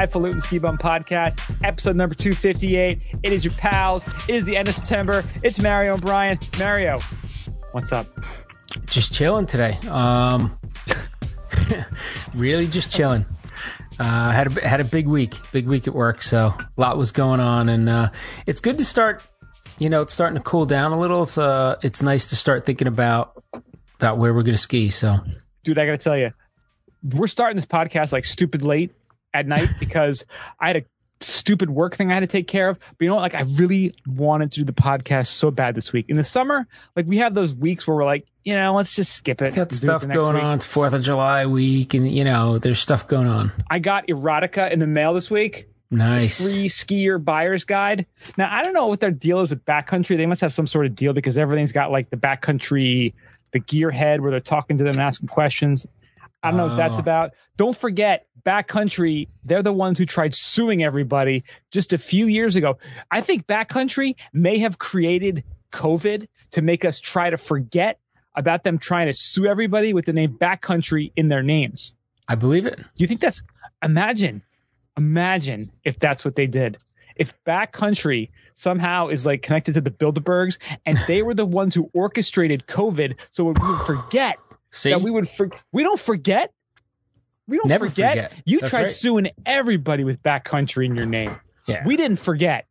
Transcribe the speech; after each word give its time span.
Highfalutin 0.00 0.40
Ski 0.40 0.58
Bum 0.58 0.78
Podcast, 0.78 1.54
episode 1.62 1.94
number 1.94 2.14
258. 2.14 3.18
It 3.22 3.32
is 3.34 3.44
your 3.44 3.52
pals. 3.52 4.06
It 4.30 4.34
is 4.34 4.46
the 4.46 4.56
end 4.56 4.66
of 4.66 4.74
September. 4.74 5.22
It's 5.44 5.60
Mario 5.60 5.92
and 5.92 6.02
Brian. 6.02 6.38
Mario, 6.58 6.98
what's 7.72 7.92
up? 7.92 8.06
Just 8.86 9.12
chilling 9.12 9.44
today. 9.44 9.76
Um, 9.90 10.58
really 12.34 12.66
just 12.66 12.90
chilling. 12.90 13.26
Uh, 13.98 14.30
had 14.30 14.56
a 14.56 14.66
had 14.66 14.80
a 14.80 14.84
big 14.84 15.06
week, 15.06 15.36
big 15.52 15.68
week 15.68 15.86
at 15.86 15.92
work, 15.92 16.22
so 16.22 16.46
a 16.46 16.68
lot 16.78 16.96
was 16.96 17.12
going 17.12 17.40
on, 17.40 17.68
and 17.68 17.90
uh, 17.90 18.08
it's 18.46 18.62
good 18.62 18.78
to 18.78 18.86
start. 18.86 19.22
You 19.78 19.90
know, 19.90 20.00
it's 20.00 20.14
starting 20.14 20.38
to 20.38 20.42
cool 20.42 20.64
down 20.64 20.92
a 20.92 20.98
little. 20.98 21.24
It's 21.24 21.36
uh, 21.36 21.76
it's 21.82 22.00
nice 22.00 22.30
to 22.30 22.36
start 22.36 22.64
thinking 22.64 22.88
about 22.88 23.34
about 23.98 24.16
where 24.16 24.32
we're 24.32 24.44
going 24.44 24.54
to 24.54 24.62
ski. 24.62 24.88
So, 24.88 25.16
dude, 25.62 25.78
I 25.78 25.84
got 25.84 25.92
to 25.92 25.98
tell 25.98 26.16
you, 26.16 26.32
we're 27.02 27.26
starting 27.26 27.56
this 27.56 27.66
podcast 27.66 28.14
like 28.14 28.24
stupid 28.24 28.62
late 28.62 28.94
at 29.34 29.46
night 29.46 29.68
because 29.80 30.24
I 30.58 30.68
had 30.68 30.76
a 30.76 30.84
stupid 31.20 31.70
work 31.70 31.96
thing 31.96 32.10
I 32.10 32.14
had 32.14 32.20
to 32.20 32.26
take 32.26 32.48
care 32.48 32.68
of. 32.68 32.78
But 32.78 33.04
you 33.04 33.08
know 33.08 33.16
what? 33.16 33.22
Like, 33.22 33.34
I 33.34 33.42
really 33.42 33.94
wanted 34.06 34.52
to 34.52 34.60
do 34.60 34.64
the 34.64 34.72
podcast 34.72 35.28
so 35.28 35.50
bad 35.50 35.74
this 35.74 35.92
week. 35.92 36.06
In 36.08 36.16
the 36.16 36.24
summer, 36.24 36.66
like, 36.96 37.06
we 37.06 37.18
have 37.18 37.34
those 37.34 37.54
weeks 37.54 37.86
where 37.86 37.96
we're 37.96 38.04
like, 38.04 38.26
you 38.44 38.54
know, 38.54 38.74
let's 38.74 38.94
just 38.94 39.14
skip 39.14 39.42
it. 39.42 39.54
Got 39.54 39.72
stuff 39.72 40.06
going 40.06 40.34
week. 40.34 40.42
on. 40.42 40.56
It's 40.56 40.66
Fourth 40.66 40.94
of 40.94 41.02
July 41.02 41.46
week, 41.46 41.92
and 41.94 42.10
you 42.10 42.24
know, 42.24 42.58
there's 42.58 42.80
stuff 42.80 43.06
going 43.06 43.26
on. 43.26 43.52
I 43.70 43.78
got 43.78 44.06
erotica 44.08 44.70
in 44.70 44.78
the 44.78 44.86
mail 44.86 45.12
this 45.12 45.30
week. 45.30 45.68
Nice. 45.90 46.40
Free 46.40 46.68
skier 46.68 47.22
buyer's 47.22 47.64
guide. 47.64 48.06
Now 48.38 48.48
I 48.50 48.62
don't 48.62 48.72
know 48.72 48.86
what 48.86 49.00
their 49.00 49.10
deal 49.10 49.40
is 49.40 49.50
with 49.50 49.64
backcountry. 49.64 50.16
They 50.16 50.26
must 50.26 50.40
have 50.40 50.52
some 50.52 50.66
sort 50.66 50.86
of 50.86 50.94
deal 50.94 51.12
because 51.12 51.36
everything's 51.36 51.72
got 51.72 51.90
like 51.90 52.10
the 52.10 52.16
backcountry, 52.16 53.12
the 53.52 53.60
gearhead 53.60 54.20
where 54.20 54.30
they're 54.30 54.40
talking 54.40 54.78
to 54.78 54.84
them 54.84 54.94
and 54.94 55.02
asking 55.02 55.28
questions. 55.28 55.86
I 56.42 56.50
don't 56.50 56.56
know 56.56 56.68
what 56.68 56.76
that's 56.76 56.96
oh. 56.96 57.00
about. 57.00 57.32
Don't 57.56 57.76
forget, 57.76 58.26
Backcountry, 58.44 59.28
they're 59.44 59.62
the 59.62 59.72
ones 59.72 59.98
who 59.98 60.06
tried 60.06 60.34
suing 60.34 60.82
everybody 60.82 61.44
just 61.70 61.92
a 61.92 61.98
few 61.98 62.26
years 62.26 62.56
ago. 62.56 62.78
I 63.10 63.20
think 63.20 63.46
Backcountry 63.46 64.16
may 64.32 64.58
have 64.58 64.78
created 64.78 65.44
COVID 65.72 66.26
to 66.52 66.62
make 66.62 66.84
us 66.84 67.00
try 67.00 67.30
to 67.30 67.36
forget 67.36 67.98
about 68.34 68.64
them 68.64 68.78
trying 68.78 69.06
to 69.06 69.14
sue 69.14 69.46
everybody 69.46 69.92
with 69.92 70.06
the 70.06 70.12
name 70.12 70.36
Backcountry 70.38 71.12
in 71.16 71.28
their 71.28 71.42
names. 71.42 71.94
I 72.28 72.34
believe 72.34 72.66
it. 72.66 72.76
Do 72.76 72.84
you 72.96 73.06
think 73.06 73.20
that's 73.20 73.42
imagine, 73.82 74.42
imagine 74.96 75.70
if 75.84 75.98
that's 75.98 76.24
what 76.24 76.36
they 76.36 76.46
did? 76.46 76.78
If 77.16 77.34
Backcountry 77.44 78.30
somehow 78.54 79.08
is 79.08 79.26
like 79.26 79.42
connected 79.42 79.74
to 79.74 79.80
the 79.80 79.90
Bilderbergs 79.90 80.58
and 80.86 80.98
they 81.06 81.22
were 81.22 81.34
the 81.34 81.46
ones 81.46 81.74
who 81.74 81.90
orchestrated 81.92 82.66
COVID, 82.66 83.16
so 83.30 83.44
we 83.44 83.52
would 83.52 83.80
forget 83.86 84.36
See? 84.70 84.90
that 84.90 85.02
we 85.02 85.10
would 85.10 85.28
for, 85.28 85.50
we 85.72 85.82
don't 85.82 86.00
forget. 86.00 86.52
We 87.50 87.56
don't 87.58 87.66
Never 87.66 87.88
forget. 87.88 88.30
forget. 88.30 88.42
You 88.46 88.60
That's 88.60 88.70
tried 88.70 88.82
right. 88.82 88.90
suing 88.90 89.30
everybody 89.44 90.04
with 90.04 90.22
backcountry 90.22 90.84
in 90.86 90.94
your 90.94 91.04
name. 91.04 91.38
Yeah. 91.66 91.84
We 91.84 91.96
didn't 91.96 92.20
forget. 92.20 92.66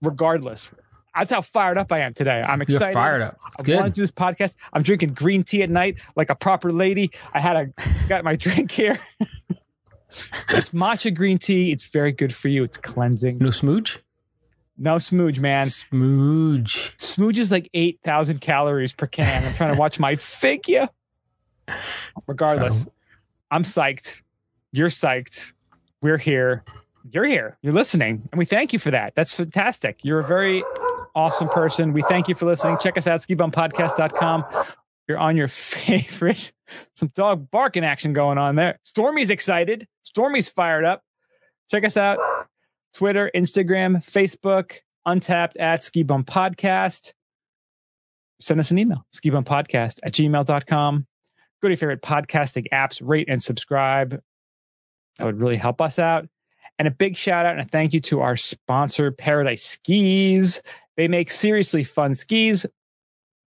Regardless. 0.00 0.70
That's 1.14 1.30
how 1.30 1.42
fired 1.42 1.76
up 1.76 1.92
I 1.92 1.98
am 2.00 2.14
today. 2.14 2.40
I'm 2.40 2.62
excited. 2.62 2.84
You're 2.86 2.92
fired 2.94 3.20
up. 3.20 3.36
I 3.58 3.74
want 3.74 3.88
to 3.88 3.92
do 3.92 4.00
this 4.00 4.10
podcast. 4.10 4.56
I'm 4.72 4.82
drinking 4.82 5.12
green 5.12 5.42
tea 5.42 5.62
at 5.62 5.68
night 5.68 5.98
like 6.16 6.30
a 6.30 6.34
proper 6.34 6.72
lady. 6.72 7.10
I 7.34 7.40
had 7.40 7.56
a 7.56 8.08
got 8.08 8.24
my 8.24 8.34
drink 8.46 8.70
here. 8.70 8.98
it's 10.48 10.70
matcha 10.70 11.14
green 11.14 11.36
tea. 11.36 11.70
It's 11.70 11.84
very 11.84 12.12
good 12.12 12.34
for 12.34 12.48
you. 12.48 12.64
It's 12.64 12.78
cleansing. 12.78 13.38
No 13.40 13.50
smooch? 13.50 13.98
No 14.78 14.96
smooge, 14.96 15.38
man. 15.38 15.66
Smooge. 15.66 16.96
Smooge 16.96 17.36
is 17.36 17.50
like 17.52 17.68
8,000 17.74 18.40
calories 18.40 18.94
per 18.94 19.06
can. 19.06 19.44
I'm 19.44 19.52
trying 19.52 19.74
to 19.74 19.78
watch 19.78 20.00
my 20.00 20.16
figure. 20.16 20.88
Regardless, 22.26 22.82
so. 22.82 22.92
I'm 23.50 23.64
psyched. 23.64 24.22
You're 24.72 24.88
psyched. 24.88 25.52
We're 26.00 26.18
here. 26.18 26.64
You're 27.10 27.24
here. 27.24 27.58
You're 27.62 27.72
listening. 27.72 28.28
And 28.32 28.38
we 28.38 28.44
thank 28.44 28.72
you 28.72 28.78
for 28.78 28.90
that. 28.90 29.14
That's 29.14 29.34
fantastic. 29.34 30.04
You're 30.04 30.20
a 30.20 30.24
very 30.26 30.64
awesome 31.14 31.48
person. 31.48 31.92
We 31.92 32.02
thank 32.02 32.28
you 32.28 32.34
for 32.34 32.46
listening. 32.46 32.78
Check 32.80 32.96
us 32.96 33.06
out, 33.06 33.20
skibumpodcast.com. 33.20 34.44
You're 35.08 35.18
on 35.18 35.36
your 35.36 35.48
favorite. 35.48 36.52
Some 36.94 37.08
dog 37.14 37.50
barking 37.50 37.84
action 37.84 38.12
going 38.12 38.38
on 38.38 38.54
there. 38.54 38.78
Stormy's 38.84 39.30
excited. 39.30 39.86
Stormy's 40.04 40.48
fired 40.48 40.84
up. 40.84 41.02
Check 41.70 41.84
us 41.84 41.96
out 41.96 42.18
Twitter, 42.94 43.30
Instagram, 43.34 43.96
Facebook, 43.96 44.76
Untappd 45.06 45.58
at 45.58 45.82
Ski 45.82 46.02
Bum 46.02 46.24
Podcast. 46.24 47.12
Send 48.40 48.60
us 48.60 48.70
an 48.70 48.78
email, 48.78 49.06
skibumpodcast 49.14 50.00
at 50.02 50.12
gmail.com. 50.12 51.06
Go 51.62 51.68
to 51.68 51.72
your 51.72 51.76
favorite 51.76 52.02
podcasting 52.02 52.66
apps, 52.72 53.00
rate 53.00 53.28
and 53.28 53.40
subscribe. 53.40 54.20
That 55.18 55.24
would 55.24 55.40
really 55.40 55.56
help 55.56 55.80
us 55.80 55.98
out. 55.98 56.28
And 56.78 56.88
a 56.88 56.90
big 56.90 57.16
shout 57.16 57.46
out 57.46 57.52
and 57.52 57.60
a 57.60 57.64
thank 57.64 57.92
you 57.92 58.00
to 58.00 58.20
our 58.20 58.36
sponsor, 58.36 59.12
Paradise 59.12 59.62
Skis. 59.62 60.60
They 60.96 61.06
make 61.06 61.30
seriously 61.30 61.84
fun 61.84 62.14
skis. 62.14 62.66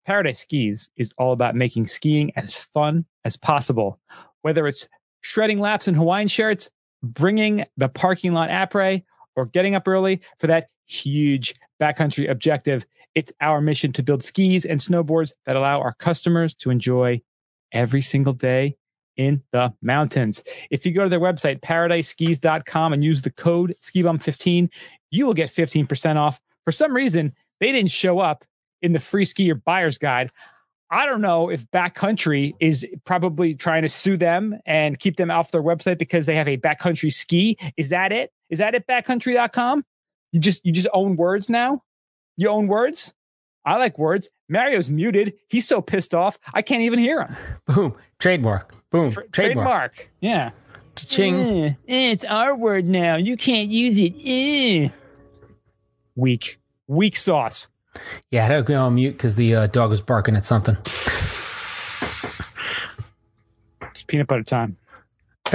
Paradise 0.05 0.39
Skis 0.39 0.89
is 0.95 1.11
all 1.17 1.33
about 1.33 1.55
making 1.55 1.87
skiing 1.87 2.31
as 2.37 2.55
fun 2.55 3.03
as 3.25 3.35
possible. 3.35 3.99
Whether 4.43 4.65
it's 4.67 4.87
shredding 5.21 5.59
laps 5.59 5.87
in 5.87 5.95
Hawaiian 5.95 6.29
shirts, 6.29 6.69
bringing 7.03 7.65
the 7.75 7.89
parking 7.89 8.33
lot 8.33 8.49
après, 8.49 9.03
or 9.35 9.45
getting 9.47 9.75
up 9.75 9.87
early 9.87 10.21
for 10.39 10.47
that 10.47 10.69
huge 10.85 11.53
backcountry 11.81 12.29
objective. 12.29 12.85
It's 13.15 13.33
our 13.41 13.59
mission 13.59 13.91
to 13.93 14.03
build 14.03 14.23
skis 14.23 14.65
and 14.65 14.79
snowboards 14.79 15.33
that 15.45 15.55
allow 15.55 15.81
our 15.81 15.93
customers 15.93 16.53
to 16.55 16.69
enjoy 16.69 17.21
every 17.71 18.01
single 18.01 18.33
day 18.33 18.77
in 19.17 19.41
the 19.51 19.73
mountains. 19.81 20.43
If 20.71 20.85
you 20.85 20.91
go 20.91 21.03
to 21.03 21.09
their 21.09 21.19
website, 21.19 21.61
paradiseskis.com, 21.61 22.93
and 22.93 23.03
use 23.03 23.21
the 23.21 23.31
code 23.31 23.75
SKIBUM15, 23.81 24.69
you 25.11 25.25
will 25.25 25.33
get 25.33 25.49
15% 25.49 26.17
off. 26.17 26.39
For 26.65 26.71
some 26.71 26.93
reason, 26.93 27.33
they 27.59 27.71
didn't 27.71 27.91
show 27.91 28.19
up 28.19 28.43
in 28.81 28.93
the 28.93 28.99
free 28.99 29.25
skier 29.25 29.61
buyer's 29.63 29.97
guide. 29.97 30.31
I 30.91 31.05
don't 31.05 31.21
know 31.21 31.49
if 31.49 31.69
Backcountry 31.71 32.53
is 32.59 32.85
probably 33.05 33.55
trying 33.55 33.81
to 33.81 33.89
sue 33.89 34.17
them 34.17 34.59
and 34.65 34.99
keep 34.99 35.17
them 35.17 35.31
off 35.31 35.51
their 35.51 35.63
website 35.63 35.97
because 35.97 36.25
they 36.25 36.35
have 36.35 36.47
a 36.47 36.57
backcountry 36.57 37.11
ski. 37.11 37.57
Is 37.75 37.89
that 37.89 38.11
it? 38.11 38.31
Is 38.49 38.59
that 38.59 38.75
it? 38.75 38.85
Backcountry.com? 38.87 39.83
You 40.31 40.39
just 40.39 40.65
you 40.65 40.71
just 40.71 40.87
own 40.93 41.15
words 41.15 41.49
now? 41.49 41.81
You 42.37 42.49
own 42.49 42.67
words? 42.67 43.13
I 43.65 43.77
like 43.77 43.97
words. 43.97 44.29
Mario's 44.47 44.89
muted. 44.89 45.33
He's 45.47 45.67
so 45.67 45.81
pissed 45.81 46.13
off. 46.13 46.37
I 46.53 46.61
can't 46.61 46.83
even 46.83 46.99
hear 46.99 47.21
him. 47.21 47.35
Boom. 47.65 47.95
Trademark. 48.19 48.73
Boom. 48.91 49.11
Tra- 49.11 49.27
trademark. 49.29 49.65
trademark. 49.95 50.09
Yeah. 50.19 50.51
Ching. 50.95 51.35
Eh, 51.35 51.67
eh, 51.87 52.11
it's 52.11 52.23
our 52.23 52.55
word 52.55 52.87
now. 52.87 53.15
You 53.17 53.35
can't 53.35 53.69
use 53.69 53.99
it. 53.99 54.13
Eh. 54.23 54.89
Weak. 56.15 56.57
Weak 56.87 57.17
sauce. 57.17 57.67
Yeah, 58.29 58.43
I 58.43 58.47
had 58.47 58.57
to 58.57 58.63
go 58.63 58.81
on 58.81 58.95
mute 58.95 59.11
because 59.13 59.35
the 59.35 59.55
uh, 59.55 59.67
dog 59.67 59.89
was 59.89 60.01
barking 60.01 60.35
at 60.35 60.45
something. 60.45 60.77
It's 63.91 64.03
peanut 64.03 64.27
butter 64.27 64.43
time. 64.43 64.77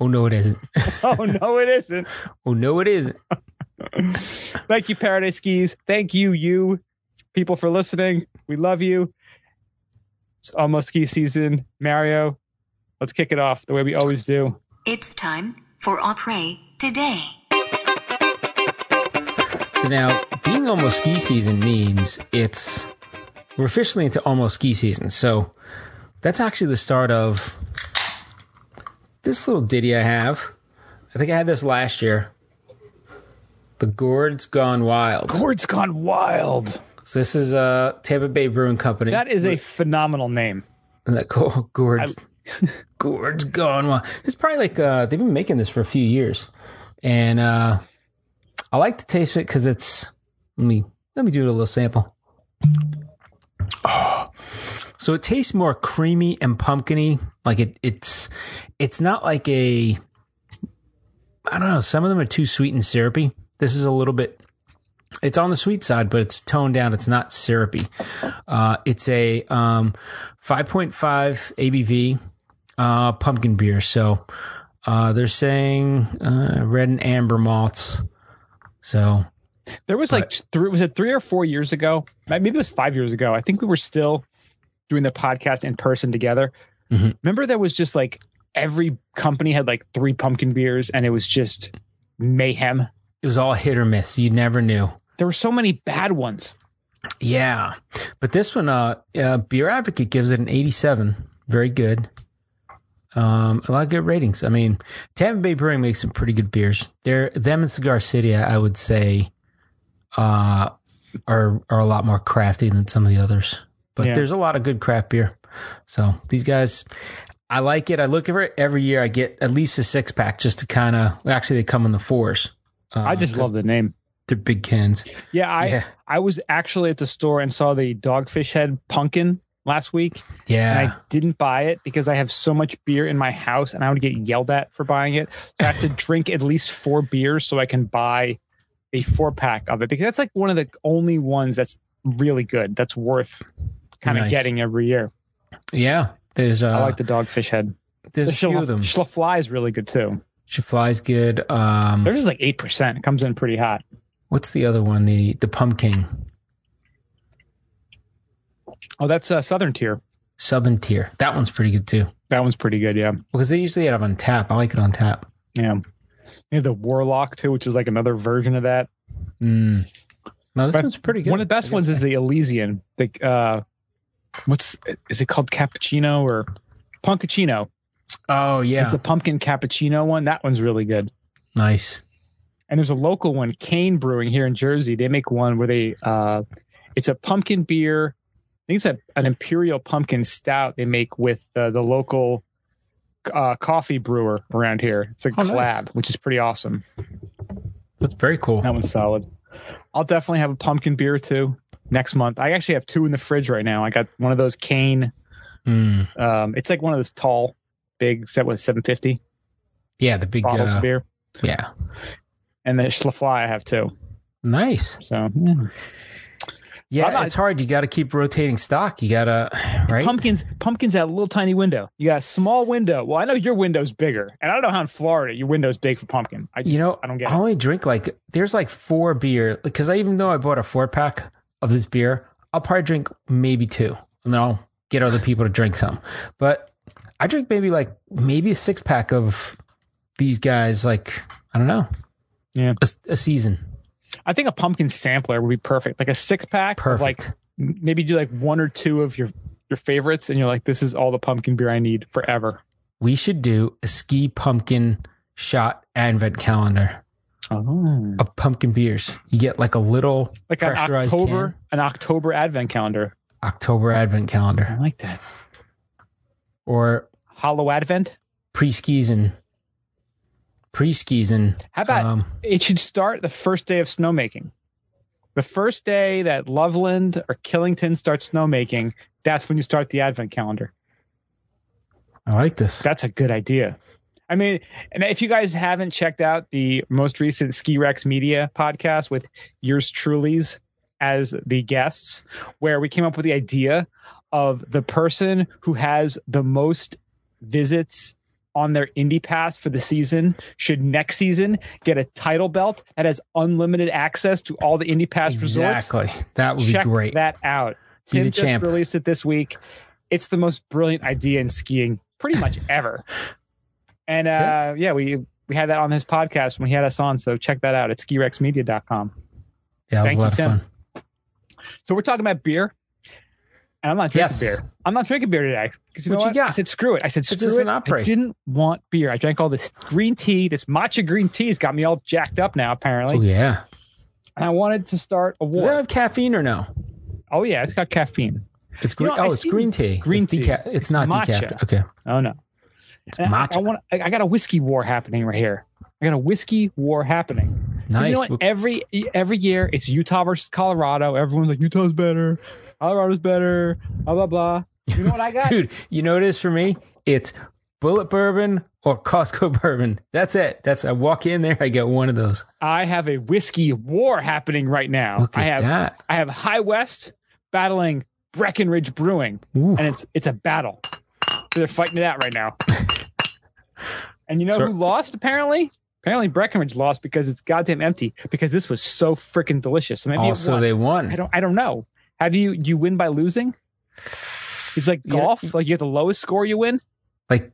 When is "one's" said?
161.34-161.50, 162.42-162.56, 170.84-170.96, 180.44-180.60, 198.74-198.90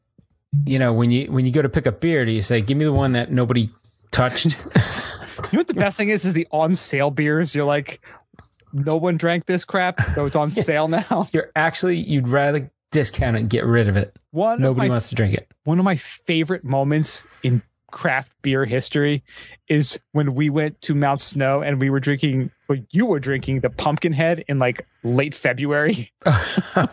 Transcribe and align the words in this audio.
you 0.67 0.79
know 0.79 0.93
when 0.93 1.11
you 1.11 1.31
when 1.33 1.45
you 1.47 1.51
go 1.53 1.63
to 1.63 1.69
pick 1.69 1.85
up 1.87 1.99
beer 2.01 2.25
do 2.25 2.31
you 2.31 2.41
say 2.41 2.61
give 2.61 2.77
me 2.79 2.85
the 2.85 2.93
one 2.93 3.11
that 3.13 3.33
nobody 3.33 3.69
touched 4.13 4.57
You 5.53 5.59
know 5.59 5.61
what 5.61 5.67
the 5.67 5.75
best 5.75 5.97
thing 5.99 6.09
is? 6.11 6.25
Is 6.25 6.33
the 6.35 6.47
on 6.53 6.75
sale 6.75 7.11
beers. 7.11 7.55
You're 7.55 7.65
like, 7.65 8.01
no 8.73 8.97
one 8.97 9.17
drank 9.17 9.47
this 9.47 9.65
crap, 9.65 10.01
so 10.15 10.25
it's 10.27 10.37
on 10.37 10.51
sale 10.69 10.89
now. 10.89 11.29
you're 11.33 11.51
actually 11.57 11.97
you'd 11.99 12.29
rather 12.29 12.71
discount 12.93 13.37
it 13.37 13.41
and 13.41 13.51
get 13.51 13.65
rid 13.65 13.89
of 13.89 13.97
it 13.97 14.17
One 14.31 14.61
nobody 14.63 14.89
my 14.89 14.95
wants 14.95 15.09
to 15.09 15.17
drink 15.17 15.35
it 15.35 15.49
one 15.65 15.79
of 15.81 15.85
my 15.85 15.97
favorite 15.97 16.63
moments 16.65 17.25
in 17.43 17.61
craft 17.95 18.33
beer 18.43 18.65
history 18.65 19.23
is 19.69 19.99
when 20.13 20.35
we 20.35 20.51
went 20.51 20.81
to 20.83 20.97
Mount 20.97 21.21
Snow 21.21 21.63
and 21.63 21.81
we 21.81 21.91
were 21.91 22.01
drinking, 22.01 22.51
well, 22.69 22.79
you 22.91 23.07
were 23.07 23.21
drinking 23.21 23.61
the 23.61 23.71
Pumpkinhead 23.71 24.45
in 24.49 24.59
like 24.59 24.85
late 25.05 25.35
February. 25.35 26.13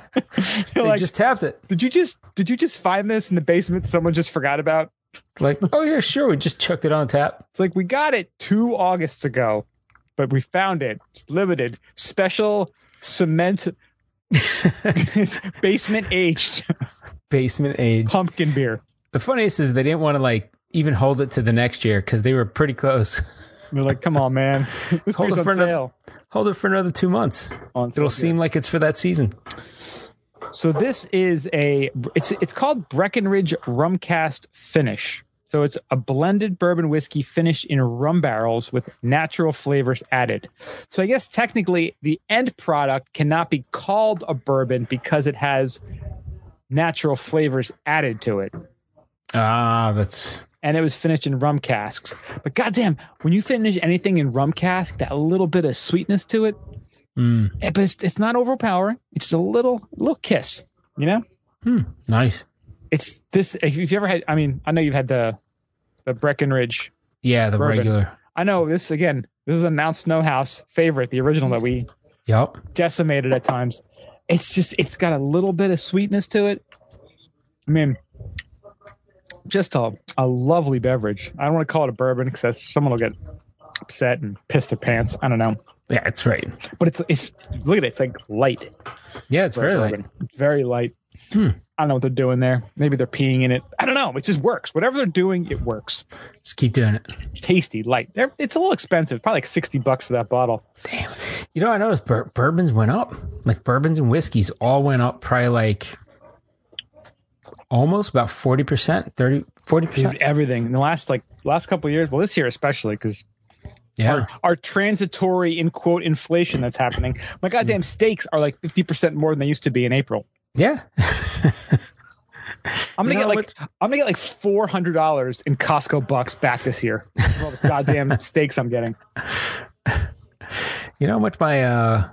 They 0.74 0.82
like, 0.82 1.00
just 1.00 1.16
tapped 1.16 1.44
it 1.44 1.60
did 1.68 1.82
you 1.82 1.90
just 1.90 2.18
did 2.36 2.50
you 2.50 2.56
just 2.56 2.78
find 2.78 3.10
this 3.10 3.30
in 3.30 3.36
the 3.36 3.42
basement? 3.42 3.86
Someone 3.88 4.14
just 4.14 4.32
forgot 4.32 4.60
about. 4.60 4.92
like 5.40 5.60
oh 5.74 5.82
yeah 5.82 6.00
sure 6.00 6.28
we 6.28 6.38
just 6.38 6.60
chucked 6.60 6.86
it 6.86 6.92
on 6.92 7.08
tap 7.08 7.46
It's 7.50 7.60
like 7.60 7.76
we 7.76 7.84
got 7.84 8.14
it 8.14 8.32
two 8.38 8.76
Augusts 8.76 9.26
ago, 9.26 9.66
but 10.16 10.32
we 10.32 10.40
found 10.40 10.84
it. 10.84 11.02
It's 11.14 11.30
limited, 11.30 11.80
special 11.96 12.72
cement, 13.02 13.68
basement 15.62 16.08
aged 16.12 16.66
basement 17.30 17.76
age 17.80 18.08
pumpkin 18.08 18.52
beer. 18.52 18.82
the 19.12 19.20
funniest 19.20 19.60
is 19.60 19.74
they 19.74 19.84
didn't 19.84 20.00
want 20.02 20.16
to 20.16 20.20
like 20.20 20.51
even 20.74 20.94
hold 20.94 21.22
it 21.22 21.32
to 21.32 21.42
the 21.42 21.54
next 21.54 21.84
year 21.86 22.02
because 22.02 22.22
they 22.22 22.34
were 22.34 22.46
pretty 22.46 22.74
close 22.74 23.22
They're 23.74 23.84
like, 23.84 24.02
come 24.02 24.18
on, 24.18 24.34
man, 24.34 24.68
this 25.06 25.16
Hold 25.16 25.38
it 25.38 25.44
for 25.44 25.52
another- 25.54 25.72
sale. 25.72 25.94
hold 26.30 26.48
it 26.50 26.56
for 26.56 26.68
another 26.68 26.92
two 26.92 27.10
months 27.10 27.52
On 27.74 27.90
it'll 27.90 28.10
seem 28.10 28.38
like 28.38 28.56
it's 28.56 28.68
for 28.68 28.80
that 28.80 28.98
season 28.98 29.34
So 30.52 30.72
this 30.74 31.06
is 31.14 31.48
a 31.54 31.90
it's 32.16 32.32
it's 32.34 32.52
called 32.54 32.90
Breckenridge 32.90 33.54
Rum 33.68 33.98
Cask 33.98 34.46
Finish. 34.52 35.24
So 35.48 35.64
it's 35.64 35.78
a 35.90 35.96
blended 35.98 36.58
bourbon 36.60 36.88
whiskey 36.90 37.22
finished 37.22 37.66
in 37.66 37.82
rum 37.82 38.22
barrels 38.22 38.72
with 38.72 38.90
natural 39.02 39.52
flavors 39.54 40.02
added. 40.12 40.48
So 40.90 41.04
I 41.04 41.06
guess 41.08 41.28
technically 41.28 41.96
the 42.02 42.20
end 42.30 42.56
product 42.58 43.12
cannot 43.14 43.50
be 43.50 43.66
called 43.72 44.24
a 44.30 44.34
bourbon 44.34 44.86
because 44.90 45.28
it 45.28 45.36
has 45.36 45.80
natural 46.70 47.16
flavors 47.18 47.72
added 47.86 48.22
to 48.22 48.40
it. 48.40 48.54
ah 49.34 49.92
that's 49.96 50.44
And 50.64 50.78
it 50.78 50.82
was 50.82 50.96
finished 50.96 51.26
in 51.26 51.40
rum 51.40 51.60
casks. 51.60 52.14
But 52.44 52.54
goddamn, 52.54 52.98
when 53.22 53.34
you 53.34 53.42
finish 53.42 53.80
anything 53.82 54.18
in 54.18 54.32
rum 54.32 54.54
cask, 54.54 54.98
that 55.00 55.18
little 55.18 55.48
bit 55.48 55.66
of 55.66 55.76
sweetness 55.76 56.24
to 56.26 56.46
it, 56.46 56.56
mm, 57.18 57.50
eh, 57.62 57.72
but 57.72 57.84
it's, 57.84 58.04
it's 58.04 58.20
not 58.20 58.36
overpowering. 58.36 59.00
It's 59.14 59.26
just 59.26 59.34
a 59.34 59.38
little 59.40 59.82
little 59.98 60.16
kiss, 60.16 60.64
you 60.98 61.08
know? 61.08 61.24
hmm, 61.64 61.82
nice 62.08 62.44
it's 62.92 63.22
this 63.32 63.56
if 63.62 63.78
you've 63.78 63.94
ever 63.94 64.08
had 64.08 64.24
i 64.28 64.36
mean 64.36 64.62
i 64.66 64.72
know 64.72 64.82
you've 64.82 64.94
had 64.94 65.08
the 65.08 65.38
the 66.06 66.14
breckenridge 66.14 66.92
yeah 67.22 67.50
the 67.50 67.58
Bourbon. 67.58 67.78
regular 67.78 68.18
i 68.36 68.44
know 68.44 68.68
this 68.68 68.92
again 68.92 69.26
this 69.46 69.56
is 69.56 69.64
a 69.64 69.72
mount 69.72 69.96
snow 69.96 70.22
house 70.22 70.64
favorite 70.68 71.10
the 71.10 71.22
original 71.22 71.50
that 71.50 71.62
we 71.62 71.88
yep 72.26 72.58
decimated 72.74 73.32
at 73.34 73.44
times 73.44 73.82
it's 74.28 74.54
just 74.54 74.76
it's 74.78 74.98
got 74.98 75.14
a 75.14 75.18
little 75.18 75.54
bit 75.54 75.72
of 75.72 75.80
sweetness 75.80 76.28
to 76.28 76.46
it 76.46 76.66
i 77.68 77.72
mean 77.72 77.98
just 79.48 79.76
a, 79.76 79.92
a 80.18 80.28
lovely 80.28 80.80
beverage. 80.80 81.32
I 81.38 81.46
don't 81.46 81.54
want 81.54 81.68
to 81.68 81.72
call 81.72 81.84
it 81.84 81.90
a 81.90 81.94
bourbon 81.94 82.30
because 82.30 82.72
someone 82.72 82.92
will 82.92 82.98
get 82.98 83.14
upset 83.82 84.22
and 84.22 84.38
piss 84.48 84.68
their 84.68 84.78
pants. 84.78 85.18
I 85.22 85.28
don't 85.28 85.40
know. 85.40 85.56
Yeah 85.90 86.04
it's 86.06 86.26
right 86.26 86.46
but 86.80 86.88
it's 86.88 87.02
if 87.10 87.32
look 87.66 87.78
at 87.78 87.84
it 87.84 87.88
it's 87.88 88.00
like 88.00 88.16
light. 88.30 88.70
Yeah 89.30 89.46
it's 89.46 89.56
very 89.56 89.74
a 89.74 89.80
light. 89.80 89.92
Bourbon. 89.92 90.10
Very 90.36 90.64
light. 90.64 90.94
Hmm. 91.34 91.50
i 91.78 91.82
don't 91.84 91.90
know 91.90 91.96
what 91.96 92.02
they're 92.02 92.10
doing 92.10 92.40
there. 92.40 92.64
Maybe 92.78 92.96
they're 92.96 93.06
peeing 93.08 93.42
in 93.42 93.52
it. 93.52 93.64
I 93.80 93.86
don't 93.86 93.96
know. 93.96 94.14
It 94.16 94.24
just 94.24 94.40
works. 94.40 94.74
Whatever 94.74 94.98
they're 94.98 95.06
doing 95.06 95.50
it 95.52 95.60
works. 95.62 96.06
Just 96.44 96.56
keep 96.56 96.72
doing 96.72 96.96
it. 96.96 97.06
Tasty, 97.42 97.84
light. 97.84 98.14
They're, 98.14 98.32
it's 98.38 98.56
a 98.56 98.60
little 98.60 98.72
expensive, 98.72 99.22
probably 99.22 99.38
like 99.38 99.48
sixty 99.48 99.78
bucks 99.78 100.06
for 100.06 100.14
that 100.14 100.30
bottle. 100.30 100.64
Damn. 100.84 101.12
You 101.54 101.62
know, 101.62 101.72
I 101.72 101.78
noticed? 101.78 102.06
Bur- 102.06 102.32
bourbons 102.34 102.72
went 102.72 102.92
up. 102.92 103.14
Like 103.44 103.64
bourbons 103.66 104.00
and 104.00 104.10
whiskeys 104.10 104.50
all 104.62 104.84
went 104.84 105.02
up 105.02 105.20
probably 105.20 105.50
like 105.50 105.98
almost 107.72 108.10
about 108.10 108.28
40%, 108.28 109.14
30, 109.14 109.46
40%. 109.66 109.96
Dude, 109.96 110.22
everything 110.22 110.66
in 110.68 110.72
the 110.72 110.80
last 110.80 111.10
like 111.10 111.24
last 111.44 111.66
couple 111.66 111.88
of 111.88 111.94
years. 111.94 112.12
Well, 112.12 112.22
this 112.22 112.38
year 112.38 112.46
especially 112.46 112.96
because 112.96 113.24
yeah. 113.96 114.14
our, 114.14 114.28
our 114.44 114.56
transitory 114.56 115.58
in 115.58 115.72
quote 115.72 116.04
inflation 116.04 116.62
that's 116.62 116.76
happening. 116.76 117.18
My 117.42 117.50
goddamn 117.50 117.82
steaks 117.82 118.28
are 118.32 118.40
like 118.40 118.60
fifty 118.60 118.84
percent 118.84 119.16
more 119.16 119.32
than 119.32 119.40
they 119.40 119.48
used 119.48 119.64
to 119.64 119.72
be 119.72 119.86
in 119.86 119.94
April. 119.94 120.28
Yeah. 120.54 120.82
I'm 122.98 123.08
gonna 123.08 123.14
You 123.14 123.20
get 123.22 123.28
like 123.28 123.54
I'm 123.60 123.90
gonna 123.90 123.98
get 123.98 124.06
like 124.06 124.18
four 124.18 124.68
hundred 124.68 124.94
dollars 124.94 125.42
in 125.48 125.56
Costco 125.56 126.08
bucks 126.08 126.36
back 126.36 126.62
this 126.62 126.84
year. 126.84 127.06
All 127.42 127.50
the 127.50 127.68
goddamn 127.68 128.16
steaks 128.20 128.60
I'm 128.60 128.68
getting. 128.68 128.96
You 131.00 131.08
know 131.08 131.14
how 131.14 131.20
much 131.20 131.40
my 131.40 131.64
uh, 131.64 132.10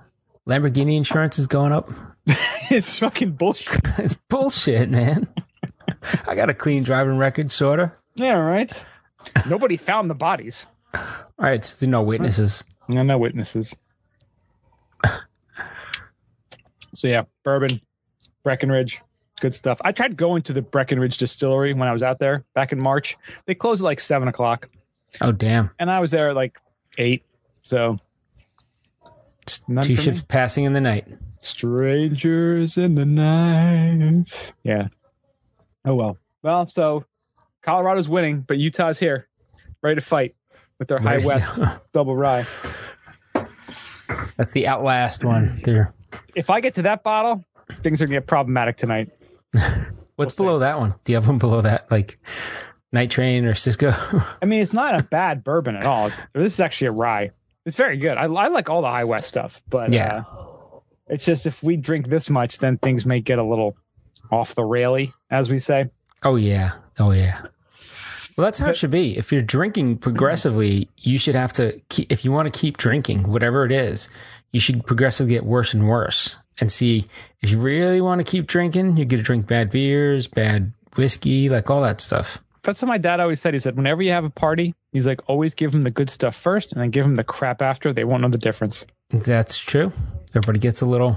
Lamborghini 0.48 0.96
insurance 0.96 1.38
is 1.38 1.46
going 1.46 1.72
up? 1.72 1.90
it's 2.70 2.98
fucking 2.98 3.32
bullshit. 3.32 3.80
it's 3.98 4.14
bullshit, 4.14 4.88
man. 4.88 5.28
I 6.26 6.34
got 6.34 6.50
a 6.50 6.54
clean 6.54 6.82
driving 6.82 7.18
record, 7.18 7.50
sort 7.52 7.80
of. 7.80 7.90
Yeah, 8.14 8.34
right. 8.34 8.82
Nobody 9.48 9.76
found 9.76 10.08
the 10.10 10.14
bodies. 10.14 10.66
All 10.94 11.02
right, 11.38 11.64
so 11.64 11.86
no 11.86 12.02
witnesses. 12.02 12.64
No, 12.88 13.02
no 13.02 13.18
witnesses. 13.18 13.74
so 16.94 17.08
yeah, 17.08 17.22
bourbon, 17.44 17.80
Breckenridge, 18.42 19.00
good 19.40 19.54
stuff. 19.54 19.78
I 19.84 19.92
tried 19.92 20.16
going 20.16 20.42
to 20.42 20.52
the 20.52 20.62
Breckenridge 20.62 21.18
distillery 21.18 21.74
when 21.74 21.88
I 21.88 21.92
was 21.92 22.02
out 22.02 22.18
there 22.18 22.44
back 22.54 22.72
in 22.72 22.82
March. 22.82 23.16
They 23.46 23.54
closed 23.54 23.82
at 23.82 23.84
like 23.84 24.00
seven 24.00 24.28
o'clock, 24.28 24.68
Oh, 25.20 25.32
damn. 25.32 25.70
and 25.78 25.90
I 25.90 26.00
was 26.00 26.10
there 26.10 26.30
at 26.30 26.36
like 26.36 26.58
eight. 26.96 27.22
So 27.62 27.96
It's 29.42 29.66
None 29.68 29.84
two 29.84 29.96
for 29.96 30.02
ships 30.02 30.18
me. 30.20 30.24
passing 30.28 30.64
in 30.64 30.72
the 30.72 30.80
night. 30.80 31.08
strangers 31.40 32.78
in 32.78 32.94
the 32.94 33.04
night. 33.06 34.52
Yeah. 34.62 34.88
Oh 35.88 35.94
well. 35.94 36.18
Well, 36.42 36.66
so 36.66 37.04
Colorado's 37.62 38.08
winning, 38.08 38.40
but 38.42 38.58
Utah's 38.58 38.98
here, 38.98 39.26
ready 39.82 39.96
to 39.96 40.00
fight 40.06 40.34
with 40.78 40.88
their 40.88 40.98
High 41.00 41.18
West 41.24 41.58
double 41.92 42.16
rye. 42.16 42.46
That's 44.36 44.52
the 44.52 44.66
Outlast 44.68 45.24
one. 45.24 45.58
There. 45.64 45.92
If 46.36 46.50
I 46.50 46.60
get 46.60 46.74
to 46.76 46.82
that 46.82 47.02
bottle, 47.02 47.44
things 47.82 48.00
are 48.00 48.06
gonna 48.06 48.16
get 48.20 48.26
problematic 48.26 48.76
tonight. 48.76 49.10
What's 50.16 50.38
We'll 50.38 50.48
below 50.48 50.58
that 50.60 50.78
one? 50.78 50.94
Do 51.04 51.12
you 51.12 51.16
have 51.16 51.26
one 51.28 51.38
below 51.38 51.60
that? 51.62 51.90
Like 51.90 52.18
Night 52.92 53.10
Train 53.10 53.44
or 53.44 53.54
Cisco? 53.54 53.92
I 54.42 54.46
mean, 54.46 54.60
it's 54.62 54.72
not 54.72 54.98
a 54.98 55.02
bad 55.10 55.44
bourbon 55.44 55.76
at 55.76 55.84
all. 55.84 56.08
It's, 56.08 56.22
this 56.34 56.54
is 56.54 56.60
actually 56.60 56.88
a 56.88 56.92
rye. 56.92 57.30
It's 57.66 57.76
very 57.76 57.96
good. 57.98 58.16
I, 58.16 58.24
I 58.24 58.48
like 58.48 58.70
all 58.70 58.82
the 58.82 58.88
High 58.88 59.04
West 59.04 59.28
stuff, 59.28 59.62
but 59.68 59.92
Yeah. 59.92 60.22
uh, 60.30 60.78
it's 61.08 61.24
just 61.24 61.46
if 61.46 61.62
we 61.62 61.76
drink 61.76 62.08
this 62.08 62.30
much, 62.30 62.58
then 62.58 62.78
things 62.78 63.04
may 63.06 63.20
get 63.20 63.38
a 63.38 63.42
little 63.44 63.76
off 64.30 64.54
the 64.54 64.64
raily, 64.64 65.12
as 65.30 65.50
we 65.50 65.58
say. 65.58 65.90
Oh 66.22 66.36
yeah. 66.36 66.72
Oh 66.98 67.12
yeah. 67.12 67.42
Well, 68.36 68.44
that's 68.44 68.60
how 68.60 68.70
it 68.70 68.76
should 68.76 68.90
be. 68.90 69.18
If 69.18 69.32
you're 69.32 69.42
drinking 69.42 69.98
progressively, 69.98 70.88
you 70.96 71.18
should 71.18 71.34
have 71.34 71.52
to 71.54 71.80
keep, 71.88 72.12
if 72.12 72.24
you 72.24 72.30
want 72.30 72.52
to 72.52 72.56
keep 72.56 72.76
drinking, 72.76 73.28
whatever 73.30 73.64
it 73.64 73.72
is, 73.72 74.08
you 74.52 74.60
should 74.60 74.86
progressively 74.86 75.34
get 75.34 75.44
worse 75.44 75.74
and 75.74 75.88
worse 75.88 76.36
and 76.60 76.70
see 76.70 77.04
if 77.40 77.50
you 77.50 77.58
really 77.58 78.00
want 78.00 78.20
to 78.20 78.24
keep 78.24 78.46
drinking, 78.46 78.96
you're 78.96 79.06
going 79.06 79.18
to 79.18 79.24
drink 79.24 79.48
bad 79.48 79.70
beers, 79.70 80.28
bad 80.28 80.72
whiskey, 80.94 81.48
like 81.48 81.68
all 81.68 81.82
that 81.82 82.00
stuff. 82.00 82.38
That's 82.62 82.80
what 82.80 82.88
my 82.88 82.98
dad 82.98 83.18
always 83.18 83.40
said. 83.40 83.54
He 83.54 83.60
said, 83.60 83.76
whenever 83.76 84.02
you 84.02 84.10
have 84.12 84.24
a 84.24 84.30
party, 84.30 84.74
he's 84.92 85.06
like, 85.06 85.20
always 85.28 85.54
give 85.54 85.72
them 85.72 85.82
the 85.82 85.90
good 85.90 86.10
stuff 86.10 86.36
first 86.36 86.72
and 86.72 86.80
then 86.80 86.90
give 86.90 87.04
them 87.04 87.16
the 87.16 87.24
crap 87.24 87.60
after. 87.60 87.92
They 87.92 88.04
won't 88.04 88.22
know 88.22 88.28
the 88.28 88.38
difference. 88.38 88.84
That's 89.10 89.58
true. 89.58 89.92
Everybody 90.30 90.58
gets 90.58 90.80
a 90.80 90.86
little, 90.86 91.16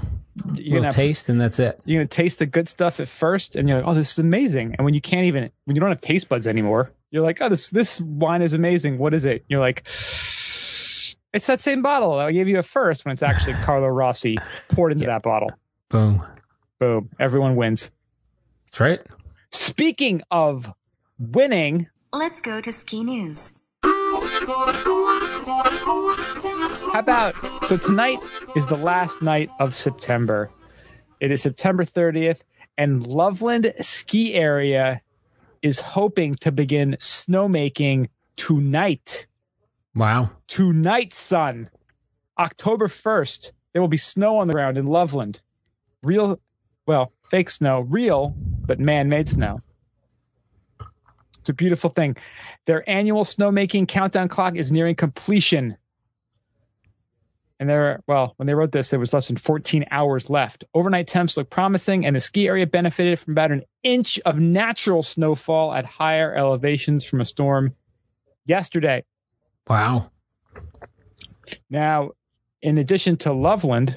You're 0.54 0.78
gonna, 0.78 0.86
have, 0.86 0.94
taste 0.94 1.28
and 1.28 1.40
that's 1.40 1.58
it. 1.58 1.78
you're 1.84 2.00
gonna 2.00 2.08
taste 2.08 2.38
the 2.38 2.46
good 2.46 2.68
stuff 2.68 3.00
at 3.00 3.08
first, 3.08 3.54
and 3.54 3.68
you're 3.68 3.78
like, 3.78 3.86
oh, 3.86 3.94
this 3.94 4.12
is 4.12 4.18
amazing. 4.18 4.74
And 4.78 4.84
when 4.84 4.94
you 4.94 5.00
can't 5.00 5.26
even, 5.26 5.50
when 5.64 5.76
you 5.76 5.80
don't 5.80 5.90
have 5.90 6.00
taste 6.00 6.28
buds 6.28 6.46
anymore, 6.46 6.90
you're 7.10 7.22
like, 7.22 7.42
oh, 7.42 7.48
this 7.48 7.70
this 7.70 8.00
wine 8.00 8.40
is 8.40 8.54
amazing. 8.54 8.98
What 8.98 9.12
is 9.12 9.26
it? 9.26 9.44
You're 9.48 9.60
like, 9.60 9.82
it's 11.34 11.46
that 11.46 11.60
same 11.60 11.82
bottle 11.82 12.16
that 12.16 12.26
I 12.28 12.32
gave 12.32 12.48
you 12.48 12.58
at 12.58 12.64
first 12.64 13.04
when 13.04 13.12
it's 13.12 13.22
actually 13.22 13.54
Carlo 13.62 13.88
Rossi 13.88 14.38
poured 14.68 14.92
into 14.92 15.06
that 15.06 15.22
bottle. 15.22 15.50
Boom. 15.90 16.24
Boom. 16.78 17.10
Everyone 17.20 17.56
wins. 17.56 17.90
That's 18.66 18.80
right. 18.80 19.00
Speaking 19.50 20.22
of 20.30 20.72
winning, 21.18 21.88
Let's 22.12 22.40
go 22.40 22.60
to 22.60 22.72
ski 22.72 23.04
news. 23.04 23.58
How 26.92 26.98
about 26.98 27.34
so 27.66 27.78
tonight 27.78 28.18
is 28.54 28.66
the 28.66 28.76
last 28.76 29.22
night 29.22 29.48
of 29.60 29.74
September. 29.74 30.50
It 31.20 31.30
is 31.30 31.40
September 31.40 31.86
30th, 31.86 32.42
and 32.76 33.06
Loveland 33.06 33.72
Ski 33.80 34.34
Area 34.34 35.00
is 35.62 35.80
hoping 35.80 36.34
to 36.36 36.52
begin 36.52 36.96
snowmaking 36.98 38.08
tonight. 38.36 39.26
Wow. 39.94 40.30
Tonight, 40.48 41.14
son. 41.14 41.70
October 42.38 42.88
1st, 42.88 43.52
there 43.72 43.80
will 43.80 43.88
be 43.88 43.96
snow 43.96 44.36
on 44.36 44.46
the 44.46 44.52
ground 44.52 44.76
in 44.76 44.86
Loveland. 44.86 45.40
Real, 46.02 46.38
well, 46.86 47.12
fake 47.30 47.48
snow, 47.48 47.80
real, 47.80 48.34
but 48.66 48.78
man 48.78 49.08
made 49.08 49.28
snow. 49.28 49.62
It's 51.38 51.48
a 51.48 51.54
beautiful 51.54 51.88
thing. 51.88 52.16
Their 52.66 52.88
annual 52.88 53.24
snowmaking 53.24 53.88
countdown 53.88 54.28
clock 54.28 54.56
is 54.56 54.70
nearing 54.70 54.94
completion. 54.94 55.78
And 57.62 57.70
there, 57.70 58.02
well, 58.08 58.34
when 58.38 58.48
they 58.48 58.54
wrote 58.54 58.72
this, 58.72 58.90
there 58.90 58.98
was 58.98 59.12
less 59.12 59.28
than 59.28 59.36
14 59.36 59.84
hours 59.92 60.28
left. 60.28 60.64
Overnight 60.74 61.06
temps 61.06 61.36
look 61.36 61.48
promising, 61.48 62.04
and 62.04 62.16
the 62.16 62.18
ski 62.18 62.48
area 62.48 62.66
benefited 62.66 63.20
from 63.20 63.34
about 63.34 63.52
an 63.52 63.62
inch 63.84 64.18
of 64.26 64.40
natural 64.40 65.04
snowfall 65.04 65.72
at 65.72 65.84
higher 65.84 66.34
elevations 66.34 67.04
from 67.04 67.20
a 67.20 67.24
storm 67.24 67.72
yesterday. 68.46 69.04
Wow. 69.68 70.10
Now, 71.70 72.10
in 72.62 72.78
addition 72.78 73.16
to 73.18 73.32
Loveland, 73.32 73.96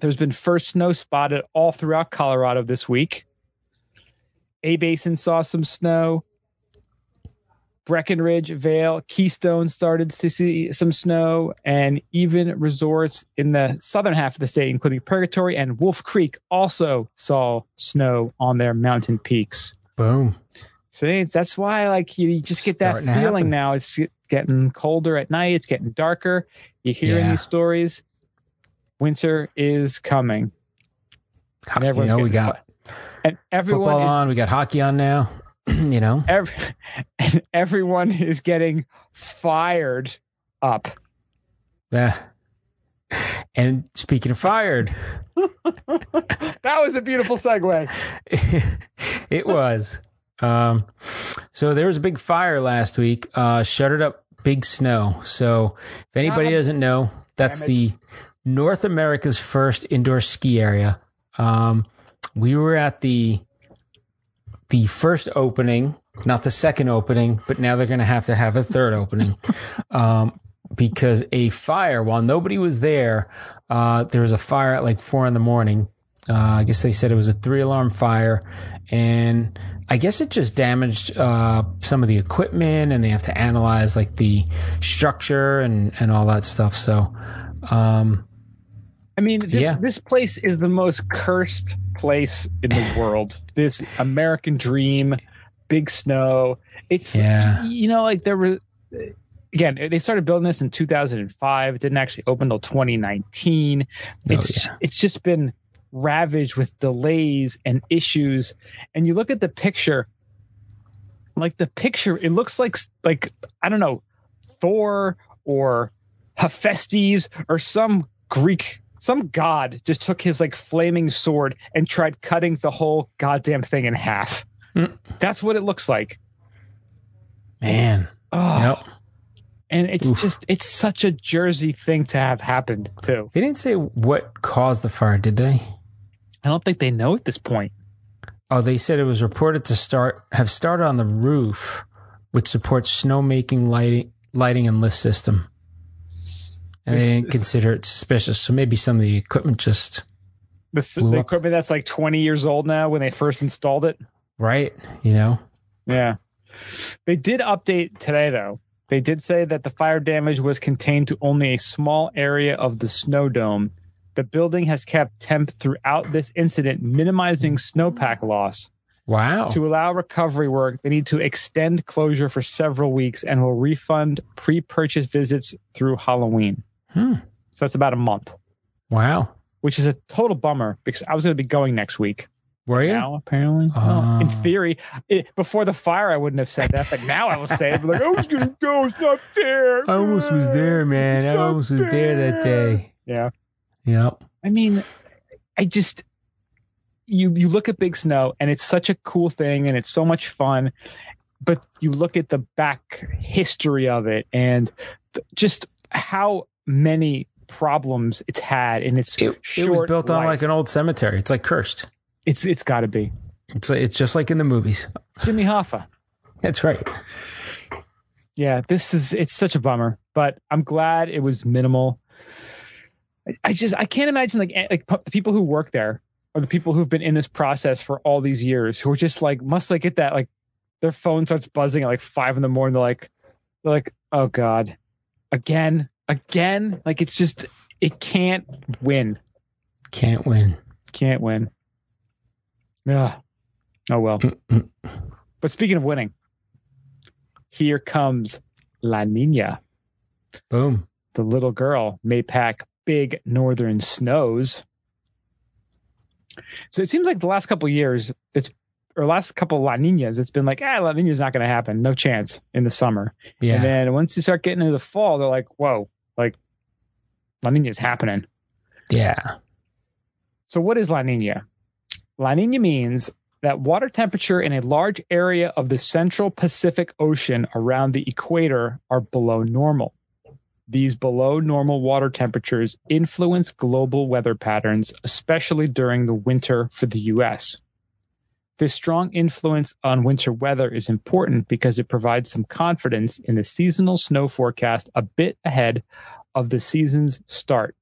there's 0.00 0.16
been 0.16 0.32
first 0.32 0.70
snow 0.70 0.92
spotted 0.92 1.42
all 1.52 1.70
throughout 1.70 2.10
Colorado 2.10 2.64
this 2.64 2.88
week. 2.88 3.26
A 4.64 4.74
Basin 4.74 5.14
saw 5.14 5.42
some 5.42 5.62
snow. 5.62 6.24
Breckenridge, 7.90 8.50
Vail, 8.50 9.00
Keystone 9.08 9.68
started 9.68 10.10
to 10.10 10.30
see 10.30 10.70
some 10.70 10.92
snow, 10.92 11.52
and 11.64 12.00
even 12.12 12.56
resorts 12.60 13.24
in 13.36 13.50
the 13.50 13.76
southern 13.80 14.14
half 14.14 14.36
of 14.36 14.38
the 14.38 14.46
state, 14.46 14.70
including 14.70 15.00
Purgatory 15.00 15.56
and 15.56 15.76
Wolf 15.80 16.00
Creek, 16.04 16.38
also 16.52 17.10
saw 17.16 17.62
snow 17.74 18.32
on 18.38 18.58
their 18.58 18.74
mountain 18.74 19.18
peaks. 19.18 19.74
Boom. 19.96 20.36
See, 20.92 21.24
that's 21.24 21.58
why 21.58 21.88
like 21.88 22.16
you, 22.16 22.40
just 22.40 22.64
get 22.64 22.78
that 22.78 23.02
Starting 23.02 23.12
feeling 23.20 23.50
now. 23.50 23.72
It's 23.72 23.98
getting 24.28 24.70
colder 24.70 25.16
at 25.16 25.28
night. 25.28 25.54
It's 25.56 25.66
getting 25.66 25.90
darker. 25.90 26.46
You're 26.84 26.94
hearing 26.94 27.24
Yeah. 27.24 27.30
these 27.32 27.40
stories. 27.40 28.04
Winter 29.00 29.48
is 29.56 29.98
coming, 29.98 30.52
And 31.74 31.84
You 31.96 32.04
know, 32.04 32.18
we 32.18 32.30
got 32.30 32.60
and 33.24 33.36
everyone 33.50 33.84
football 33.84 34.02
is 34.02 34.10
on. 34.10 34.28
We 34.28 34.36
got 34.36 34.48
hockey 34.48 34.80
on 34.80 34.96
now. 34.96 35.28
you 35.92 36.00
know, 36.00 36.24
every, 36.28 36.54
and 37.18 37.42
everyone 37.54 38.12
is 38.12 38.40
getting 38.40 38.86
fired 39.12 40.16
up. 40.62 40.88
yeah. 41.90 42.16
And 43.56 43.90
speaking 43.94 44.30
of 44.30 44.38
fired, 44.38 44.94
That 46.62 46.80
was 46.82 46.94
a 46.94 47.02
beautiful 47.02 47.36
segue. 47.36 47.90
it 49.30 49.46
was. 49.46 50.00
Um, 50.40 50.86
so 51.52 51.74
there 51.74 51.86
was 51.86 51.96
a 51.96 52.00
big 52.00 52.18
fire 52.18 52.60
last 52.60 52.98
week. 52.98 53.26
Uh, 53.34 53.62
shuttered 53.62 54.02
up 54.02 54.24
big 54.44 54.64
snow. 54.64 55.20
So 55.24 55.76
if 56.10 56.16
anybody 56.16 56.48
Um, 56.48 56.54
doesn't 56.54 56.78
know, 56.78 57.10
that's 57.36 57.60
the 57.60 57.92
North 58.44 58.84
America's 58.84 59.38
first 59.38 59.86
indoor 59.90 60.20
ski 60.20 60.60
area. 60.60 61.00
Um, 61.38 61.86
we 62.34 62.54
were 62.56 62.76
at 62.76 63.00
the 63.00 63.40
the 64.70 64.86
first 64.86 65.28
opening, 65.36 65.94
not 66.24 66.42
the 66.42 66.50
second 66.50 66.88
opening, 66.88 67.40
but 67.46 67.58
now 67.58 67.76
they're 67.76 67.86
going 67.86 67.98
to 68.00 68.04
have 68.04 68.26
to 68.26 68.34
have 68.34 68.56
a 68.56 68.62
third 68.62 68.92
opening 68.94 69.34
um, 69.90 70.38
because 70.74 71.24
a 71.32 71.48
fire. 71.50 72.02
While 72.02 72.22
nobody 72.22 72.58
was 72.58 72.80
there, 72.80 73.30
uh, 73.68 74.04
there 74.04 74.22
was 74.22 74.32
a 74.32 74.38
fire 74.38 74.74
at 74.74 74.82
like 74.84 74.98
four 75.00 75.26
in 75.26 75.34
the 75.34 75.40
morning. 75.40 75.88
Uh, 76.28 76.34
I 76.34 76.64
guess 76.64 76.82
they 76.82 76.92
said 76.92 77.10
it 77.12 77.16
was 77.16 77.28
a 77.28 77.32
three 77.32 77.60
alarm 77.60 77.90
fire, 77.90 78.40
and 78.90 79.58
I 79.88 79.96
guess 79.96 80.20
it 80.20 80.30
just 80.30 80.54
damaged 80.54 81.16
uh, 81.16 81.64
some 81.80 82.02
of 82.02 82.08
the 82.08 82.18
equipment, 82.18 82.92
and 82.92 83.02
they 83.02 83.08
have 83.08 83.22
to 83.24 83.36
analyze 83.36 83.96
like 83.96 84.16
the 84.16 84.44
structure 84.80 85.60
and 85.60 85.92
and 85.98 86.12
all 86.12 86.26
that 86.26 86.44
stuff. 86.44 86.74
So, 86.76 87.12
um, 87.70 88.28
I 89.18 89.22
mean, 89.22 89.40
this, 89.40 89.62
Yeah. 89.62 89.74
this 89.80 89.98
place 89.98 90.38
is 90.38 90.58
the 90.58 90.68
most 90.68 91.08
cursed 91.10 91.76
place 92.00 92.48
in 92.62 92.70
the 92.70 92.94
world. 92.98 93.38
This 93.54 93.82
American 93.98 94.56
dream, 94.56 95.16
big 95.68 95.90
snow. 95.90 96.56
It's 96.88 97.14
Yeah. 97.14 97.62
you 97.64 97.88
know, 97.88 98.02
like 98.02 98.24
there 98.24 98.36
were 98.36 98.58
again. 99.52 99.78
They 99.90 99.98
started 99.98 100.24
building 100.24 100.44
this 100.44 100.60
in 100.62 100.70
2005. 100.70 101.74
It 101.74 101.80
didn't 101.80 101.98
actually 101.98 102.24
open 102.26 102.46
until 102.46 102.58
2019. 102.60 103.86
Oh, 103.90 104.32
It's 104.32 104.64
yeah. 104.66 104.76
it's 104.80 104.98
just 104.98 105.22
been 105.22 105.52
ravaged 105.92 106.56
with 106.56 106.78
delays 106.78 107.58
and 107.66 107.82
issues. 107.90 108.54
And 108.94 109.06
you 109.06 109.12
look 109.14 109.30
at 109.30 109.40
the 109.40 109.48
picture, 109.48 110.06
like 111.36 111.56
the 111.58 111.66
picture, 111.66 112.16
it 112.16 112.30
looks 112.30 112.58
like 112.58 112.76
like 113.04 113.30
I 113.62 113.68
don't 113.68 113.80
know, 113.80 114.02
Thor 114.60 115.16
or 115.44 115.92
Hephaestus 116.36 117.28
or 117.48 117.58
some 117.58 118.06
Greek, 118.30 118.80
some 119.00 119.26
god 119.28 119.80
just 119.84 120.02
took 120.02 120.22
his 120.22 120.38
like 120.40 120.54
flaming 120.54 121.10
sword 121.10 121.56
and 121.74 121.88
tried 121.88 122.20
cutting 122.22 122.54
the 122.56 122.70
whole 122.70 123.10
goddamn 123.18 123.62
thing 123.62 123.86
in 123.86 123.94
half. 123.94 124.44
Mm. 124.76 124.96
That's 125.18 125.42
what 125.42 125.56
it 125.56 125.62
looks 125.62 125.88
like. 125.88 126.20
man, 127.60 128.06
Oh, 128.32 128.58
yep. 128.60 128.84
and 129.70 129.88
it's 129.90 130.06
Oof. 130.06 130.20
just 130.20 130.44
it's 130.46 130.64
such 130.66 131.02
a 131.04 131.10
Jersey 131.12 131.72
thing 131.72 132.04
to 132.06 132.18
have 132.18 132.40
happened 132.40 132.88
too. 133.02 133.30
They 133.32 133.40
didn't 133.40 133.58
say 133.58 133.74
what 133.74 134.40
caused 134.42 134.82
the 134.82 134.88
fire, 134.88 135.18
did 135.18 135.36
they? 135.36 135.60
I 136.44 136.48
don't 136.48 136.64
think 136.64 136.78
they 136.78 136.90
know 136.90 137.14
at 137.14 137.24
this 137.24 137.38
point. 137.38 137.72
Oh, 138.50 138.60
they 138.60 138.78
said 138.78 138.98
it 138.98 139.04
was 139.04 139.22
reported 139.22 139.64
to 139.66 139.76
start 139.76 140.22
have 140.32 140.50
started 140.50 140.84
on 140.86 140.96
the 140.96 141.04
roof, 141.04 141.84
which 142.30 142.48
supports 142.48 143.02
snowmaking 143.04 143.68
lighting, 143.68 144.12
lighting 144.32 144.66
and 144.68 144.80
lift 144.80 144.96
system. 144.96 145.48
And 146.86 147.00
they 147.00 147.20
didn't 147.20 147.30
consider 147.30 147.72
it 147.72 147.84
suspicious, 147.84 148.38
so 148.40 148.52
maybe 148.52 148.76
some 148.76 148.96
of 148.96 149.02
the 149.02 149.16
equipment 149.16 149.58
just 149.58 150.02
the 150.72 151.04
up. 151.04 151.14
equipment 151.14 151.52
that's 151.52 151.70
like 151.70 151.84
20 151.84 152.20
years 152.20 152.46
old 152.46 152.66
now 152.66 152.88
when 152.88 153.00
they 153.00 153.10
first 153.10 153.42
installed 153.42 153.84
it. 153.84 153.98
right, 154.38 154.72
you 155.02 155.12
know. 155.12 155.38
Yeah. 155.86 156.16
They 157.06 157.16
did 157.16 157.40
update 157.40 157.98
today, 157.98 158.30
though. 158.30 158.60
They 158.88 159.00
did 159.00 159.22
say 159.22 159.44
that 159.44 159.62
the 159.62 159.70
fire 159.70 160.00
damage 160.00 160.40
was 160.40 160.58
contained 160.58 161.08
to 161.08 161.18
only 161.20 161.54
a 161.54 161.58
small 161.58 162.10
area 162.14 162.56
of 162.56 162.80
the 162.80 162.88
snow 162.88 163.28
dome. 163.28 163.70
The 164.16 164.24
building 164.24 164.64
has 164.64 164.84
kept 164.84 165.20
temp 165.20 165.50
throughout 165.52 166.10
this 166.12 166.32
incident, 166.34 166.82
minimizing 166.82 167.56
snowpack 167.56 168.22
loss. 168.22 168.70
Wow. 169.06 169.48
To 169.48 169.66
allow 169.66 169.92
recovery 169.92 170.48
work, 170.48 170.82
they 170.82 170.88
need 170.88 171.06
to 171.06 171.18
extend 171.18 171.86
closure 171.86 172.28
for 172.28 172.42
several 172.42 172.92
weeks 172.92 173.24
and 173.24 173.42
will 173.42 173.54
refund 173.54 174.20
pre 174.36 174.60
purchase 174.60 175.06
visits 175.06 175.54
through 175.74 175.96
Halloween. 175.96 176.62
Hmm. 176.92 177.14
So 177.54 177.64
that's 177.64 177.74
about 177.74 177.92
a 177.92 177.96
month, 177.96 178.32
Wow. 178.90 179.34
which 179.60 179.78
is 179.78 179.86
a 179.86 179.94
total 180.08 180.34
bummer 180.36 180.78
because 180.84 181.02
I 181.06 181.14
was 181.14 181.24
going 181.24 181.36
to 181.36 181.42
be 181.42 181.46
going 181.46 181.74
next 181.74 181.98
week. 181.98 182.28
Were 182.66 182.82
you? 182.84 182.92
Now, 182.92 183.14
apparently. 183.14 183.68
Well, 183.74 184.20
in 184.20 184.28
Oh. 184.28 184.30
theory, 184.42 184.78
it, 185.08 185.26
before 185.34 185.64
the 185.64 185.72
fire, 185.72 186.10
I 186.12 186.16
wouldn't 186.16 186.38
have 186.38 186.48
said 186.48 186.70
that, 186.70 186.88
but 186.90 187.02
now 187.04 187.28
I 187.28 187.36
will 187.36 187.48
say 187.48 187.72
it. 187.72 187.82
Like, 187.84 188.00
I 188.00 188.08
was 188.08 188.26
going 188.28 188.48
to 188.48 188.56
go. 188.60 188.84
It's 188.86 189.00
not 189.00 189.18
fair. 189.34 189.90
I 189.90 189.94
almost 189.94 190.30
was 190.30 190.48
there, 190.50 190.84
man. 190.86 191.24
I 191.24 191.36
almost 191.36 191.72
was 191.72 191.80
there 191.80 192.16
that 192.30 192.42
day. 192.44 192.92
Yeah. 193.06 193.30
Yep. 193.86 194.22
I 194.44 194.50
mean, 194.50 194.84
I 195.58 195.64
just 195.64 196.04
you 197.06 197.32
you 197.34 197.48
look 197.48 197.68
at 197.68 197.76
Big 197.78 197.96
Snow 197.96 198.34
and 198.38 198.50
it's 198.50 198.62
such 198.62 198.88
a 198.88 198.94
cool 198.94 199.30
thing 199.30 199.66
and 199.66 199.76
it's 199.76 199.90
so 199.90 200.04
much 200.04 200.28
fun, 200.28 200.70
but 201.40 201.66
you 201.80 201.90
look 201.90 202.16
at 202.16 202.28
the 202.28 202.38
back 202.56 203.04
history 203.18 203.88
of 203.88 204.06
it 204.06 204.26
and 204.32 204.70
th- 205.14 205.26
just 205.34 205.66
how 205.90 206.46
many 206.66 207.26
problems 207.46 208.22
it's 208.28 208.40
had 208.40 208.82
in 208.82 208.96
its 208.96 209.16
It, 209.16 209.38
it 209.56 209.68
was 209.68 209.82
built 209.86 210.08
on 210.10 210.24
like 210.24 210.42
an 210.42 210.50
old 210.50 210.68
cemetery. 210.68 211.18
It's 211.18 211.30
like 211.30 211.42
cursed. 211.42 211.86
it's 212.26 212.44
it's 212.46 212.62
got 212.62 212.80
to 212.80 212.88
be 212.88 213.12
It's 213.48 213.70
it's 213.70 213.96
just 213.96 214.14
like 214.14 214.30
in 214.30 214.38
the 214.38 214.44
movies. 214.44 214.86
Jimmy 215.24 215.44
Hoffa. 215.44 215.86
That's 216.42 216.62
right. 216.64 216.86
yeah 218.36 218.62
this 218.68 218.94
is 218.94 219.12
it's 219.12 219.34
such 219.34 219.54
a 219.54 219.60
bummer 219.60 219.98
but 220.14 220.38
i'm 220.50 220.62
glad 220.62 221.08
it 221.08 221.20
was 221.20 221.44
minimal 221.44 221.98
I- 223.28 223.34
i 223.44 223.52
just 223.52 223.74
i 223.76 223.84
can't 223.84 224.08
imagine 224.08 224.38
like 224.38 224.52
like 224.70 224.86
the 225.04 225.10
people 225.10 225.32
who 225.32 225.42
work 225.42 225.72
there 225.72 226.00
or 226.34 226.40
the 226.40 226.46
people 226.46 226.72
who've 226.72 226.88
been 226.88 227.02
in 227.02 227.14
this 227.14 227.26
process 227.26 227.82
for 227.82 228.00
all 228.00 228.20
these 228.20 228.42
years 228.44 228.78
who 228.78 228.90
are 228.90 228.96
just 228.96 229.20
like 229.20 229.42
must 229.42 229.70
like 229.70 229.82
get 229.82 229.96
that 229.96 230.12
like 230.14 230.28
their 230.80 230.92
phone 230.92 231.26
starts 231.26 231.48
buzzing 231.48 231.82
at 231.82 231.86
like 231.88 232.00
five 232.00 232.36
in 232.36 232.42
the 232.42 232.48
morning 232.48 232.72
they're 232.74 232.80
like 232.82 233.10
they're 233.64 233.72
like 233.72 233.92
oh 234.12 234.28
god 234.28 234.76
again 235.32 235.88
again 236.10 236.80
like 236.84 237.00
it's 237.00 237.16
just 237.16 237.46
it 237.80 238.00
can't 238.00 238.44
win 238.82 239.18
Can't 239.90 240.26
win. 240.26 240.56
can't 240.92 241.20
win 241.20 241.50
yeah 242.84 243.16
oh 243.90 243.98
well 244.00 244.20
but 245.40 245.50
speaking 245.50 245.76
of 245.76 245.82
winning 245.84 246.12
here 247.50 247.78
comes 247.78 248.40
la 248.82 249.04
nina 249.04 249.60
Boom. 250.48 250.86
the 251.14 251.22
little 251.22 251.52
girl 251.52 251.98
may 252.04 252.22
pack 252.22 252.66
big 252.84 253.20
northern 253.24 253.78
snows. 253.80 254.64
So 256.70 256.82
it 256.82 256.88
seems 256.88 257.06
like 257.06 257.18
the 257.20 257.26
last 257.26 257.46
couple 257.46 257.66
of 257.68 257.72
years, 257.72 258.12
it's 258.34 258.50
or 258.96 259.04
last 259.06 259.32
couple 259.36 259.60
La 259.62 259.76
Ninas, 259.76 260.18
it's 260.18 260.30
been 260.30 260.44
like, 260.44 260.62
ah, 260.62 260.78
La 260.80 260.92
Nina's 260.92 261.20
not 261.20 261.32
going 261.32 261.42
to 261.42 261.46
happen. 261.46 261.82
No 261.82 261.94
chance 261.94 262.40
in 262.54 262.64
the 262.64 262.70
summer. 262.70 263.14
Yeah. 263.40 263.54
And 263.56 263.64
then 263.64 263.92
once 263.92 264.16
you 264.16 264.22
start 264.22 264.42
getting 264.42 264.60
into 264.60 264.72
the 264.72 264.78
fall, 264.78 265.18
they're 265.18 265.28
like, 265.28 265.46
whoa, 265.58 265.88
like 267.42 267.52
Nina 267.52 267.68
is 267.68 267.78
happening. 267.78 268.26
yeah. 268.90 269.18
So, 270.48 270.60
what 270.60 270.78
is 270.78 270.90
La 270.90 271.02
Nina? 271.02 271.46
La 272.18 272.34
Nina 272.34 272.58
means 272.58 273.10
that 273.42 273.60
water 273.60 273.88
temperature 273.88 274.40
in 274.40 274.52
a 274.52 274.60
large 274.60 275.00
area 275.10 275.48
of 275.56 275.68
the 275.68 275.78
central 275.78 276.30
Pacific 276.30 276.92
Ocean 276.98 277.46
around 277.54 277.92
the 277.92 278.04
equator 278.06 278.80
are 278.90 279.00
below 279.00 279.42
normal. 279.42 279.94
These 280.68 280.94
below 280.94 281.40
normal 281.40 281.80
water 281.80 282.10
temperatures 282.10 282.76
influence 282.88 283.50
global 283.50 284.08
weather 284.08 284.34
patterns, 284.34 284.92
especially 285.02 285.66
during 285.66 286.06
the 286.06 286.14
winter 286.14 286.68
for 286.70 286.86
the 286.86 287.00
US. 287.00 287.56
This 288.58 288.74
strong 288.74 289.10
influence 289.14 289.74
on 289.82 290.04
winter 290.04 290.32
weather 290.32 290.68
is 290.68 290.90
important 290.90 291.48
because 291.48 291.78
it 291.78 291.88
provides 291.88 292.30
some 292.30 292.44
confidence 292.44 293.18
in 293.18 293.36
the 293.36 293.42
seasonal 293.42 293.96
snow 293.96 294.28
forecast 294.28 294.90
a 294.94 295.00
bit 295.00 295.38
ahead 295.46 295.82
of 296.34 296.50
the 296.50 296.60
season's 296.60 297.20
start. 297.26 297.74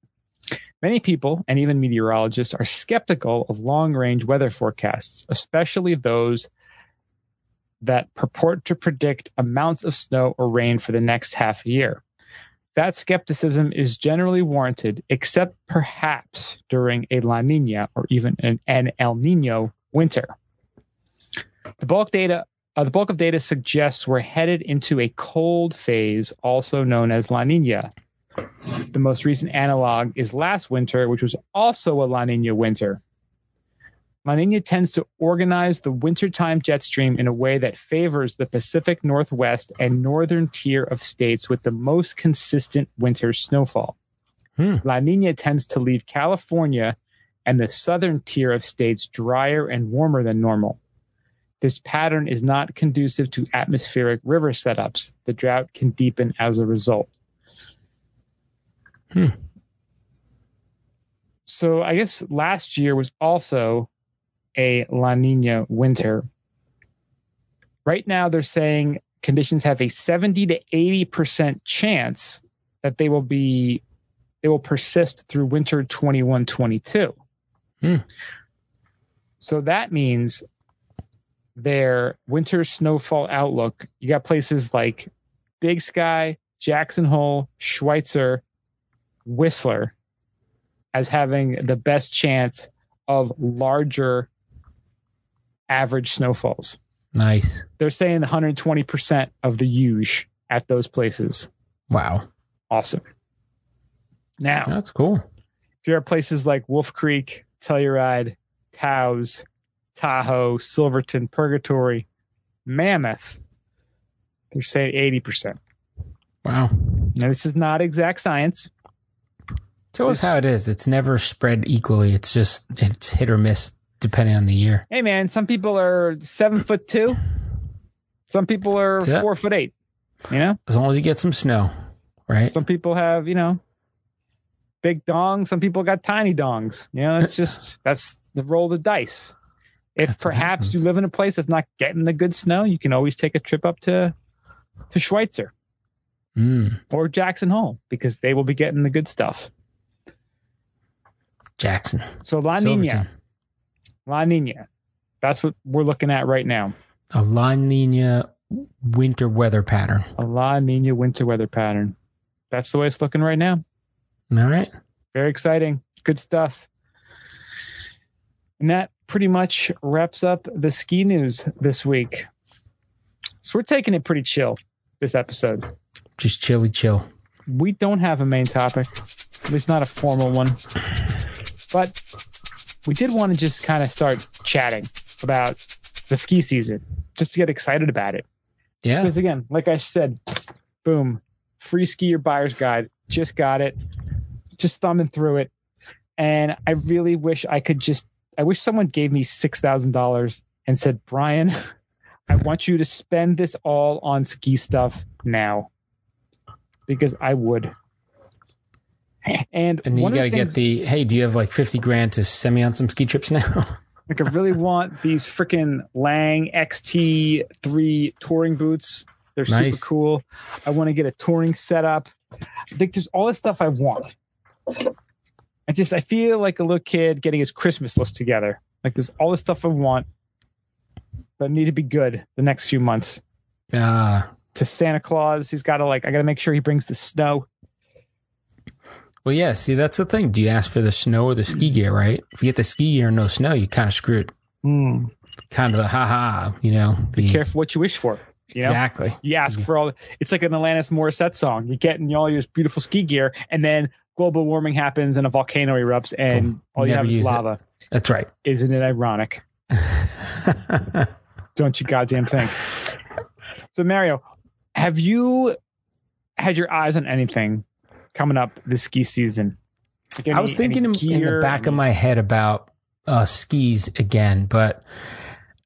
Many 0.80 1.00
people 1.00 1.44
and 1.48 1.58
even 1.58 1.80
meteorologists 1.80 2.54
are 2.54 2.64
skeptical 2.64 3.46
of 3.48 3.60
long 3.60 3.94
range 3.94 4.24
weather 4.24 4.50
forecasts, 4.50 5.26
especially 5.28 5.94
those 5.94 6.48
that 7.82 8.12
purport 8.14 8.64
to 8.66 8.74
predict 8.74 9.30
amounts 9.38 9.84
of 9.84 9.94
snow 9.94 10.34
or 10.38 10.48
rain 10.48 10.78
for 10.78 10.92
the 10.92 11.00
next 11.00 11.34
half 11.34 11.66
year. 11.66 12.02
That 12.76 12.94
skepticism 12.94 13.72
is 13.72 13.98
generally 13.98 14.42
warranted, 14.42 15.02
except 15.08 15.56
perhaps 15.68 16.58
during 16.68 17.06
a 17.10 17.20
La 17.20 17.40
Nina 17.40 17.88
or 17.96 18.06
even 18.08 18.36
an, 18.38 18.60
an 18.68 18.92
El 19.00 19.16
Nino 19.16 19.72
winter. 19.92 20.26
The 21.78 21.86
bulk 21.86 22.12
data, 22.12 22.44
uh, 22.76 22.84
the 22.84 22.90
bulk 22.90 23.10
of 23.10 23.16
data 23.16 23.40
suggests 23.40 24.06
we're 24.06 24.20
headed 24.20 24.62
into 24.62 25.00
a 25.00 25.12
cold 25.16 25.74
phase, 25.74 26.32
also 26.44 26.84
known 26.84 27.10
as 27.10 27.32
La 27.32 27.42
Nina. 27.42 27.92
The 28.90 28.98
most 28.98 29.24
recent 29.24 29.54
analog 29.54 30.12
is 30.14 30.34
last 30.34 30.70
winter, 30.70 31.08
which 31.08 31.22
was 31.22 31.36
also 31.54 32.02
a 32.02 32.06
La 32.06 32.24
Nina 32.24 32.54
winter. 32.54 33.02
La 34.24 34.34
Nina 34.34 34.60
tends 34.60 34.92
to 34.92 35.06
organize 35.18 35.80
the 35.80 35.90
wintertime 35.90 36.60
jet 36.60 36.82
stream 36.82 37.18
in 37.18 37.26
a 37.26 37.32
way 37.32 37.56
that 37.58 37.78
favors 37.78 38.34
the 38.34 38.46
Pacific 38.46 39.02
Northwest 39.02 39.72
and 39.78 40.02
northern 40.02 40.48
tier 40.48 40.82
of 40.84 41.00
states 41.00 41.48
with 41.48 41.62
the 41.62 41.70
most 41.70 42.16
consistent 42.16 42.88
winter 42.98 43.32
snowfall. 43.32 43.96
Hmm. 44.56 44.76
La 44.84 45.00
Nina 45.00 45.32
tends 45.32 45.64
to 45.66 45.80
leave 45.80 46.04
California 46.06 46.96
and 47.46 47.58
the 47.58 47.68
southern 47.68 48.20
tier 48.20 48.52
of 48.52 48.62
states 48.62 49.06
drier 49.06 49.66
and 49.66 49.90
warmer 49.90 50.22
than 50.22 50.40
normal. 50.40 50.78
This 51.60 51.80
pattern 51.82 52.28
is 52.28 52.42
not 52.42 52.74
conducive 52.74 53.30
to 53.30 53.46
atmospheric 53.54 54.20
river 54.24 54.52
setups. 54.52 55.12
The 55.24 55.32
drought 55.32 55.72
can 55.72 55.90
deepen 55.90 56.34
as 56.38 56.58
a 56.58 56.66
result. 56.66 57.08
Hmm. 59.12 59.26
So 61.44 61.82
I 61.82 61.96
guess 61.96 62.22
last 62.28 62.76
year 62.76 62.94
was 62.94 63.10
also 63.20 63.88
a 64.56 64.86
La 64.90 65.14
Nina 65.14 65.66
winter. 65.68 66.24
Right 67.84 68.06
now, 68.06 68.28
they're 68.28 68.42
saying 68.42 69.00
conditions 69.22 69.64
have 69.64 69.80
a 69.80 69.88
70 69.88 70.46
to 70.46 70.60
80% 70.72 71.60
chance 71.64 72.42
that 72.82 72.98
they 72.98 73.08
will 73.08 73.22
be 73.22 73.82
they 74.42 74.48
will 74.48 74.58
persist 74.58 75.24
through 75.28 75.46
winter 75.46 75.82
21 75.82 76.46
22. 76.46 77.14
Hmm. 77.80 77.96
So 79.38 79.60
that 79.62 79.90
means 79.90 80.42
their 81.56 82.16
winter 82.28 82.62
snowfall 82.64 83.26
outlook, 83.30 83.86
you 83.98 84.08
got 84.08 84.24
places 84.24 84.72
like 84.72 85.08
Big 85.60 85.80
Sky, 85.80 86.36
Jackson 86.60 87.04
Hole, 87.04 87.48
Schweitzer, 87.58 88.42
Whistler 89.28 89.94
as 90.94 91.08
having 91.08 91.66
the 91.66 91.76
best 91.76 92.12
chance 92.12 92.68
of 93.06 93.32
larger 93.38 94.28
average 95.68 96.12
snowfalls. 96.12 96.78
Nice. 97.12 97.64
They're 97.78 97.90
saying 97.90 98.22
120% 98.22 99.30
of 99.42 99.58
the 99.58 99.66
huge 99.66 100.28
at 100.50 100.66
those 100.68 100.86
places. 100.86 101.48
Wow. 101.90 102.20
Awesome. 102.70 103.02
Now, 104.38 104.62
That's 104.66 104.90
cool. 104.90 105.16
if 105.16 105.86
you're 105.86 105.96
at 105.98 106.06
places 106.06 106.46
like 106.46 106.68
Wolf 106.68 106.92
Creek, 106.92 107.44
Telluride, 107.60 108.36
Taos, 108.72 109.44
Tahoe, 109.96 110.58
Silverton, 110.58 111.26
Purgatory, 111.28 112.06
Mammoth, 112.64 113.42
they're 114.52 114.62
saying 114.62 114.94
80%. 114.94 115.58
Wow. 116.44 116.70
Now, 117.16 117.28
this 117.28 117.44
is 117.44 117.56
not 117.56 117.82
exact 117.82 118.20
science. 118.20 118.70
It's 119.98 120.00
always 120.00 120.20
how 120.20 120.36
it 120.36 120.44
is. 120.44 120.68
It's 120.68 120.86
never 120.86 121.18
spread 121.18 121.64
equally. 121.66 122.12
It's 122.14 122.32
just 122.32 122.64
it's 122.78 123.12
hit 123.12 123.28
or 123.30 123.36
miss 123.38 123.72
depending 124.00 124.36
on 124.36 124.46
the 124.46 124.54
year. 124.54 124.84
Hey, 124.90 125.02
man, 125.02 125.26
some 125.28 125.46
people 125.46 125.76
are 125.78 126.16
seven 126.20 126.60
foot 126.60 126.86
two, 126.86 127.16
some 128.28 128.46
people 128.46 128.78
are 128.78 129.00
Yeah. 129.06 129.20
four 129.20 129.34
foot 129.34 129.52
eight. 129.52 129.74
You 130.30 130.38
know, 130.38 130.58
As 130.68 130.76
long 130.76 130.90
as 130.90 130.96
you 130.96 131.02
get 131.02 131.18
some 131.18 131.32
snow, 131.32 131.70
right? 132.28 132.52
some 132.52 132.64
people 132.64 132.94
have, 132.94 133.26
you 133.28 133.34
know, 133.34 133.58
big 134.82 135.04
dongs, 135.04 135.48
some 135.48 135.60
people 135.60 135.82
got 135.82 136.02
tiny 136.02 136.34
dongs. 136.34 136.88
You 136.92 137.02
know, 137.02 137.18
it's 137.18 137.34
just 137.36 137.78
that's 137.82 138.14
the 138.34 138.42
roll 138.44 138.66
of 138.66 138.70
the 138.72 138.78
dice. 138.78 139.36
If 139.96 140.10
That's 140.10 140.22
perhaps 140.22 140.72
you 140.72 140.78
live 140.78 140.96
in 140.96 141.04
a 141.04 141.08
place 141.08 141.34
that's 141.36 141.48
not 141.48 141.64
getting 141.78 142.04
the 142.04 142.12
good 142.12 142.32
snow, 142.34 142.62
you 142.62 142.78
can 142.78 142.92
always 142.92 143.16
take 143.16 143.34
a 143.34 143.40
trip 143.40 143.64
up 143.66 143.80
to 143.80 144.14
to 144.90 144.98
Schweitzer 145.00 145.52
Mm, 146.36 146.80
or 146.92 147.08
Jackson 147.08 147.50
Hole 147.50 147.80
because 147.88 148.20
they 148.20 148.32
will 148.32 148.44
be 148.44 148.54
getting 148.54 148.84
the 148.84 148.90
good 148.90 149.08
stuff. 149.08 149.50
Jackson. 151.58 152.02
So 152.22 152.38
La 152.38 152.58
Nina, 152.60 153.08
La 154.06 154.24
Nina, 154.24 154.68
that's 155.20 155.42
what 155.42 155.54
we're 155.64 155.82
looking 155.82 156.10
at 156.10 156.26
right 156.26 156.46
now. 156.46 156.72
A 157.14 157.22
La 157.22 157.54
Nina 157.54 158.30
winter 158.82 159.28
weather 159.28 159.62
pattern. 159.62 160.04
A 160.18 160.24
La 160.24 160.58
Nina 160.60 160.94
winter 160.94 161.26
weather 161.26 161.46
pattern. 161.46 161.96
That's 162.50 162.72
the 162.72 162.78
way 162.78 162.86
it's 162.86 163.00
looking 163.00 163.20
right 163.20 163.38
now. 163.38 163.62
All 164.36 164.46
right. 164.46 164.70
Very 165.14 165.30
exciting. 165.30 165.82
Good 166.04 166.18
stuff. 166.18 166.68
And 168.60 168.70
that 168.70 168.90
pretty 169.06 169.28
much 169.28 169.70
wraps 169.82 170.22
up 170.22 170.48
the 170.54 170.70
ski 170.70 171.04
news 171.04 171.46
this 171.60 171.84
week. 171.84 172.26
So 173.42 173.58
we're 173.58 173.62
taking 173.62 173.94
it 173.94 174.04
pretty 174.04 174.22
chill 174.22 174.56
this 175.00 175.14
episode. 175.14 175.64
Just 176.18 176.42
chilly 176.42 176.68
chill. 176.68 177.06
We 177.46 177.72
don't 177.72 178.00
have 178.00 178.20
a 178.20 178.26
main 178.26 178.44
topic, 178.44 178.86
at 179.44 179.50
least 179.50 179.68
not 179.68 179.80
a 179.80 179.86
formal 179.86 180.30
one. 180.30 180.48
But 181.72 182.02
we 182.86 182.94
did 182.94 183.12
want 183.12 183.32
to 183.32 183.38
just 183.38 183.62
kind 183.62 183.82
of 183.82 183.90
start 183.90 184.26
chatting 184.44 184.84
about 185.22 185.56
the 186.08 186.16
ski 186.16 186.40
season, 186.40 186.84
just 187.14 187.34
to 187.34 187.38
get 187.38 187.50
excited 187.50 187.88
about 187.88 188.14
it. 188.14 188.24
Yeah. 188.82 189.02
Because 189.02 189.16
again, 189.16 189.44
like 189.50 189.68
I 189.68 189.76
said, 189.76 190.18
boom, 190.84 191.20
free 191.58 191.84
skier 191.84 192.22
buyer's 192.22 192.54
guide. 192.54 192.88
Just 193.08 193.36
got 193.36 193.60
it. 193.60 193.76
Just 194.56 194.80
thumbing 194.80 195.08
through 195.08 195.38
it. 195.38 195.50
And 196.16 196.56
I 196.66 196.72
really 196.72 197.16
wish 197.16 197.46
I 197.48 197.60
could 197.60 197.78
just 197.78 198.06
I 198.36 198.44
wish 198.44 198.60
someone 198.60 198.86
gave 198.86 199.12
me 199.12 199.24
six 199.24 199.60
thousand 199.60 199.92
dollars 199.92 200.44
and 200.66 200.78
said, 200.78 201.04
Brian, 201.06 201.52
I 202.28 202.36
want 202.36 202.68
you 202.68 202.78
to 202.78 202.84
spend 202.84 203.36
this 203.36 203.56
all 203.64 203.98
on 204.02 204.24
ski 204.24 204.56
stuff 204.56 205.04
now. 205.24 205.70
Because 206.86 207.14
I 207.20 207.34
would. 207.34 207.72
And, 209.52 209.80
And 209.84 209.98
you 209.98 210.08
got 210.10 210.22
to 210.22 210.30
get 210.30 210.52
the 210.52 210.84
hey, 210.84 211.04
do 211.04 211.16
you 211.16 211.22
have 211.22 211.34
like 211.34 211.50
50 211.50 211.78
grand 211.78 212.12
to 212.14 212.24
send 212.24 212.54
me 212.54 212.62
on 212.62 212.74
some 212.74 212.88
ski 212.88 213.06
trips 213.06 213.30
now? 213.30 213.66
Like 214.10 214.22
I 214.22 214.24
really 214.30 214.52
want 214.52 215.02
these 215.02 215.24
freaking 215.24 215.80
Lange 215.92 216.50
XT3 216.54 218.14
touring 218.20 218.56
boots. 218.56 219.04
They're 219.34 219.44
Nice. 219.46 219.74
super 219.74 219.84
cool. 219.86 220.22
I 220.64 220.70
want 220.70 220.88
to 220.88 220.94
get 220.94 221.04
a 221.04 221.10
touring 221.10 221.52
setup. 221.52 222.08
I 222.32 222.74
think 222.76 222.94
there's 222.94 223.06
all 223.08 223.26
this 223.26 223.36
stuff 223.36 223.60
I 223.60 223.68
want. 223.68 224.16
I 224.66 225.72
just 225.72 225.92
I 225.92 226.00
feel 226.00 226.38
like 226.38 226.58
a 226.58 226.64
little 226.64 226.78
kid 226.82 227.20
getting 227.20 227.38
his 227.40 227.50
Christmas 227.52 227.98
list 227.98 228.16
together. 228.16 228.62
Like 228.82 228.94
there's 228.94 229.10
all 229.20 229.30
this 229.30 229.40
stuff 229.40 229.62
I 229.66 229.68
want, 229.68 230.06
but 231.38 231.44
I 231.44 231.48
need 231.48 231.66
to 231.66 231.72
be 231.72 231.82
good 231.82 232.24
the 232.36 232.42
next 232.42 232.68
few 232.70 232.80
months. 232.80 233.20
Ah, 233.74 234.30
To 234.54 234.64
Santa 234.64 235.00
Claus, 235.00 235.50
he's 235.50 235.62
got 235.62 235.76
to 235.76 235.84
like 235.84 236.06
I 236.06 236.10
got 236.12 236.18
to 236.18 236.24
make 236.24 236.40
sure 236.40 236.54
he 236.54 236.60
brings 236.60 236.86
the 236.86 236.94
snow. 236.94 237.46
Well, 239.24 239.34
yeah. 239.34 239.52
See, 239.52 239.74
that's 239.74 239.96
the 239.96 240.04
thing. 240.04 240.30
Do 240.30 240.40
you 240.40 240.48
ask 240.48 240.70
for 240.70 240.80
the 240.80 240.92
snow 240.92 241.26
or 241.26 241.34
the 241.34 241.44
ski 241.44 241.70
gear, 241.70 241.92
right? 241.94 242.22
If 242.32 242.42
you 242.42 242.48
get 242.48 242.56
the 242.56 242.64
ski 242.64 242.92
gear 242.92 243.08
and 243.08 243.16
no 243.16 243.28
snow, 243.28 243.52
you 243.54 243.68
kind 243.68 243.88
of 243.88 243.94
screwed. 243.94 244.32
Hmm. 244.62 245.06
Kind 245.50 245.74
of 245.74 245.80
a 245.80 245.86
ha 245.86 246.06
ha, 246.06 246.56
you 246.62 246.70
know. 246.70 246.96
The, 247.14 247.30
Careful 247.30 247.58
what 247.58 247.74
you 247.74 247.80
wish 247.80 247.96
for. 247.96 248.18
You 248.48 248.62
know? 248.62 248.68
exactly. 248.68 249.14
You 249.22 249.36
ask 249.36 249.60
for 249.60 249.76
all. 249.76 249.92
It's 250.20 250.32
like 250.32 250.42
an 250.42 250.52
Alanis 250.52 250.90
Morissette 250.90 251.34
song. 251.34 251.66
You're 251.66 251.76
getting 251.76 252.14
all 252.14 252.30
your 252.30 252.42
beautiful 252.54 252.80
ski 252.82 253.02
gear, 253.02 253.34
and 253.50 253.64
then 253.64 253.90
global 254.16 254.46
warming 254.46 254.74
happens, 254.74 255.16
and 255.16 255.26
a 255.26 255.30
volcano 255.30 255.74
erupts, 255.74 256.14
and 256.18 256.42
Boom. 256.42 256.62
all 256.74 256.86
you 256.86 256.94
have 256.94 257.06
is 257.06 257.16
use 257.16 257.26
it. 257.26 257.28
lava. 257.28 257.58
That's 257.92 258.10
right. 258.10 258.28
Isn't 258.44 258.72
it 258.72 258.82
ironic? 258.82 259.42
Don't 261.54 261.80
you 261.80 261.86
goddamn 261.86 262.26
think. 262.26 262.50
So 263.76 263.84
Mario, 263.84 264.22
have 264.74 264.98
you 264.98 265.56
had 266.36 266.56
your 266.56 266.72
eyes 266.72 266.96
on 266.96 267.06
anything 267.06 267.64
coming 268.18 268.36
up 268.36 268.50
this 268.66 268.82
ski 268.82 269.04
season? 269.04 269.56
Like 270.18 270.36
I 270.36 270.40
was 270.40 270.54
thinking 270.54 270.84
any 270.84 271.14
in, 271.14 271.22
in 271.22 271.34
the 271.36 271.40
back 271.40 271.66
of 271.66 271.74
my 271.74 271.90
head 271.90 272.18
about 272.18 272.70
uh, 273.06 273.24
skis 273.24 273.88
again, 273.98 274.46
but 274.46 274.82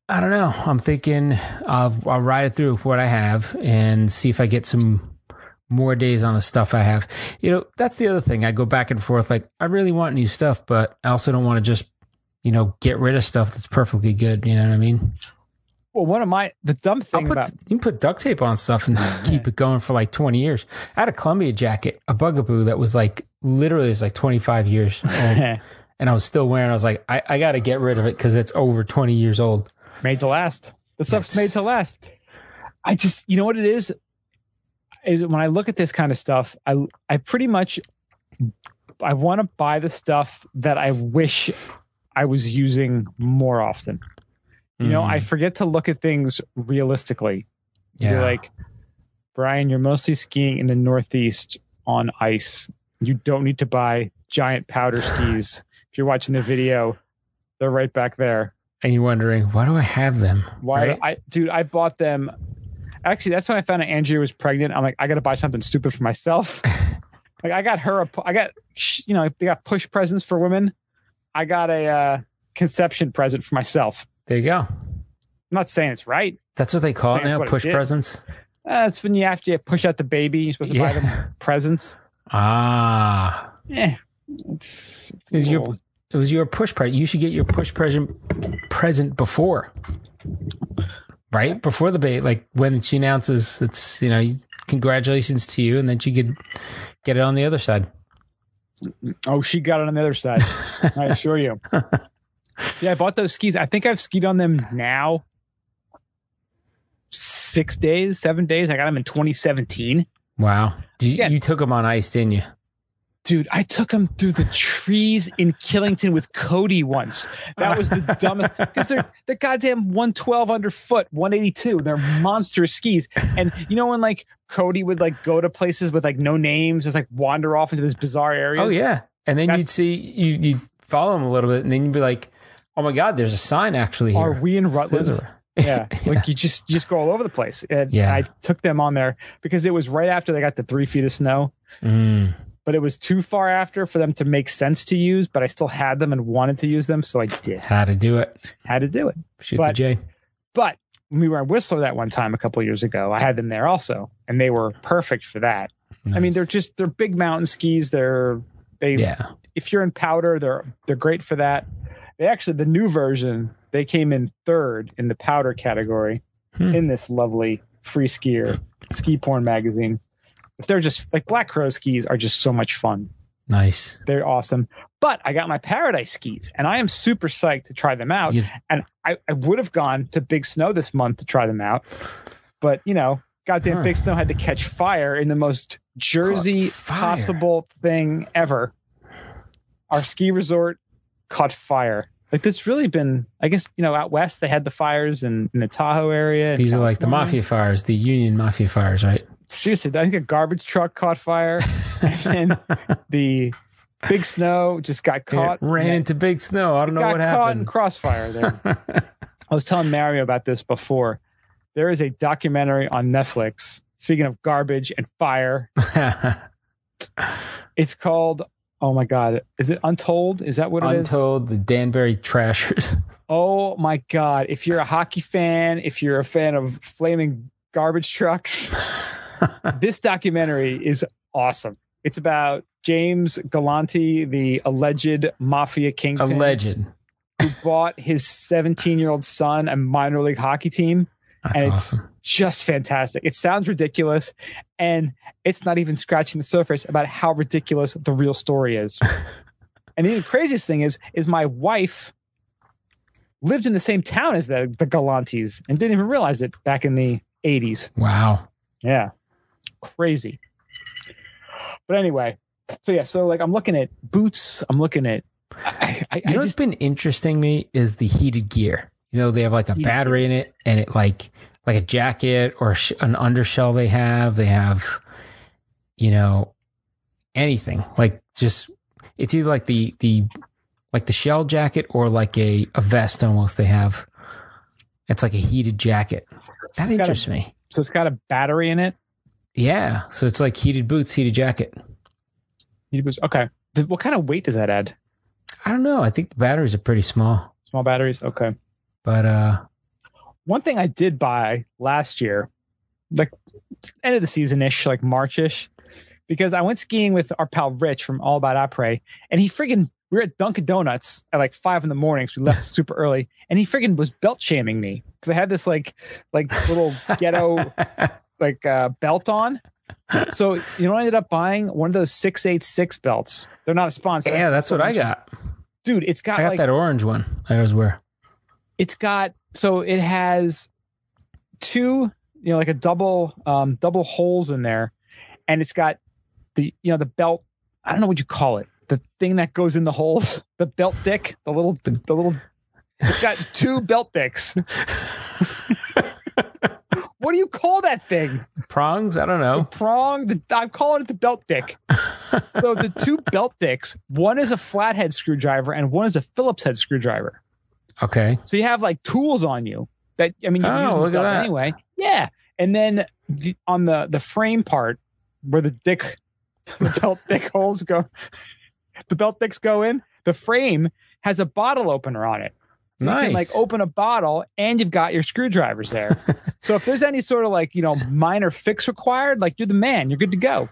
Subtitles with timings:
[0.09, 0.53] I don't know.
[0.67, 4.67] I'm thinking I'll, I'll ride it through what I have and see if I get
[4.67, 5.17] some
[5.71, 7.09] more days on the stuff I have.
[7.41, 8.45] You know, that's the other thing.
[8.45, 9.31] I go back and forth.
[9.31, 11.91] Like, I really want new stuff, but I also don't want to just,
[12.43, 14.45] you know, get rid of stuff that's perfectly good.
[14.45, 15.15] You know what I mean?
[15.93, 18.57] Well, one of my the dumb thing put, about you can put duct tape on
[18.57, 20.67] stuff and keep it going for like 20 years.
[20.97, 25.03] I had a Columbia jacket, a bugaboo that was like literally it's like 25 years
[25.05, 25.13] old.
[25.13, 25.61] and
[26.01, 26.71] I was still wearing.
[26.71, 29.13] I was like, I, I got to get rid of it because it's over 20
[29.13, 29.71] years old.
[30.03, 30.73] made to last.
[30.97, 31.99] The stuff's made to last.
[32.85, 33.95] I just, you know what it is,
[35.05, 36.77] is when I look at this kind of stuff, I
[37.09, 37.81] I pretty much
[39.03, 41.51] I want to buy the stuff that I wish
[42.15, 44.01] I was using more often.
[44.83, 45.11] You know, Mm.
[45.11, 47.47] I forget to look at things realistically.
[47.99, 48.51] yeah, You're like,
[49.35, 52.69] Brian, you're mostly skiing in the Northeast on ice.
[53.01, 55.63] You don't need to buy giant powder skis.
[55.91, 56.99] If you're watching the video,
[57.59, 58.55] they're right back there.
[58.83, 60.43] and you're wondering why do I have them?
[60.61, 60.99] Why, Right?
[61.03, 62.31] I, dude, I bought them.
[63.05, 64.75] Actually, that's when I found out Andrea was pregnant.
[64.75, 66.63] I'm like, I got to buy something stupid for myself.
[67.45, 68.51] like, I got her, a, I got,
[69.07, 70.73] you know, they got push presents for women.
[71.35, 72.19] I got a uh,
[72.55, 74.07] conception present for myself.
[74.27, 74.59] There you go.
[74.61, 74.69] I'm
[75.51, 76.39] not saying it's right.
[76.57, 77.43] That's what they call it now.
[77.43, 77.73] it Push did.
[77.73, 78.25] presents.
[78.69, 80.41] Uh, it's when you have to push out the baby.
[80.41, 81.97] You're supposed to buy them presents.
[82.31, 83.97] Ah, Yeah,
[84.49, 85.77] it's, it's Is your-
[86.11, 86.95] it was your push present.
[86.97, 88.11] You should get your push present
[88.71, 89.73] present before,
[91.33, 91.61] right?
[91.61, 94.23] Before the bait, like when she announces it's you know
[94.67, 96.37] congratulations to you, and then she could
[97.05, 97.91] get it on the other side.
[99.27, 100.43] Oh, she got it on the other side.
[100.97, 101.59] I assure you.
[102.81, 103.57] Yeah, I bought those skis.
[103.57, 105.25] I think I've skied on them now
[107.11, 108.71] six days, seven days.
[108.71, 110.07] I got them in 2017.
[110.39, 111.29] Wow, Did you, Yeah.
[111.29, 112.43] you took them on ice, didn't you?
[113.25, 117.29] Dude, I took them through the trees in Killington with Cody once.
[117.57, 121.79] That was the dumbest because they're the goddamn 112 underfoot, 182.
[121.79, 123.07] They're monster skis.
[123.37, 126.83] And you know when like Cody would like go to places with like no names,
[126.83, 128.65] just like wander off into this bizarre areas.
[128.65, 131.71] Oh yeah, and then That's- you'd see you you follow them a little bit, and
[131.71, 132.29] then you'd be like,
[132.77, 135.07] "Oh my god, there's a sign actually here." Are we in Rutland?
[135.07, 135.29] Scissor.
[135.57, 138.15] yeah like you just you just go all over the place and Yeah.
[138.15, 141.05] i took them on there because it was right after they got the three feet
[141.05, 144.97] of snow Mm, but it was too far after for them to make sense to
[144.97, 147.85] use but i still had them and wanted to use them so i did how
[147.85, 148.55] to do it?
[148.65, 149.99] How to do it Shoot the But- J.
[150.55, 150.79] but
[151.11, 153.37] when we were in whistler that one time a couple of years ago i had
[153.37, 155.71] them there also and they were perfect for that
[156.15, 158.41] i mean they're just they're big mountain skis they're
[158.81, 159.19] they yeah.
[159.55, 161.67] if you're in powder, they're they're great for that.
[162.23, 166.23] They actually the new version they came in third in the powder category
[166.55, 166.73] Hmm.
[166.73, 168.61] in this lovely free skier
[168.93, 169.99] ski porn magazine.
[170.57, 173.11] But they're just like Black Crow skis are just so much fun.
[173.49, 173.99] Nice.
[174.07, 174.69] They're awesome.
[175.01, 178.35] But I got my Paradise skis and I am super psyched to try them out.
[178.35, 181.61] You- And I, I would have gone to Big Snow this month to try them
[181.61, 181.85] out.
[182.61, 183.83] But you know, goddamn Huh.
[183.83, 188.73] Big Snow had to catch fire in the most Jersey possible thing ever.
[189.91, 190.79] Our ski resort
[191.29, 192.11] caught fire.
[192.33, 195.51] Like that's really been, I guess, you know, out west they had the fires in,
[195.53, 196.57] in the Tahoe area.
[196.57, 199.23] These are like the mafia fires, the Union mafia fires, right?
[199.49, 201.61] Seriously, I think a garbage truck caught fire,
[202.03, 202.59] and then
[203.11, 203.53] the
[204.09, 205.59] big snow just got caught.
[205.61, 206.79] It ran into big snow.
[206.79, 208.59] I don't know got what caught in crossfire there.
[209.51, 211.21] I was telling Mario about this before.
[211.75, 213.83] There is a documentary on Netflix.
[213.99, 215.71] Speaking of garbage and fire,
[217.77, 218.43] it's called.
[218.83, 220.43] Oh my god, is it Untold?
[220.43, 221.13] Is that what it is?
[221.13, 222.97] Untold, the Danbury Trashers.
[223.29, 224.47] Oh my god!
[224.51, 228.75] If you're a hockey fan, if you're a fan of flaming garbage trucks,
[229.81, 231.79] this documentary is awesome.
[232.05, 236.93] It's about James Galante, the alleged mafia kingpin, legend.
[237.41, 241.07] who bought his 17 year old son a minor league hockey team.
[241.43, 242.09] That's And it's- awesome.
[242.23, 243.25] Just fantastic.
[243.25, 244.33] It sounds ridiculous,
[244.79, 245.13] and
[245.45, 249.01] it's not even scratching the surface about how ridiculous the real story is.
[249.97, 252.13] and the craziest thing is, is my wife
[253.41, 256.85] lived in the same town as the, the Galantes and didn't even realize it back
[256.85, 257.91] in the 80s.
[257.97, 258.47] Wow.
[258.83, 259.11] Yeah.
[259.81, 260.39] Crazy.
[261.89, 262.39] But anyway,
[262.85, 265.25] so yeah, so like I'm looking at boots, I'm looking at
[265.57, 268.92] I, I, You I know what's just been interesting me is the heated gear.
[269.13, 271.31] You know, they have like a battery in it and it like
[271.67, 274.35] like a jacket or sh- an undershell they have.
[274.37, 274.85] They have,
[275.97, 276.55] you know,
[277.35, 278.71] anything like just
[279.19, 280.25] it's either like the the
[280.93, 284.07] like the shell jacket or like a, a vest almost they have.
[285.09, 286.27] It's like a heated jacket.
[286.77, 287.55] That a- interests me.
[287.71, 288.95] So it's got a battery in it.
[289.55, 290.09] Yeah.
[290.11, 291.75] So it's like heated boots, heated jacket.
[292.91, 293.49] It was- Okay.
[293.87, 294.95] What kind of weight does that add?
[295.65, 296.03] I don't know.
[296.03, 297.55] I think the batteries are pretty small.
[297.71, 298.23] Small batteries.
[298.23, 298.55] Okay.
[299.05, 299.65] But uh
[300.45, 302.49] One thing I did buy last year,
[303.11, 303.31] like
[304.03, 305.69] end of the season ish, like Marchish,
[306.29, 309.91] because I went skiing with our pal Rich from All About Après, and he friggin'
[310.11, 312.95] we were at Dunkin' Donuts at like five in the morning, so we left super
[312.95, 315.95] early, and he friggin' was belt shaming me because I had this like
[316.33, 317.73] like little ghetto
[318.41, 319.61] like uh, belt on.
[320.33, 323.47] So you know, I ended up buying one of those six eight six belts.
[323.65, 324.31] They're not a sponsor.
[324.31, 325.29] Yeah, that's what I got.
[325.85, 326.05] dude.
[326.05, 327.99] It's got, I got like that orange one I always wear.
[328.83, 330.69] It's got so it has
[331.61, 332.11] two
[332.43, 334.93] you know like a double um double holes in there.
[335.47, 335.99] And it's got
[336.57, 337.45] the you know the belt
[337.85, 340.67] i don't know what you call it the thing that goes in the holes the
[340.67, 342.35] belt dick the little the, the little
[342.99, 344.55] it's got two belt dicks.
[347.19, 348.45] What do you call that thing?
[348.69, 349.17] Prongs?
[349.17, 349.65] I don't the know.
[349.65, 351.77] prong the, i'm calling it the belt dick.
[352.61, 356.65] So the two belt dicks one is a flathead screwdriver and one is a phillips
[356.65, 357.41] head screwdriver
[358.03, 358.39] Okay.
[358.45, 361.23] so you have like tools on you that I mean you Oh, use look at
[361.23, 361.41] that.
[361.45, 361.75] anyway.
[361.97, 362.29] Yeah.
[362.59, 364.99] And then the, on the the frame part
[365.49, 366.19] where the dick
[366.79, 368.05] the belt dick holes go
[369.09, 370.89] the belt dicks go in, the frame
[371.23, 372.55] has a bottle opener on it.
[373.01, 376.17] So you can like open a bottle and you've got your screwdrivers there.
[376.61, 379.75] so if there's any sort of like, you know, minor fix required, like you're the
[379.75, 380.69] man, you're good to go.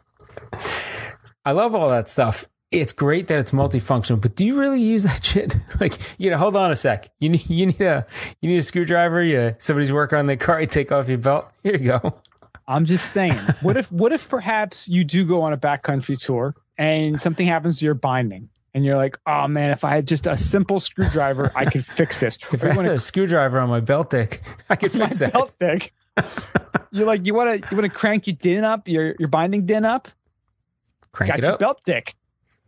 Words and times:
I 1.44 1.52
love 1.52 1.74
all 1.74 1.88
that 1.90 2.08
stuff. 2.08 2.44
It's 2.70 2.92
great 2.92 3.26
that 3.26 3.40
it's 3.40 3.50
multifunctional, 3.50 4.20
but 4.22 4.36
do 4.36 4.46
you 4.46 4.58
really 4.58 4.80
use 4.80 5.02
that 5.02 5.24
shit? 5.30 5.56
Like, 5.80 5.98
you 6.18 6.30
know, 6.30 6.38
hold 6.38 6.54
on 6.54 6.70
a 6.70 6.76
sec. 6.76 7.10
You 7.18 7.30
need 7.30 7.48
you 7.50 7.66
need 7.66 7.80
a 7.80 8.06
you 8.40 8.48
need 8.48 8.58
a 8.58 8.62
screwdriver. 8.62 9.22
You 9.22 9.56
somebody's 9.58 9.92
working 9.92 10.18
on 10.18 10.26
the 10.26 10.36
car. 10.36 10.60
You 10.60 10.66
take 10.66 10.92
off 10.92 11.08
your 11.08 11.18
belt. 11.18 11.48
Here 11.64 11.76
you 11.76 11.98
go. 12.00 12.20
I'm 12.68 12.84
just 12.84 13.10
saying. 13.12 13.34
what 13.62 13.76
if 13.76 13.90
what 13.90 14.12
if 14.12 14.28
perhaps 14.28 14.88
you 14.88 15.02
do 15.02 15.24
go 15.24 15.42
on 15.42 15.52
a 15.52 15.58
backcountry 15.58 16.16
tour 16.24 16.54
and 16.78 17.20
something 17.20 17.44
happens 17.46 17.80
to 17.80 17.84
your 17.84 17.94
binding 17.94 18.48
and 18.72 18.84
you're 18.84 18.96
like, 18.96 19.18
oh 19.26 19.48
man, 19.48 19.70
if 19.72 19.82
I 19.82 19.90
had 19.96 20.06
just 20.06 20.28
a 20.28 20.36
simple 20.36 20.78
screwdriver, 20.78 21.50
I 21.56 21.64
could 21.64 21.84
fix 21.84 22.20
this. 22.20 22.38
If 22.52 22.62
I 22.62 22.72
had 22.72 22.86
a 22.86 23.00
screwdriver 23.00 23.58
on 23.58 23.68
my 23.68 23.80
belt 23.80 24.10
dick, 24.10 24.42
I 24.68 24.76
could 24.76 24.92
fix 25.02 25.18
that. 25.18 25.32
belt 25.32 25.52
dick. 25.58 25.92
You're 26.92 27.06
like, 27.06 27.26
you 27.26 27.34
want 27.34 27.60
to 27.62 27.68
you 27.68 27.76
want 27.76 27.92
to 27.92 27.98
crank 27.98 28.28
your 28.28 28.36
din 28.36 28.62
up, 28.62 28.86
your 28.86 29.16
your 29.18 29.28
binding 29.28 29.66
din 29.66 29.84
up. 29.84 30.06
Crank 31.10 31.30
got 31.32 31.38
it 31.40 31.42
your 31.42 31.52
up. 31.54 31.58
belt 31.58 31.80
dick. 31.84 32.14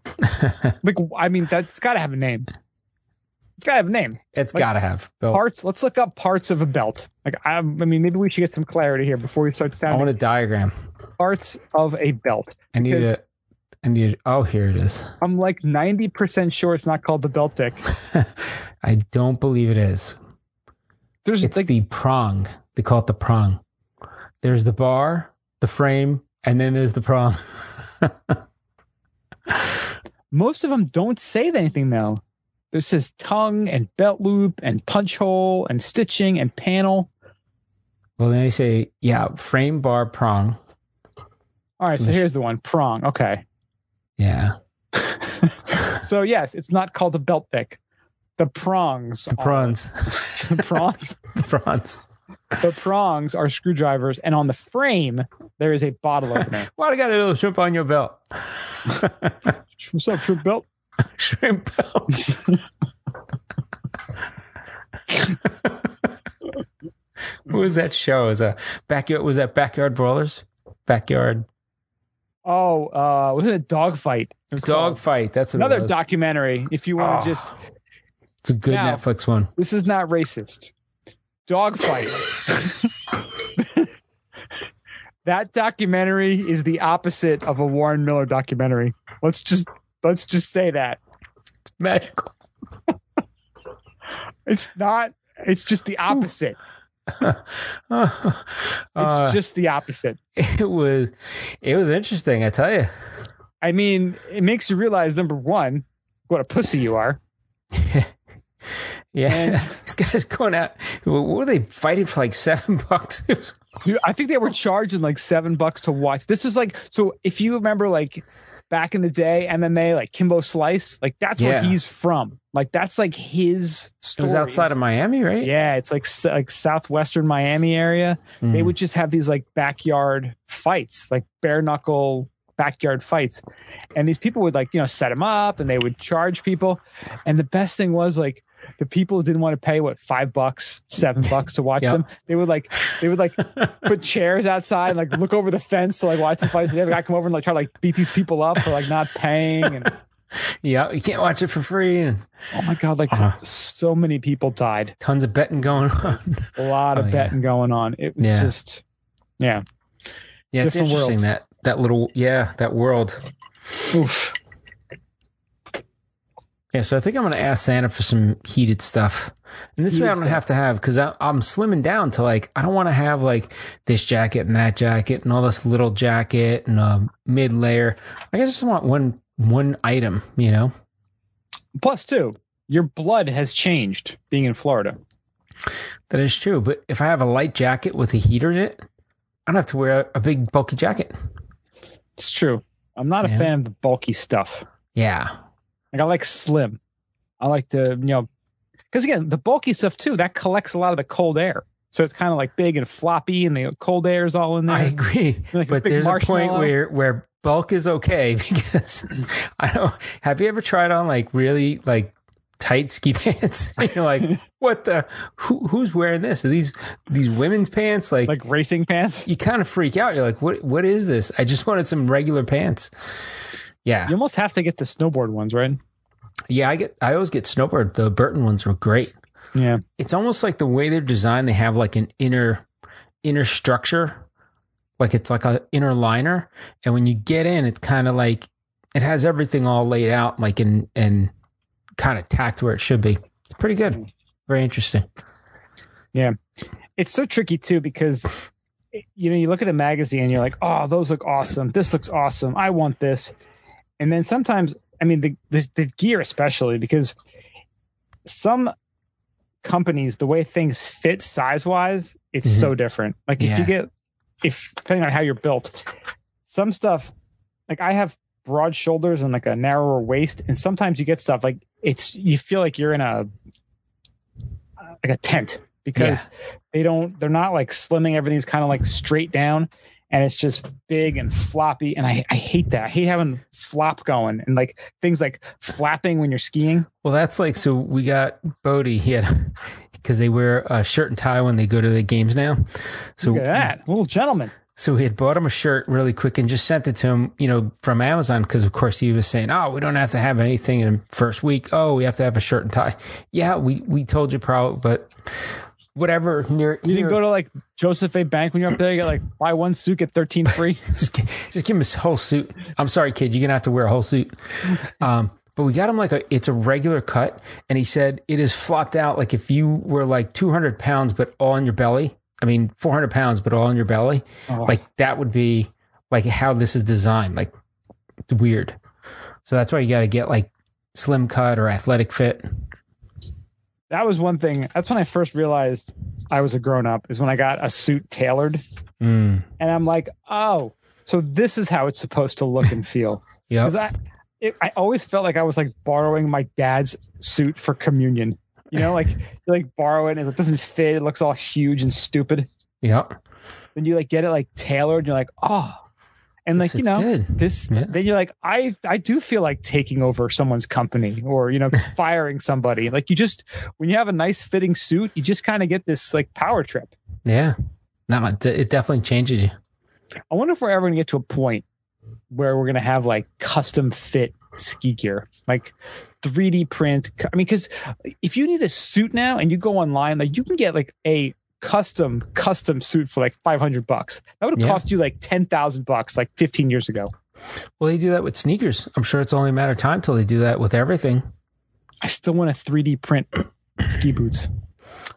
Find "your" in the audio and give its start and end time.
57.74-57.84, 182.68-182.84, 321.64-321.74, 323.76-323.84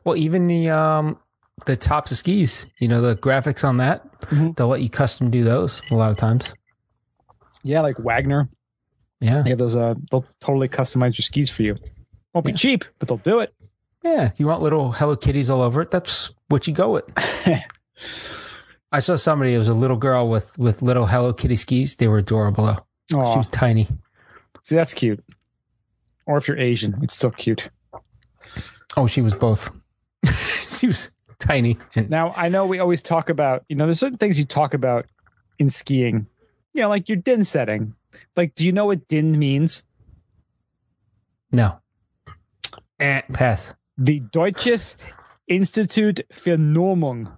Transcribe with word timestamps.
Well, 0.06 0.16
even 0.16 0.48
the 0.48 0.70
um 0.70 1.18
the 1.66 1.76
tops 1.76 2.12
of 2.12 2.18
skis, 2.18 2.68
you 2.80 2.88
know, 2.88 3.02
the 3.02 3.16
graphics 3.16 3.68
on 3.68 3.78
that, 3.78 4.04
Mhm. 4.24 4.56
they'll 4.56 4.68
let 4.68 4.82
you 4.82 4.90
custom 4.90 5.30
do 5.32 5.44
those 5.44 5.82
a 5.90 5.96
lot 5.96 6.12
of 6.12 6.18
times. 6.18 6.54
Yeah, 7.64 7.82
like 7.82 7.98
Wagner. 7.98 8.50
Yeah. 9.20 9.42
They 9.42 9.50
have 9.52 9.60
those. 9.60 9.76
Uh, 9.76 9.96
they'll 10.12 10.26
totally 10.42 10.68
customize 10.70 11.18
your 11.18 11.24
skis 11.24 11.50
for 11.50 11.64
you. 11.64 11.76
Won't 12.34 12.46
be 12.46 12.52
Yeah. 12.52 12.58
cheap, 12.58 12.86
but 13.00 13.08
they'll 13.08 13.18
do 13.18 13.40
it. 13.40 13.54
Yeah. 14.04 14.26
If 14.26 14.40
you 14.40 14.46
want 14.48 14.62
little 14.62 14.92
Hello 14.92 15.16
Kitties 15.16 15.50
all 15.50 15.62
over 15.62 15.82
it, 15.82 15.90
that's 15.90 16.32
what 16.48 16.68
you 16.68 16.74
go 16.74 16.94
with. 16.94 17.06
I 18.92 19.00
saw 19.00 19.16
somebody, 19.16 19.54
it 19.54 19.58
was 19.58 19.68
a 19.68 19.74
little 19.74 19.98
girl 19.98 20.30
with 20.30 20.58
with 20.58 20.82
little 20.82 21.08
Hello 21.08 21.34
Kitty 21.34 21.56
skis. 21.56 21.96
They 21.96 22.08
were 22.08 22.20
adorable 22.20 22.66
though. 22.66 22.86
She 23.10 23.38
was 23.38 23.48
tiny. 23.48 23.88
see, 24.64 24.76
that's 24.76 24.94
cute. 24.94 25.24
Or 26.26 26.38
if 26.38 26.48
you're 26.48 26.58
Asian, 26.58 26.98
it's 27.04 27.14
still 27.14 27.32
cute. 27.32 27.70
Oh, 28.98 29.08
she 29.08 29.22
was 29.22 29.34
both. 29.34 29.70
she 30.68 30.88
was 30.88 31.12
tiny 31.40 31.78
and 31.96 32.10
Now, 32.10 32.34
I 32.36 32.50
know 32.50 32.66
we 32.66 32.80
always 32.80 33.02
talk 33.02 33.30
about, 33.30 33.64
you 33.68 33.76
know, 33.76 33.86
there's 33.86 34.00
certain 34.00 34.18
things 34.18 34.40
you 34.40 34.46
talk 34.46 34.74
about 34.74 35.06
in 35.60 35.70
skiing, 35.70 36.26
you 36.74 36.82
know, 36.82 36.90
like 36.90 37.10
your 37.10 37.18
din 37.18 37.44
setting. 37.44 37.94
Like, 38.36 38.56
do 38.56 38.66
you 38.66 38.72
know 38.72 38.86
what 38.86 39.08
din 39.08 39.38
means? 39.38 39.84
no. 41.52 41.80
Eh, 43.00 43.22
pass. 43.34 43.74
The 43.98 44.22
Deutsches 44.22 44.96
Institut 45.48 46.22
für 46.32 46.58
Normung 46.58 47.32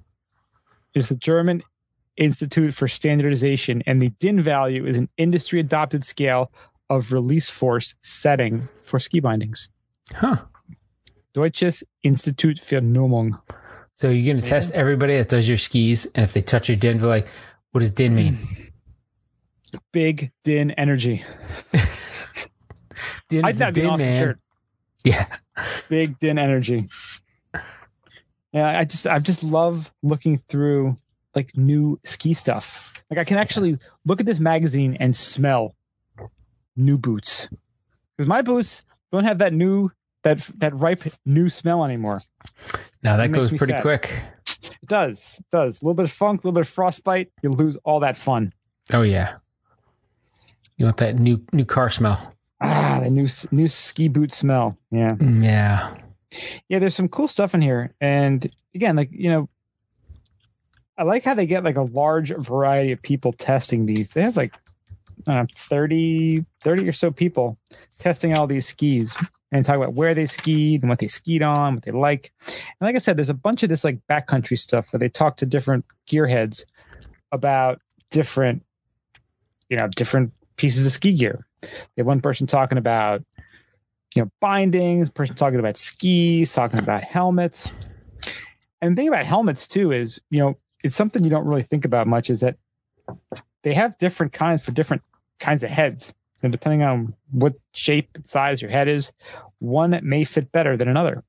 is 0.94 1.10
the 1.10 1.16
German 1.16 1.62
Institute 2.16 2.74
for 2.74 2.88
Standardization, 2.88 3.84
and 3.86 4.02
the 4.02 4.10
din 4.20 4.42
value 4.42 4.86
is 4.86 4.98
an 4.98 5.10
industry 5.18 5.60
adopted 5.60 6.04
scale 6.04 6.52
of 6.90 7.12
release 7.12 7.50
force 7.50 7.94
setting 8.02 8.68
for 8.84 9.00
ski 9.00 9.20
bindings. 9.20 9.70
Huh. 10.14 10.38
Deutsches 11.34 11.84
Institut 12.04 12.60
für 12.60 12.80
Normung. 12.80 13.40
So 13.96 14.10
you're 14.10 14.34
gonna 14.34 14.46
test 14.46 14.72
everybody 14.74 15.18
that 15.18 15.28
does 15.30 15.48
your 15.48 15.58
skis, 15.58 16.06
and 16.16 16.24
if 16.24 16.34
they 16.34 16.42
touch 16.42 16.70
your 16.70 16.78
din, 16.78 16.98
be 17.00 17.06
like, 17.06 17.28
what 17.72 17.82
does 17.82 17.92
din 17.92 18.16
mean? 18.16 18.36
Hmm. 18.36 18.64
Big 19.92 20.32
din 20.44 20.72
energy. 20.72 21.24
Din 23.30 23.46
I'd 23.46 23.58
the 23.58 23.72
Din 23.72 23.86
awesome 23.88 24.08
man. 24.08 24.24
shirt. 24.24 24.40
Yeah. 25.04 25.26
Big 25.90 26.18
Din 26.20 26.38
energy. 26.38 26.88
Yeah, 28.54 28.80
I 28.80 28.86
just 28.86 29.06
I 29.08 29.20
just 29.20 29.44
love 29.44 29.92
looking 30.04 30.38
through 30.50 30.98
like 31.36 31.56
new 31.56 32.00
ski 32.06 32.34
stuff. 32.34 32.94
Like 33.10 33.20
I 33.20 33.24
can 33.24 33.38
actually 33.38 33.78
look 34.06 34.20
at 34.20 34.26
this 34.26 34.40
magazine 34.40 34.98
and 35.00 35.16
smell 35.16 35.76
new 36.76 36.98
boots. 36.98 37.50
Because 38.16 38.28
my 38.28 38.42
boots 38.42 38.84
don't 39.12 39.24
have 39.26 39.38
that 39.40 39.54
new 39.54 39.92
that 40.24 40.40
that 40.58 40.74
ripe 40.76 41.04
new 41.26 41.50
smell 41.50 41.84
anymore. 41.84 42.22
Now 43.04 43.18
that 43.18 43.32
makes 43.32 43.52
goes 43.52 43.58
pretty 43.58 43.74
sad. 43.74 43.82
quick. 43.82 44.22
It 44.64 44.88
does. 44.88 45.38
It 45.40 45.46
does. 45.52 45.82
A 45.82 45.86
little 45.86 45.94
bit 45.94 46.06
of 46.06 46.12
funk, 46.12 46.44
a 46.44 46.48
little 46.48 46.54
bit 46.56 46.62
of 46.68 46.70
frostbite, 46.70 47.32
you 47.44 47.52
lose 47.52 47.78
all 47.84 48.00
that 48.02 48.18
fun. 48.18 48.54
Oh 48.94 49.02
yeah. 49.04 49.36
You 50.78 50.86
want 50.86 50.98
that 50.98 51.16
new 51.16 51.44
new 51.54 51.66
car 51.66 51.90
smell? 51.90 52.34
Ah, 52.62 53.02
the 53.04 53.10
new 53.10 53.28
new 53.52 53.68
ski 53.68 54.08
boot 54.08 54.34
smell. 54.34 54.78
Yeah. 54.92 55.12
Mm, 55.12 55.44
Yeah. 55.44 55.96
Yeah 56.70 56.80
there's 56.80 56.96
some 56.96 57.10
cool 57.10 57.28
stuff 57.28 57.54
in 57.54 57.62
here. 57.62 57.94
And 58.02 58.50
again 58.76 58.96
like 58.96 59.10
you 59.12 59.30
know 59.30 59.50
i 60.98 61.04
like 61.04 61.24
how 61.24 61.34
they 61.34 61.46
get 61.46 61.64
like 61.64 61.78
a 61.78 61.82
large 61.82 62.32
variety 62.36 62.92
of 62.92 63.02
people 63.02 63.34
testing 63.34 63.86
these. 63.86 64.12
They 64.12 64.22
have 64.22 64.38
like 64.38 64.54
uh, 65.28 65.46
30 65.56 66.46
30 66.64 66.90
or 66.90 66.94
so 66.94 67.12
people 67.12 67.58
testing 68.00 68.36
all 68.36 68.48
these 68.48 68.68
skis 68.68 69.16
and 69.52 69.66
talk 69.66 69.78
about 69.78 69.94
where 69.94 70.14
they 70.14 70.26
skied 70.26 70.82
and 70.82 70.90
what 70.90 71.00
they 71.00 71.08
skied 71.08 71.42
on 71.42 71.76
what 71.76 71.84
they 71.84 71.92
like. 71.92 72.32
And 72.46 72.56
like 72.82 72.96
i 72.96 73.00
said 73.00 73.18
there's 73.18 73.30
a 73.30 73.34
bunch 73.34 73.64
of 73.64 73.70
this 73.70 73.84
like 73.84 74.00
backcountry 74.10 74.58
stuff 74.58 74.92
where 74.92 75.00
they 75.00 75.10
talk 75.10 75.38
to 75.38 75.46
different 75.46 75.86
gearheads 76.10 76.64
about 77.32 77.82
different 78.10 78.64
you 79.70 79.78
know 79.78 79.88
different 79.88 80.32
pieces 80.58 80.86
of 80.86 80.92
ski 80.92 81.14
gear. 81.14 81.38
They 81.62 81.70
have 81.98 82.08
one 82.08 82.22
person 82.22 82.48
talking 82.48 82.78
about 82.78 83.24
you 84.18 84.24
know 84.24 84.32
bindings 84.40 85.12
person 85.12 85.36
talking 85.36 85.60
about 85.60 85.78
skis 85.78 86.52
talking 86.52 86.80
about 86.80 87.04
helmets. 87.04 87.72
And 88.82 88.98
the 88.98 89.00
thing 89.00 89.08
about 89.08 89.28
helmets 89.28 89.68
too 89.68 89.92
is 89.92 90.20
you 90.32 90.40
know 90.40 90.58
it's 90.84 90.96
something 90.96 91.24
you 91.24 91.30
don't 91.30 91.46
really 91.46 91.62
think 91.62 91.86
about 91.86 92.08
much 92.08 92.32
is 92.32 92.40
that 92.40 92.58
they 93.62 93.76
have 93.76 93.96
different 94.00 94.34
kinds 94.34 94.66
for 94.66 94.72
different 94.72 95.04
kinds 95.40 95.62
of 95.62 95.70
heads. 95.70 96.16
And 96.42 96.52
depending 96.52 96.82
on 96.82 97.14
what 97.32 97.54
shape 97.74 98.10
and 98.16 98.26
size 98.26 98.60
your 98.60 98.72
head 98.72 98.88
is 98.88 99.12
one 99.60 100.00
may 100.02 100.24
fit 100.24 100.52
better 100.52 100.76
than 100.76 100.88
another. 100.88 101.24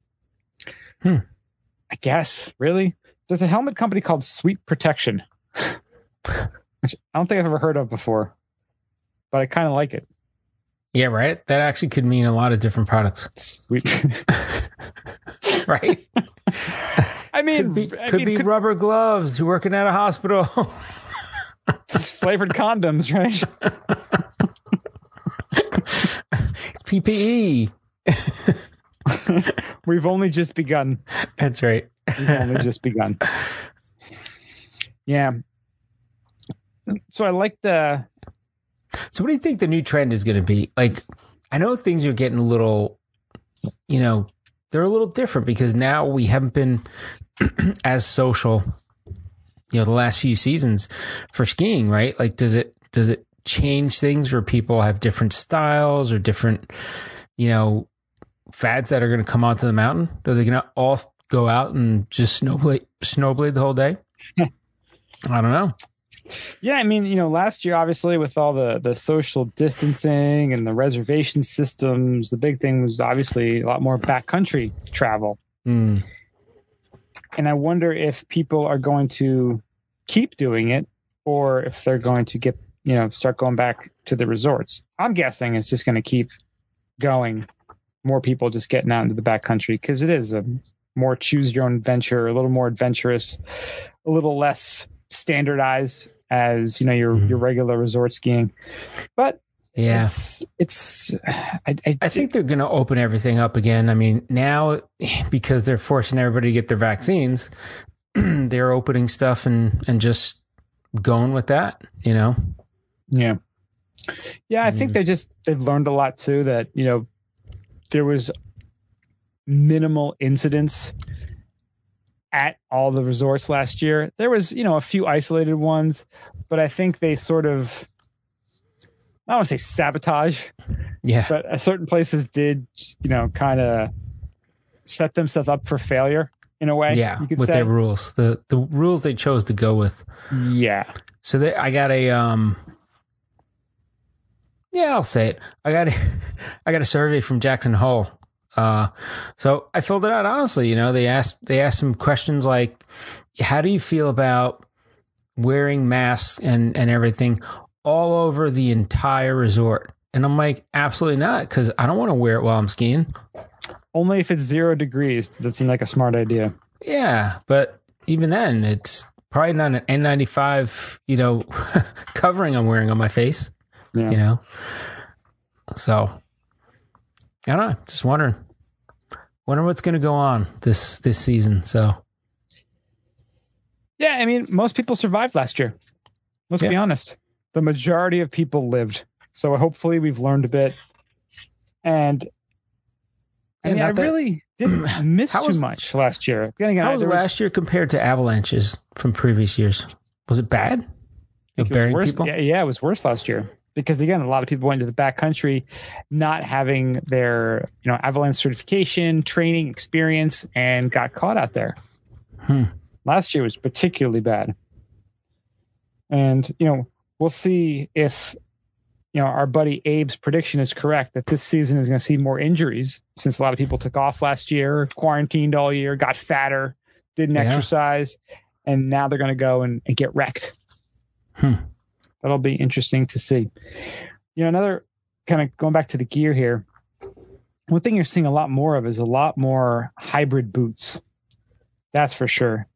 Hmm. 1.02 1.18
i 1.90 1.96
guess 1.96 2.52
really? 2.58 2.96
There's 3.28 3.42
a 3.42 3.46
helmet 3.46 3.76
company 3.76 4.00
called 4.00 4.24
sweet 4.24 4.64
protection 4.64 5.22
which 6.80 6.96
i 7.14 7.18
don't 7.18 7.26
think 7.28 7.38
i've 7.38 7.46
ever 7.46 7.58
heard 7.58 7.76
of 7.76 7.88
before 7.88 8.34
but 9.30 9.40
i 9.40 9.46
kind 9.46 9.68
of 9.68 9.74
like 9.74 9.94
it 9.94 10.08
Yeah, 10.98 11.06
right. 11.06 11.46
That 11.46 11.60
actually 11.60 11.90
could 11.90 12.04
mean 12.04 12.24
a 12.24 12.32
lot 12.32 12.50
of 12.50 12.58
different 12.58 12.88
products. 12.88 13.28
right? 15.68 16.04
i 17.32 17.42
mean 17.42 17.62
could 17.62 17.74
be, 17.74 18.00
I 18.00 18.10
could 18.10 18.24
mean, 18.24 18.36
be 18.38 18.42
rubber 18.42 18.74
gloves 18.74 19.40
working 19.40 19.74
at 19.74 19.86
a 19.86 19.92
hospital. 19.92 20.42
flavored 21.88 22.48
condoms, 22.48 23.14
right? 23.14 23.44
it's 26.74 26.82
PPE. 26.82 27.70
We've 29.86 30.06
only 30.06 30.30
just 30.30 30.56
begun. 30.56 30.98
That's 31.36 31.62
right. 31.62 31.86
We've 32.18 32.28
only 32.28 32.60
just 32.60 32.82
begun. 32.82 33.18
Yeah. 35.06 35.30
So 37.10 37.24
I 37.24 37.30
like 37.30 37.56
the 37.62 38.04
So, 39.10 39.22
what 39.22 39.28
do 39.28 39.34
you 39.34 39.38
think 39.38 39.60
the 39.60 39.66
new 39.66 39.80
trend 39.80 40.12
is 40.12 40.24
going 40.24 40.36
to 40.36 40.42
be? 40.42 40.70
Like, 40.76 41.02
I 41.50 41.58
know 41.58 41.76
things 41.76 42.06
are 42.06 42.12
getting 42.12 42.38
a 42.38 42.42
little, 42.42 42.98
you 43.88 44.00
know, 44.00 44.26
they're 44.70 44.82
a 44.82 44.88
little 44.88 45.06
different 45.06 45.46
because 45.46 45.74
now 45.74 46.06
we 46.06 46.26
haven't 46.26 46.54
been 46.54 46.82
as 47.84 48.04
social, 48.06 48.62
you 49.72 49.80
know, 49.80 49.84
the 49.84 49.90
last 49.90 50.18
few 50.20 50.34
seasons 50.34 50.88
for 51.32 51.46
skiing, 51.46 51.88
right? 51.88 52.18
Like, 52.18 52.36
does 52.36 52.54
it 52.54 52.74
does 52.92 53.08
it 53.08 53.26
change 53.44 53.98
things 53.98 54.32
where 54.32 54.42
people 54.42 54.82
have 54.82 55.00
different 55.00 55.32
styles 55.32 56.12
or 56.12 56.18
different, 56.18 56.70
you 57.36 57.48
know, 57.48 57.88
fads 58.52 58.90
that 58.90 59.02
are 59.02 59.08
going 59.08 59.24
to 59.24 59.30
come 59.30 59.44
onto 59.44 59.66
the 59.66 59.72
mountain? 59.72 60.08
Are 60.26 60.34
they 60.34 60.44
going 60.44 60.60
to 60.60 60.68
all 60.76 60.98
go 61.28 61.48
out 61.48 61.74
and 61.74 62.10
just 62.10 62.42
snowblade 62.42 62.84
snowblade 63.02 63.54
the 63.54 63.60
whole 63.60 63.74
day? 63.74 63.96
I 64.38 65.40
don't 65.40 65.52
know. 65.52 65.72
Yeah, 66.60 66.76
I 66.76 66.82
mean, 66.82 67.06
you 67.06 67.16
know, 67.16 67.28
last 67.28 67.64
year 67.64 67.74
obviously 67.74 68.18
with 68.18 68.36
all 68.36 68.52
the 68.52 68.78
the 68.78 68.94
social 68.94 69.46
distancing 69.56 70.52
and 70.52 70.66
the 70.66 70.74
reservation 70.74 71.42
systems, 71.42 72.30
the 72.30 72.36
big 72.36 72.60
thing 72.60 72.82
was 72.82 73.00
obviously 73.00 73.60
a 73.60 73.66
lot 73.66 73.82
more 73.82 73.98
backcountry 73.98 74.72
travel. 74.92 75.38
Mm. 75.66 76.04
And 77.36 77.48
I 77.48 77.52
wonder 77.52 77.92
if 77.92 78.26
people 78.28 78.66
are 78.66 78.78
going 78.78 79.08
to 79.08 79.62
keep 80.06 80.36
doing 80.36 80.70
it 80.70 80.88
or 81.24 81.62
if 81.62 81.84
they're 81.84 81.98
going 81.98 82.24
to 82.26 82.38
get, 82.38 82.58
you 82.84 82.94
know, 82.94 83.10
start 83.10 83.36
going 83.36 83.54
back 83.54 83.92
to 84.06 84.16
the 84.16 84.26
resorts. 84.26 84.82
I'm 84.98 85.14
guessing 85.14 85.54
it's 85.54 85.70
just 85.70 85.84
going 85.84 85.94
to 85.94 86.02
keep 86.02 86.30
going. 87.00 87.46
More 88.04 88.20
people 88.20 88.50
just 88.50 88.68
getting 88.70 88.90
out 88.90 89.02
into 89.02 89.14
the 89.14 89.22
backcountry 89.22 89.74
because 89.80 90.02
it 90.02 90.10
is 90.10 90.32
a 90.32 90.44
more 90.94 91.14
choose 91.14 91.54
your 91.54 91.64
own 91.64 91.76
adventure, 91.76 92.26
a 92.26 92.34
little 92.34 92.50
more 92.50 92.66
adventurous, 92.66 93.38
a 94.06 94.10
little 94.10 94.38
less 94.38 94.86
standardized 95.10 96.08
as, 96.30 96.80
you 96.80 96.86
know, 96.86 96.92
your 96.92 97.14
Mhm. 97.14 97.28
your 97.28 97.38
regular 97.38 97.78
resort 97.78 98.12
skiing. 98.12 98.52
But 99.16 99.40
Yeah. 99.74 100.02
it's 100.04 100.44
it's 100.58 101.14
I, 101.26 101.74
I, 101.86 101.98
I 102.02 102.08
think 102.08 102.32
they're 102.32 102.42
going 102.42 102.58
to 102.58 102.68
open 102.68 102.98
everything 102.98 103.38
up 103.38 103.56
again. 103.56 103.88
I 103.88 103.94
mean, 103.94 104.26
now 104.28 104.80
because 105.30 105.64
they're 105.64 105.78
forcing 105.78 106.18
everybody 106.18 106.48
to 106.48 106.52
get 106.52 106.68
their 106.68 106.76
vaccines, 106.76 107.50
they're 108.14 108.72
opening 108.72 109.08
stuff 109.08 109.46
and 109.46 109.82
and 109.88 110.00
just 110.00 110.40
going 111.02 111.32
with 111.32 111.46
that. 111.48 111.82
You 112.02 112.14
know, 112.14 112.36
Yeah. 113.08 113.36
Yeah, 114.48 114.64
I 114.64 114.70
think 114.70 114.90
Mm. 114.90 114.94
they 114.94 115.04
just 115.04 115.30
they've 115.44 115.60
learned 115.60 115.86
a 115.86 115.92
lot 115.92 116.16
too 116.18 116.44
that, 116.44 116.68
you 116.74 116.84
know, 116.84 117.06
there 117.90 118.04
was 118.04 118.30
minimal 119.46 120.14
incidents 120.20 120.92
at 122.32 122.56
all 122.70 122.90
the 122.90 123.02
resorts 123.02 123.48
last 123.48 123.82
year. 123.82 124.12
There 124.18 124.30
was, 124.30 124.52
you 124.52 124.64
know, 124.64 124.76
a 124.76 124.80
few 124.80 125.06
isolated 125.06 125.54
ones, 125.54 126.04
but 126.48 126.58
I 126.60 126.68
think 126.68 126.98
they 126.98 127.14
sort 127.14 127.46
of 127.46 127.88
I 129.28 129.32
don't 129.32 129.38
want 129.38 129.48
to 129.48 129.58
say 129.58 129.62
sabotage, 129.62 130.44
yeah, 131.02 131.26
but 131.28 131.44
uh, 131.44 131.58
certain 131.58 131.84
places 131.84 132.26
did, 132.26 132.66
you 133.02 133.10
know, 133.10 133.28
kind 133.28 133.60
of 133.60 133.90
set 134.86 135.12
themselves 135.14 135.50
up 135.50 135.68
for 135.68 135.76
failure 135.76 136.30
in 136.62 136.70
a 136.70 136.76
way. 136.76 136.94
yeah, 136.94 137.20
you 137.20 137.26
could 137.26 137.38
with 137.38 137.48
say. 137.48 137.52
their 137.52 137.66
rules, 137.66 138.14
the 138.14 138.42
the 138.48 138.56
rules 138.56 139.02
they 139.02 139.12
chose 139.12 139.44
to 139.44 139.52
go 139.52 139.74
with. 139.74 140.02
yeah. 140.32 140.90
So 141.20 141.38
they, 141.38 141.54
I 141.54 141.70
got 141.70 141.90
a 141.90 142.10
um. 142.10 142.56
Yeah, 144.72 144.94
I'll 144.94 145.02
say 145.02 145.28
it. 145.28 145.38
I 145.62 145.72
got 145.72 145.88
a, 145.88 145.94
I 146.66 146.72
got 146.72 146.80
a 146.80 146.86
survey 146.86 147.20
from 147.20 147.40
Jackson 147.40 147.74
Hole. 147.74 148.17
Uh, 148.58 148.88
so 149.36 149.68
I 149.72 149.80
filled 149.80 150.04
it 150.04 150.10
out 150.10 150.26
honestly. 150.26 150.68
You 150.68 150.74
know, 150.74 150.92
they 150.92 151.06
asked 151.06 151.36
they 151.40 151.60
asked 151.60 151.78
some 151.78 151.94
questions 151.94 152.44
like, 152.44 152.82
"How 153.38 153.60
do 153.60 153.68
you 153.68 153.78
feel 153.78 154.08
about 154.08 154.66
wearing 155.36 155.88
masks 155.88 156.40
and 156.40 156.76
and 156.76 156.90
everything 156.90 157.40
all 157.84 158.26
over 158.26 158.50
the 158.50 158.72
entire 158.72 159.36
resort?" 159.36 159.92
And 160.12 160.24
I'm 160.24 160.36
like, 160.36 160.64
"Absolutely 160.74 161.18
not," 161.18 161.48
because 161.48 161.70
I 161.78 161.86
don't 161.86 161.98
want 161.98 162.10
to 162.10 162.14
wear 162.14 162.34
it 162.34 162.42
while 162.42 162.58
I'm 162.58 162.66
skiing. 162.66 163.14
Only 163.94 164.18
if 164.18 164.32
it's 164.32 164.42
zero 164.42 164.74
degrees 164.74 165.28
does 165.28 165.46
it 165.46 165.54
seem 165.54 165.68
like 165.68 165.82
a 165.82 165.86
smart 165.86 166.16
idea. 166.16 166.52
Yeah, 166.84 167.38
but 167.46 167.80
even 168.08 168.30
then, 168.30 168.64
it's 168.64 169.06
probably 169.30 169.52
not 169.52 169.74
an 169.88 170.02
N95, 170.02 170.98
you 171.06 171.16
know, 171.16 171.42
covering 172.14 172.56
I'm 172.56 172.66
wearing 172.66 172.90
on 172.90 172.98
my 172.98 173.08
face. 173.08 173.52
Yeah. 173.94 174.10
you 174.10 174.16
know. 174.16 174.40
So 175.74 176.08
I 177.46 177.56
don't 177.56 177.70
know. 177.70 177.76
Just 177.86 178.04
wondering, 178.04 178.34
wondering 179.48 179.66
what's 179.66 179.80
going 179.80 179.94
to 179.94 179.98
go 179.98 180.12
on 180.14 180.46
this 180.60 180.98
this 181.00 181.18
season. 181.18 181.64
So 181.64 181.94
Yeah, 183.98 184.12
I 184.18 184.26
mean, 184.26 184.46
most 184.50 184.76
people 184.76 184.94
survived 184.94 185.34
last 185.34 185.58
year. 185.58 185.74
Let's 186.50 186.62
be 186.62 186.76
honest. 186.76 187.16
The 187.54 187.62
majority 187.62 188.20
of 188.20 188.30
people 188.30 188.68
lived. 188.68 189.04
So 189.32 189.56
hopefully 189.56 189.98
we've 189.98 190.18
learned 190.20 190.44
a 190.44 190.48
bit. 190.48 190.74
And 191.82 192.28
I 193.64 193.68
Yeah, 193.68 193.74
mean, 193.74 193.82
I 193.82 193.92
that- 193.92 194.02
really 194.02 194.42
didn't 194.58 194.86
miss 195.16 195.32
too 195.32 195.46
was- 195.46 195.60
much 195.60 195.94
last 195.94 196.28
year. 196.28 196.44
Again, 196.60 196.76
how 196.76 196.92
was 196.92 197.02
last 197.02 197.40
year 197.40 197.50
compared 197.50 197.90
to 197.90 198.02
avalanches 198.02 198.76
from 198.94 199.12
previous 199.12 199.58
years? 199.58 199.86
Was 200.28 200.38
it 200.38 200.48
bad? 200.50 200.86
it 201.56 201.62
was 201.62 201.70
burying 201.70 201.94
worse. 201.94 202.10
people? 202.12 202.26
Yeah, 202.26 202.36
yeah, 202.36 202.62
it 202.62 202.66
was 202.66 202.80
worse 202.80 203.04
last 203.04 203.26
year 203.28 203.48
because 203.82 204.00
again, 204.00 204.20
a 204.20 204.28
lot 204.28 204.42
of 204.42 204.48
people 204.48 204.68
went 204.68 204.80
to 204.80 204.86
the 204.86 204.92
back 204.92 205.16
country, 205.16 205.64
not 206.10 206.44
having 206.44 206.94
their 207.06 207.66
you 207.82 207.90
know 207.90 207.98
avalanche 208.02 208.36
certification, 208.36 209.22
training, 209.22 209.68
experience, 209.68 210.46
and 210.54 210.90
got 210.90 211.12
caught 211.12 211.36
out 211.36 211.52
there. 211.52 211.74
Hmm. 212.40 212.64
Last 213.04 213.34
year 213.34 213.44
was 213.44 213.56
particularly 213.56 214.20
bad, 214.20 214.54
and 216.10 216.50
you 216.58 216.66
know 216.66 216.86
we'll 217.18 217.30
see 217.30 217.88
if 217.94 218.34
you 219.14 219.22
know, 219.22 219.26
our 219.26 219.46
buddy 219.46 219.80
Abe's 219.86 220.16
prediction 220.16 220.60
is 220.60 220.74
correct 220.74 221.14
that 221.14 221.26
this 221.26 221.42
season 221.42 221.78
is 221.78 221.88
going 221.88 221.98
to 221.98 222.04
see 222.04 222.18
more 222.18 222.38
injuries 222.38 223.00
since 223.16 223.38
a 223.38 223.42
lot 223.42 223.54
of 223.54 223.58
people 223.58 223.78
took 223.78 223.96
off 223.96 224.20
last 224.20 224.50
year, 224.50 224.86
quarantined 224.96 225.54
all 225.54 225.72
year, 225.72 225.96
got 225.96 226.14
fatter, 226.16 226.76
didn't 227.16 227.34
Yeah. 227.34 227.44
exercise, 227.44 228.16
and 228.66 228.90
now 228.90 229.08
they're 229.08 229.18
going 229.18 229.30
to 229.30 229.34
go 229.34 229.62
and, 229.62 229.80
and 229.86 229.96
get 229.96 230.14
wrecked. 230.14 230.58
Hmm. 231.32 231.54
That'll 232.22 232.38
be 232.38 232.54
interesting 232.54 233.06
to 233.08 233.18
see. 233.18 233.50
You 234.34 234.44
know, 234.44 234.48
another 234.48 234.84
kind 235.26 235.42
of 235.42 235.56
going 235.56 235.72
back 235.72 235.88
to 235.88 235.96
the 235.96 236.04
gear 236.04 236.32
here. 236.32 236.64
One 237.68 237.80
thing 237.80 237.94
you're 237.94 238.04
seeing 238.04 238.26
a 238.26 238.30
lot 238.32 238.50
more 238.50 238.76
of 238.76 238.86
is 238.86 238.98
a 238.98 239.04
lot 239.04 239.36
more 239.36 239.92
hybrid 239.98 240.52
boots. 240.52 241.00
That's 241.92 242.14
for 242.14 242.26
sure 242.28 242.66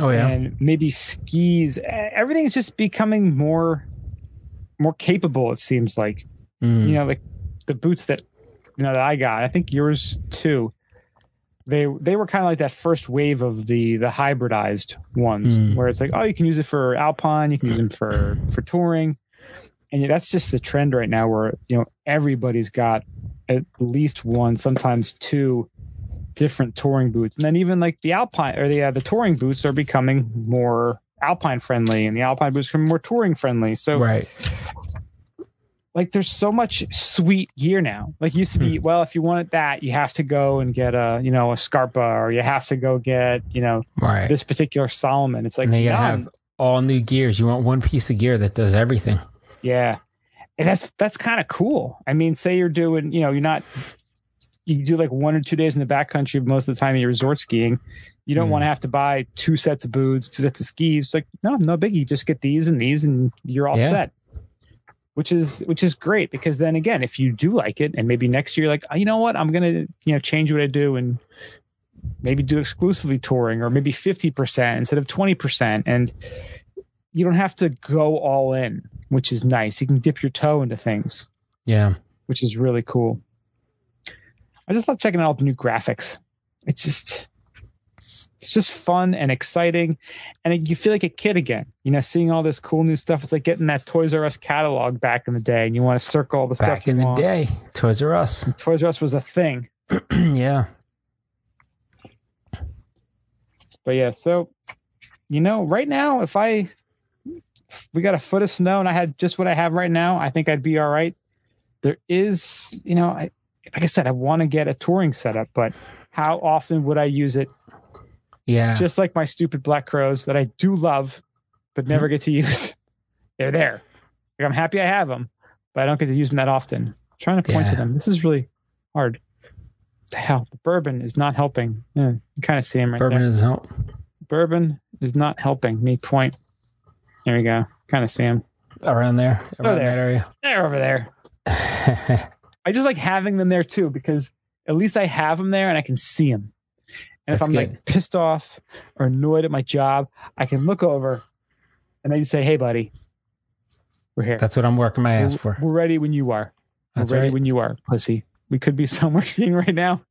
Oh 0.00 0.10
yeah. 0.10 0.28
and 0.28 0.56
maybe 0.60 0.90
skis. 0.90 1.78
Everything's 1.84 2.54
just 2.54 2.76
becoming 2.76 3.36
more 3.36 3.86
more 4.78 4.92
capable. 4.94 5.52
It 5.52 5.58
seems 5.58 5.96
like 5.96 6.26
Mm. 6.62 6.88
you 6.88 6.94
know, 6.94 7.04
like 7.04 7.20
the 7.66 7.74
boots 7.74 8.06
that 8.06 8.22
you 8.78 8.82
know 8.84 8.92
that 8.92 9.00
I 9.02 9.16
got. 9.16 9.42
I 9.44 9.48
think 9.48 9.72
yours 9.72 10.16
too. 10.30 10.72
They 11.66 11.86
they 12.00 12.14
were 12.16 12.26
kind 12.26 12.44
of 12.44 12.48
like 12.48 12.58
that 12.58 12.70
first 12.70 13.08
wave 13.08 13.42
of 13.42 13.66
the 13.66 13.96
the 13.96 14.08
hybridized 14.08 14.96
ones, 15.16 15.56
Mm. 15.58 15.74
where 15.76 15.88
it's 15.88 16.00
like, 16.00 16.10
oh, 16.14 16.22
you 16.22 16.32
can 16.34 16.46
use 16.46 16.58
it 16.58 16.66
for 16.66 16.94
alpine, 16.94 17.50
you 17.50 17.58
can 17.58 17.68
use 17.70 17.76
them 17.78 17.88
for 17.88 18.38
for 18.52 18.62
touring, 18.62 19.16
and 19.92 20.08
that's 20.08 20.30
just 20.30 20.52
the 20.52 20.58
trend 20.60 20.94
right 20.94 21.08
now. 21.08 21.28
Where 21.28 21.54
you 21.68 21.76
know 21.78 21.86
everybody's 22.06 22.70
got 22.70 23.02
at 23.48 23.64
least 23.80 24.24
one, 24.24 24.56
sometimes 24.56 25.14
two 25.14 25.68
different 26.34 26.76
touring 26.76 27.10
boots, 27.10 27.36
and 27.36 27.44
then 27.44 27.56
even 27.56 27.80
like 27.80 28.00
the 28.02 28.12
alpine 28.12 28.56
or 28.58 28.68
the 28.68 28.82
uh, 28.84 28.90
the 28.92 29.00
touring 29.00 29.34
boots 29.34 29.64
are 29.64 29.72
becoming 29.72 30.30
more 30.34 31.00
alpine 31.22 31.58
friendly, 31.58 32.06
and 32.06 32.16
the 32.16 32.20
alpine 32.22 32.52
boots 32.52 32.68
are 32.68 32.72
becoming 32.78 32.88
more 32.88 32.98
touring 33.00 33.34
friendly. 33.34 33.74
So 33.74 33.96
right. 33.98 34.28
Like 35.96 36.12
there's 36.12 36.30
so 36.30 36.52
much 36.52 36.84
sweet 36.94 37.48
gear 37.56 37.80
now. 37.80 38.12
Like 38.20 38.34
used 38.34 38.52
to 38.52 38.58
be, 38.58 38.78
well, 38.78 39.00
if 39.02 39.14
you 39.14 39.22
wanted 39.22 39.50
that, 39.52 39.82
you 39.82 39.92
have 39.92 40.12
to 40.12 40.22
go 40.22 40.60
and 40.60 40.72
get 40.74 40.94
a, 40.94 41.20
you 41.24 41.30
know, 41.30 41.52
a 41.52 41.56
Scarpa 41.56 41.98
or 42.00 42.30
you 42.30 42.42
have 42.42 42.66
to 42.66 42.76
go 42.76 42.98
get, 42.98 43.40
you 43.50 43.62
know, 43.62 43.82
Right. 44.00 44.28
this 44.28 44.42
particular 44.44 44.88
Salomon. 44.88 45.46
It's 45.46 45.56
like, 45.56 45.64
and 45.64 45.72
they 45.72 45.84
gotta 45.84 45.96
have 45.96 46.28
all 46.58 46.82
new 46.82 47.00
gears. 47.00 47.38
You 47.40 47.46
want 47.46 47.64
one 47.64 47.80
piece 47.80 48.10
of 48.10 48.18
gear 48.18 48.36
that 48.38 48.54
does 48.54 48.74
everything. 48.74 49.18
yeah. 49.62 49.98
And 50.58 50.66
that's, 50.68 50.90
that's 50.98 51.16
kind 51.18 51.40
of 51.40 51.48
cool. 51.48 51.98
I 52.06 52.12
mean, 52.14 52.34
say 52.34 52.56
you're 52.58 52.68
doing, 52.70 53.10
you 53.12 53.20
know, 53.20 53.30
you're 53.30 53.40
not, 53.42 53.62
you 54.64 54.84
do 54.84 54.96
like 54.96 55.10
one 55.12 55.34
or 55.34 55.40
two 55.40 55.56
days 55.56 55.76
in 55.76 55.80
the 55.80 55.94
backcountry 55.94 56.44
most 56.44 56.66
of 56.68 56.74
the 56.74 56.78
time 56.80 56.96
you're 56.96 57.08
resort 57.08 57.38
skiing. 57.40 57.78
You 58.26 58.34
don't 58.34 58.46
Hmm. 58.46 58.52
want 58.52 58.62
to 58.62 58.66
have 58.66 58.80
to 58.80 58.88
buy 58.88 59.26
two 59.34 59.56
sets 59.56 59.84
of 59.84 59.92
boots, 59.92 60.28
two 60.28 60.42
sets 60.42 60.60
of 60.60 60.66
skis. 60.66 61.06
It's 61.06 61.14
like, 61.14 61.26
no, 61.42 61.56
no 61.56 61.76
biggie. 61.78 62.06
Just 62.06 62.26
get 62.26 62.40
these 62.40 62.68
and 62.68 62.80
these 62.80 63.04
and 63.04 63.32
you're 63.44 63.68
all 63.68 63.78
Yeah. 63.78 63.90
set. 63.90 64.12
Which 65.16 65.32
is 65.32 65.60
which 65.66 65.82
is 65.82 65.94
great 65.94 66.30
because 66.30 66.58
then 66.58 66.76
again, 66.76 67.02
if 67.02 67.18
you 67.18 67.32
do 67.32 67.50
like 67.50 67.80
it 67.80 67.94
and 67.96 68.06
maybe 68.06 68.28
next 68.28 68.56
year 68.56 68.66
you're 68.66 68.72
like, 68.72 68.84
oh, 68.90 68.96
you 68.96 69.04
know 69.06 69.16
what, 69.16 69.34
I'm 69.34 69.50
gonna, 69.50 69.86
you 70.04 70.12
know, 70.12 70.18
change 70.18 70.52
what 70.52 70.60
I 70.60 70.66
do 70.66 70.94
and 70.96 71.18
maybe 72.20 72.42
do 72.42 72.58
exclusively 72.58 73.18
touring 73.18 73.62
or 73.62 73.70
maybe 73.70 73.92
50% 73.92 74.76
instead 74.76 74.98
of 74.98 75.06
20%. 75.06 75.82
And 75.86 76.12
you 77.14 77.24
don't 77.24 77.34
have 77.34 77.56
to 77.56 77.70
go 77.70 78.18
all 78.18 78.52
in, 78.52 78.82
which 79.08 79.32
is 79.32 79.42
nice. 79.42 79.80
You 79.80 79.86
can 79.86 79.98
dip 80.00 80.22
your 80.22 80.28
toe 80.30 80.60
into 80.60 80.76
things 80.76 81.26
Yeah. 81.64 81.94
which 82.26 82.42
is 82.42 82.58
really 82.58 82.82
cool. 82.82 83.18
I 84.68 84.74
just 84.74 84.86
love 84.86 84.98
checking 84.98 85.20
out 85.20 85.38
the 85.38 85.44
new 85.44 85.54
graphics. 85.54 86.18
It's 86.66 86.82
just 86.82 87.26
it's 88.40 88.52
just 88.52 88.72
fun 88.72 89.14
and 89.14 89.30
exciting, 89.30 89.96
and 90.44 90.54
it, 90.54 90.68
you 90.68 90.76
feel 90.76 90.92
like 90.92 91.04
a 91.04 91.08
kid 91.08 91.36
again. 91.36 91.66
You 91.84 91.92
know, 91.92 92.00
seeing 92.00 92.30
all 92.30 92.42
this 92.42 92.60
cool 92.60 92.84
new 92.84 92.96
stuff. 92.96 93.22
It's 93.22 93.32
like 93.32 93.44
getting 93.44 93.66
that 93.66 93.86
Toys 93.86 94.12
R 94.12 94.24
Us 94.24 94.36
catalog 94.36 95.00
back 95.00 95.26
in 95.26 95.34
the 95.34 95.40
day, 95.40 95.66
and 95.66 95.74
you 95.74 95.82
want 95.82 96.00
to 96.00 96.06
circle 96.06 96.40
all 96.40 96.46
the 96.46 96.54
Back 96.54 96.80
stuff 96.82 96.88
in 96.88 96.98
the 96.98 97.04
want. 97.04 97.18
day, 97.18 97.48
Toys 97.72 98.02
R 98.02 98.14
Us. 98.14 98.48
Toys 98.58 98.82
R 98.82 98.88
Us 98.90 99.00
was 99.00 99.14
a 99.14 99.20
thing, 99.20 99.68
yeah. 100.12 100.66
but 103.84 103.92
yeah. 103.92 104.10
So, 104.10 104.50
you 105.28 105.40
know, 105.40 105.62
right 105.62 105.88
now, 105.88 106.20
if 106.20 106.36
I 106.36 106.70
if 107.24 107.88
we 107.94 108.02
got 108.02 108.14
a 108.14 108.18
foot 108.18 108.42
of 108.42 108.50
snow 108.50 108.80
and 108.80 108.88
I 108.88 108.92
had 108.92 109.16
just 109.18 109.38
what 109.38 109.48
I 109.48 109.54
have 109.54 109.72
right 109.72 109.90
now, 109.90 110.18
I 110.18 110.30
think 110.30 110.48
I'd 110.48 110.62
be 110.62 110.78
all 110.78 110.88
right. 110.88 111.16
There 111.82 111.98
is, 112.08 112.82
you 112.84 112.94
know, 112.94 113.08
I, 113.08 113.30
like 113.74 113.82
I 113.82 113.86
said, 113.86 114.06
I 114.06 114.12
want 114.12 114.40
to 114.40 114.46
get 114.46 114.68
a 114.68 114.74
touring 114.74 115.12
setup, 115.12 115.48
but 115.54 115.72
how 116.10 116.38
often 116.38 116.84
would 116.84 116.98
I 116.98 117.04
use 117.04 117.36
it? 117.36 117.48
Yeah. 118.46 118.74
just 118.74 118.96
like 118.98 119.14
my 119.14 119.24
stupid 119.24 119.62
black 119.62 119.86
crows 119.86 120.24
that 120.26 120.36
I 120.36 120.44
do 120.44 120.74
love, 120.74 121.20
but 121.74 121.84
mm-hmm. 121.84 121.92
never 121.92 122.08
get 122.08 122.22
to 122.22 122.30
use. 122.30 122.74
They're 123.38 123.50
there. 123.50 123.82
Like 124.38 124.46
I'm 124.46 124.52
happy 124.52 124.80
I 124.80 124.86
have 124.86 125.08
them, 125.08 125.28
but 125.74 125.82
I 125.82 125.86
don't 125.86 125.98
get 125.98 126.06
to 126.06 126.14
use 126.14 126.28
them 126.30 126.36
that 126.36 126.48
often. 126.48 126.94
trying 127.20 127.42
to 127.42 127.52
point 127.52 127.68
to 127.68 127.76
them. 127.76 127.92
This 127.92 128.08
is 128.08 128.24
really 128.24 128.48
hard. 128.94 129.20
The 130.12 130.18
hell, 130.18 130.46
the 130.52 130.58
bourbon 130.58 131.02
is 131.02 131.16
not 131.16 131.34
helping. 131.34 131.82
Yeah, 131.94 132.12
you 132.12 132.42
kind 132.42 132.58
of 132.58 132.64
see 132.64 132.78
him 132.78 132.92
right 132.92 132.98
Bourbon 132.98 133.20
there. 133.20 133.28
is 133.28 133.40
help. 133.40 133.66
Bourbon 134.28 134.80
is 135.00 135.16
not 135.16 135.40
helping 135.40 135.82
me 135.82 135.96
point. 135.96 136.36
There 137.24 137.36
we 137.36 137.42
go. 137.42 137.64
Kind 137.88 138.04
of 138.04 138.10
see 138.10 138.22
him. 138.22 138.44
around 138.84 139.16
there, 139.16 139.44
around 139.58 139.78
there. 139.78 139.90
that 139.90 139.98
area. 139.98 140.26
They're 140.42 140.64
over 140.64 140.78
there. 140.78 141.08
I 141.46 142.72
just 142.72 142.84
like 142.86 142.96
having 142.96 143.36
them 143.36 143.48
there 143.48 143.64
too 143.64 143.90
because 143.90 144.30
at 144.68 144.76
least 144.76 144.96
I 144.96 145.06
have 145.06 145.38
them 145.38 145.50
there 145.50 145.68
and 145.68 145.78
I 145.78 145.82
can 145.82 145.96
see 145.96 146.32
them. 146.32 146.52
And 147.26 147.34
if 147.34 147.42
I'm 147.42 147.50
good. 147.50 147.56
like 147.56 147.84
pissed 147.84 148.14
off 148.14 148.60
or 148.96 149.06
annoyed 149.06 149.44
at 149.44 149.50
my 149.50 149.62
job, 149.62 150.08
I 150.38 150.46
can 150.46 150.64
look 150.66 150.82
over 150.82 151.22
and 152.04 152.12
I 152.14 152.18
just 152.18 152.30
say, 152.30 152.42
"Hey, 152.42 152.56
buddy, 152.56 152.92
we're 154.14 154.24
here. 154.24 154.38
That's 154.38 154.56
what 154.56 154.64
I'm 154.64 154.76
working 154.76 155.02
my 155.02 155.14
ass 155.14 155.32
we're, 155.32 155.54
for. 155.54 155.56
we're 155.60 155.72
ready 155.72 155.98
when 155.98 156.12
you 156.12 156.30
are. 156.30 156.52
That's 156.94 157.10
we're 157.10 157.16
ready 157.18 157.28
right. 157.28 157.34
when 157.34 157.44
you 157.44 157.58
are, 157.58 157.76
pussy. 157.88 158.24
We 158.48 158.58
could 158.58 158.76
be 158.76 158.86
somewhere 158.98 159.24
skiing 159.24 159.54
right 159.54 159.74
now." 159.74 160.02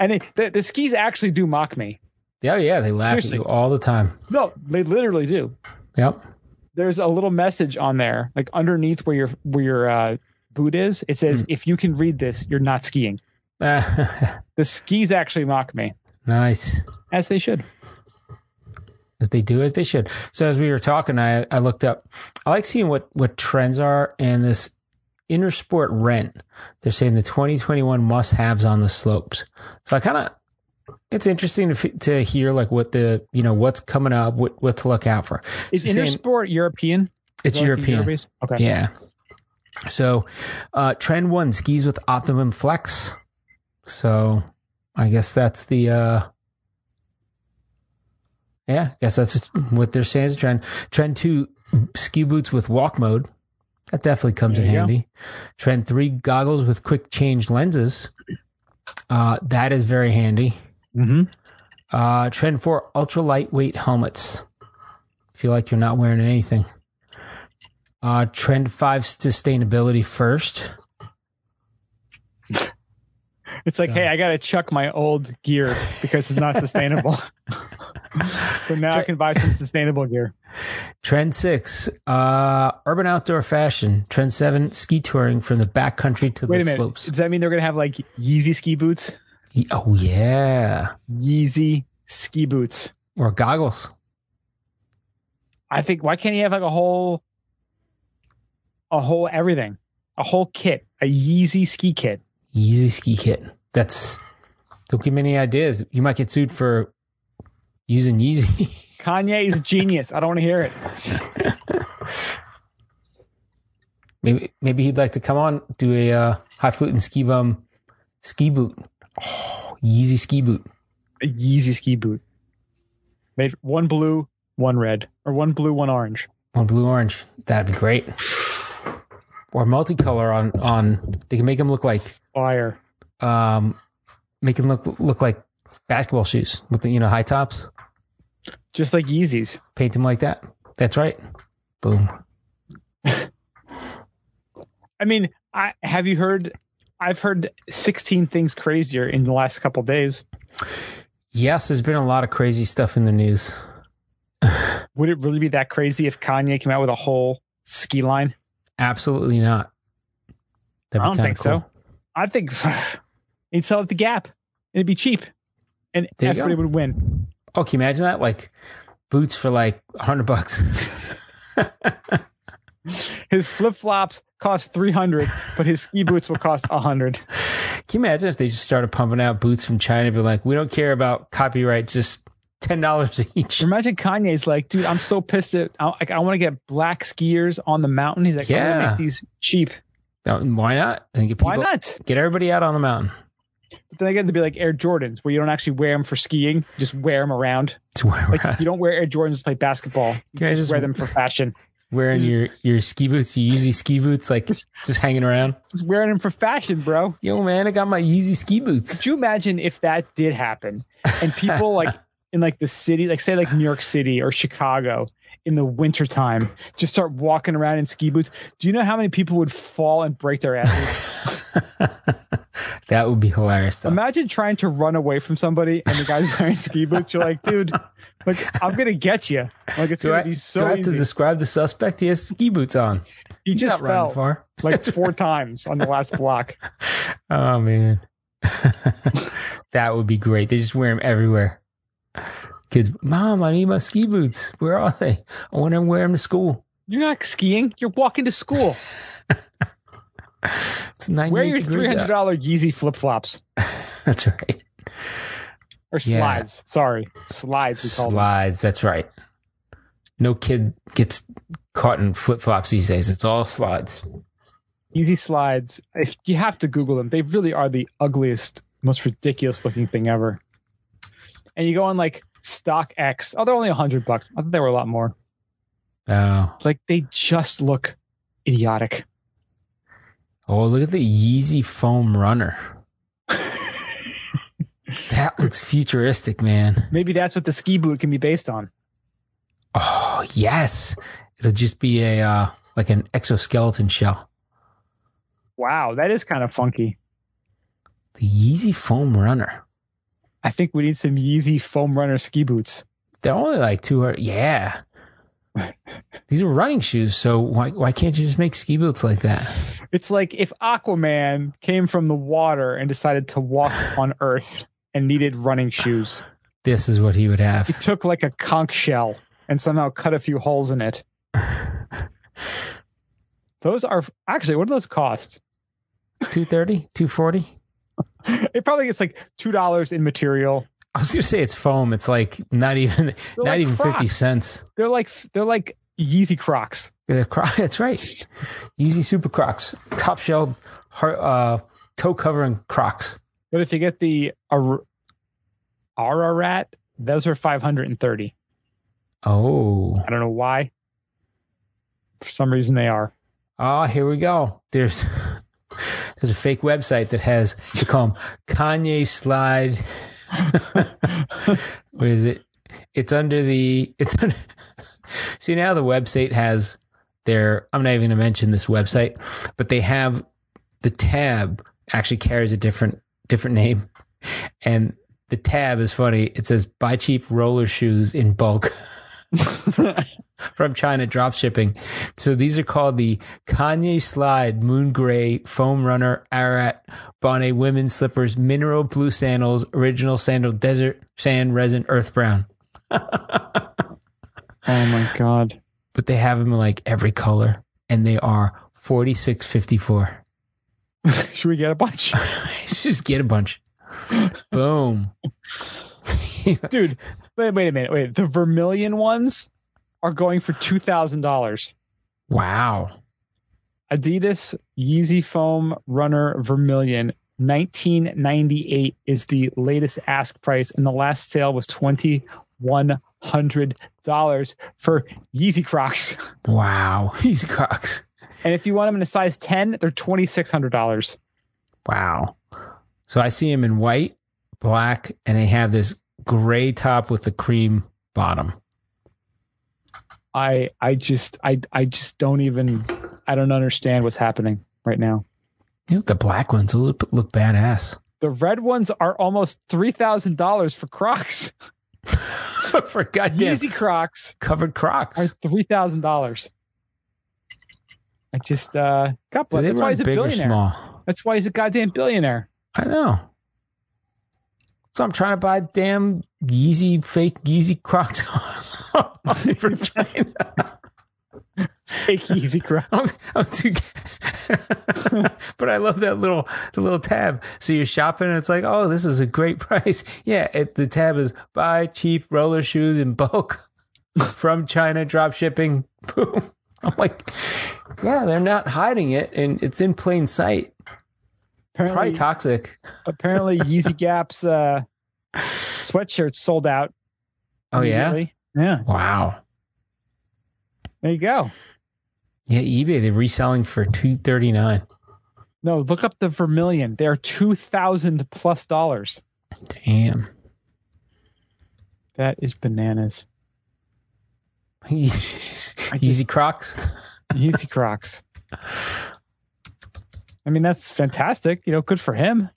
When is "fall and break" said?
219.52-220.40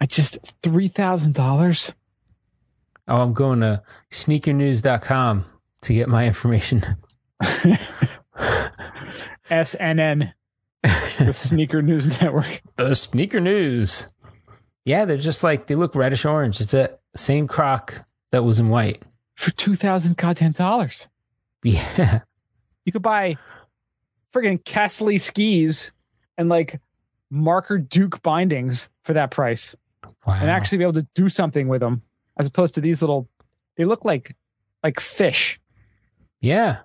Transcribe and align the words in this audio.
I 0.00 0.06
just 0.06 0.38
three 0.62 0.88
thousand 0.88 1.34
dollars. 1.34 1.92
Oh, 3.08 3.20
I'm 3.22 3.32
going 3.32 3.60
to 3.60 3.82
sneakernews.com 4.10 5.44
to 5.82 5.94
get 5.94 6.08
my 6.08 6.26
information. 6.26 6.96
SNN, 9.50 10.32
the 10.82 11.32
Sneaker 11.32 11.82
News 11.82 12.20
Network. 12.20 12.62
The 12.76 12.94
sneaker 12.94 13.40
news. 13.40 14.06
Yeah, 14.84 15.06
they're 15.06 15.16
just 15.16 15.42
like 15.42 15.66
they 15.66 15.74
look 15.76 15.94
reddish 15.94 16.26
orange. 16.26 16.60
It's 16.60 16.74
a 16.74 16.98
same 17.14 17.46
croc 17.46 18.04
that 18.32 18.44
was 18.44 18.58
in 18.58 18.68
white. 18.68 19.02
for 19.34 19.50
two 19.52 19.74
thousand 19.76 20.16
goddamn 20.16 20.52
dollars. 20.52 21.08
Yeah. 21.64 22.20
You 22.84 22.92
could 22.92 23.02
buy 23.02 23.38
friggin' 24.36 24.62
Kästle 24.64 25.18
skis 25.20 25.92
and 26.36 26.48
like 26.48 26.80
marker 27.30 27.78
Duke 27.78 28.22
bindings 28.22 28.88
for 29.02 29.14
that 29.14 29.30
price, 29.30 29.74
Wow. 30.26 30.38
and 30.40 30.50
actually 30.50 30.78
be 30.78 30.84
able 30.84 30.92
to 30.94 31.06
do 31.14 31.28
something 31.28 31.68
with 31.68 31.80
them, 31.80 32.02
as 32.36 32.46
opposed 32.46 32.74
to 32.74 32.80
these 32.80 33.00
little. 33.02 33.28
They 33.76 33.84
look 33.84 34.04
like 34.04 34.36
like 34.82 35.00
fish, 35.00 35.60
yeah. 36.40 36.78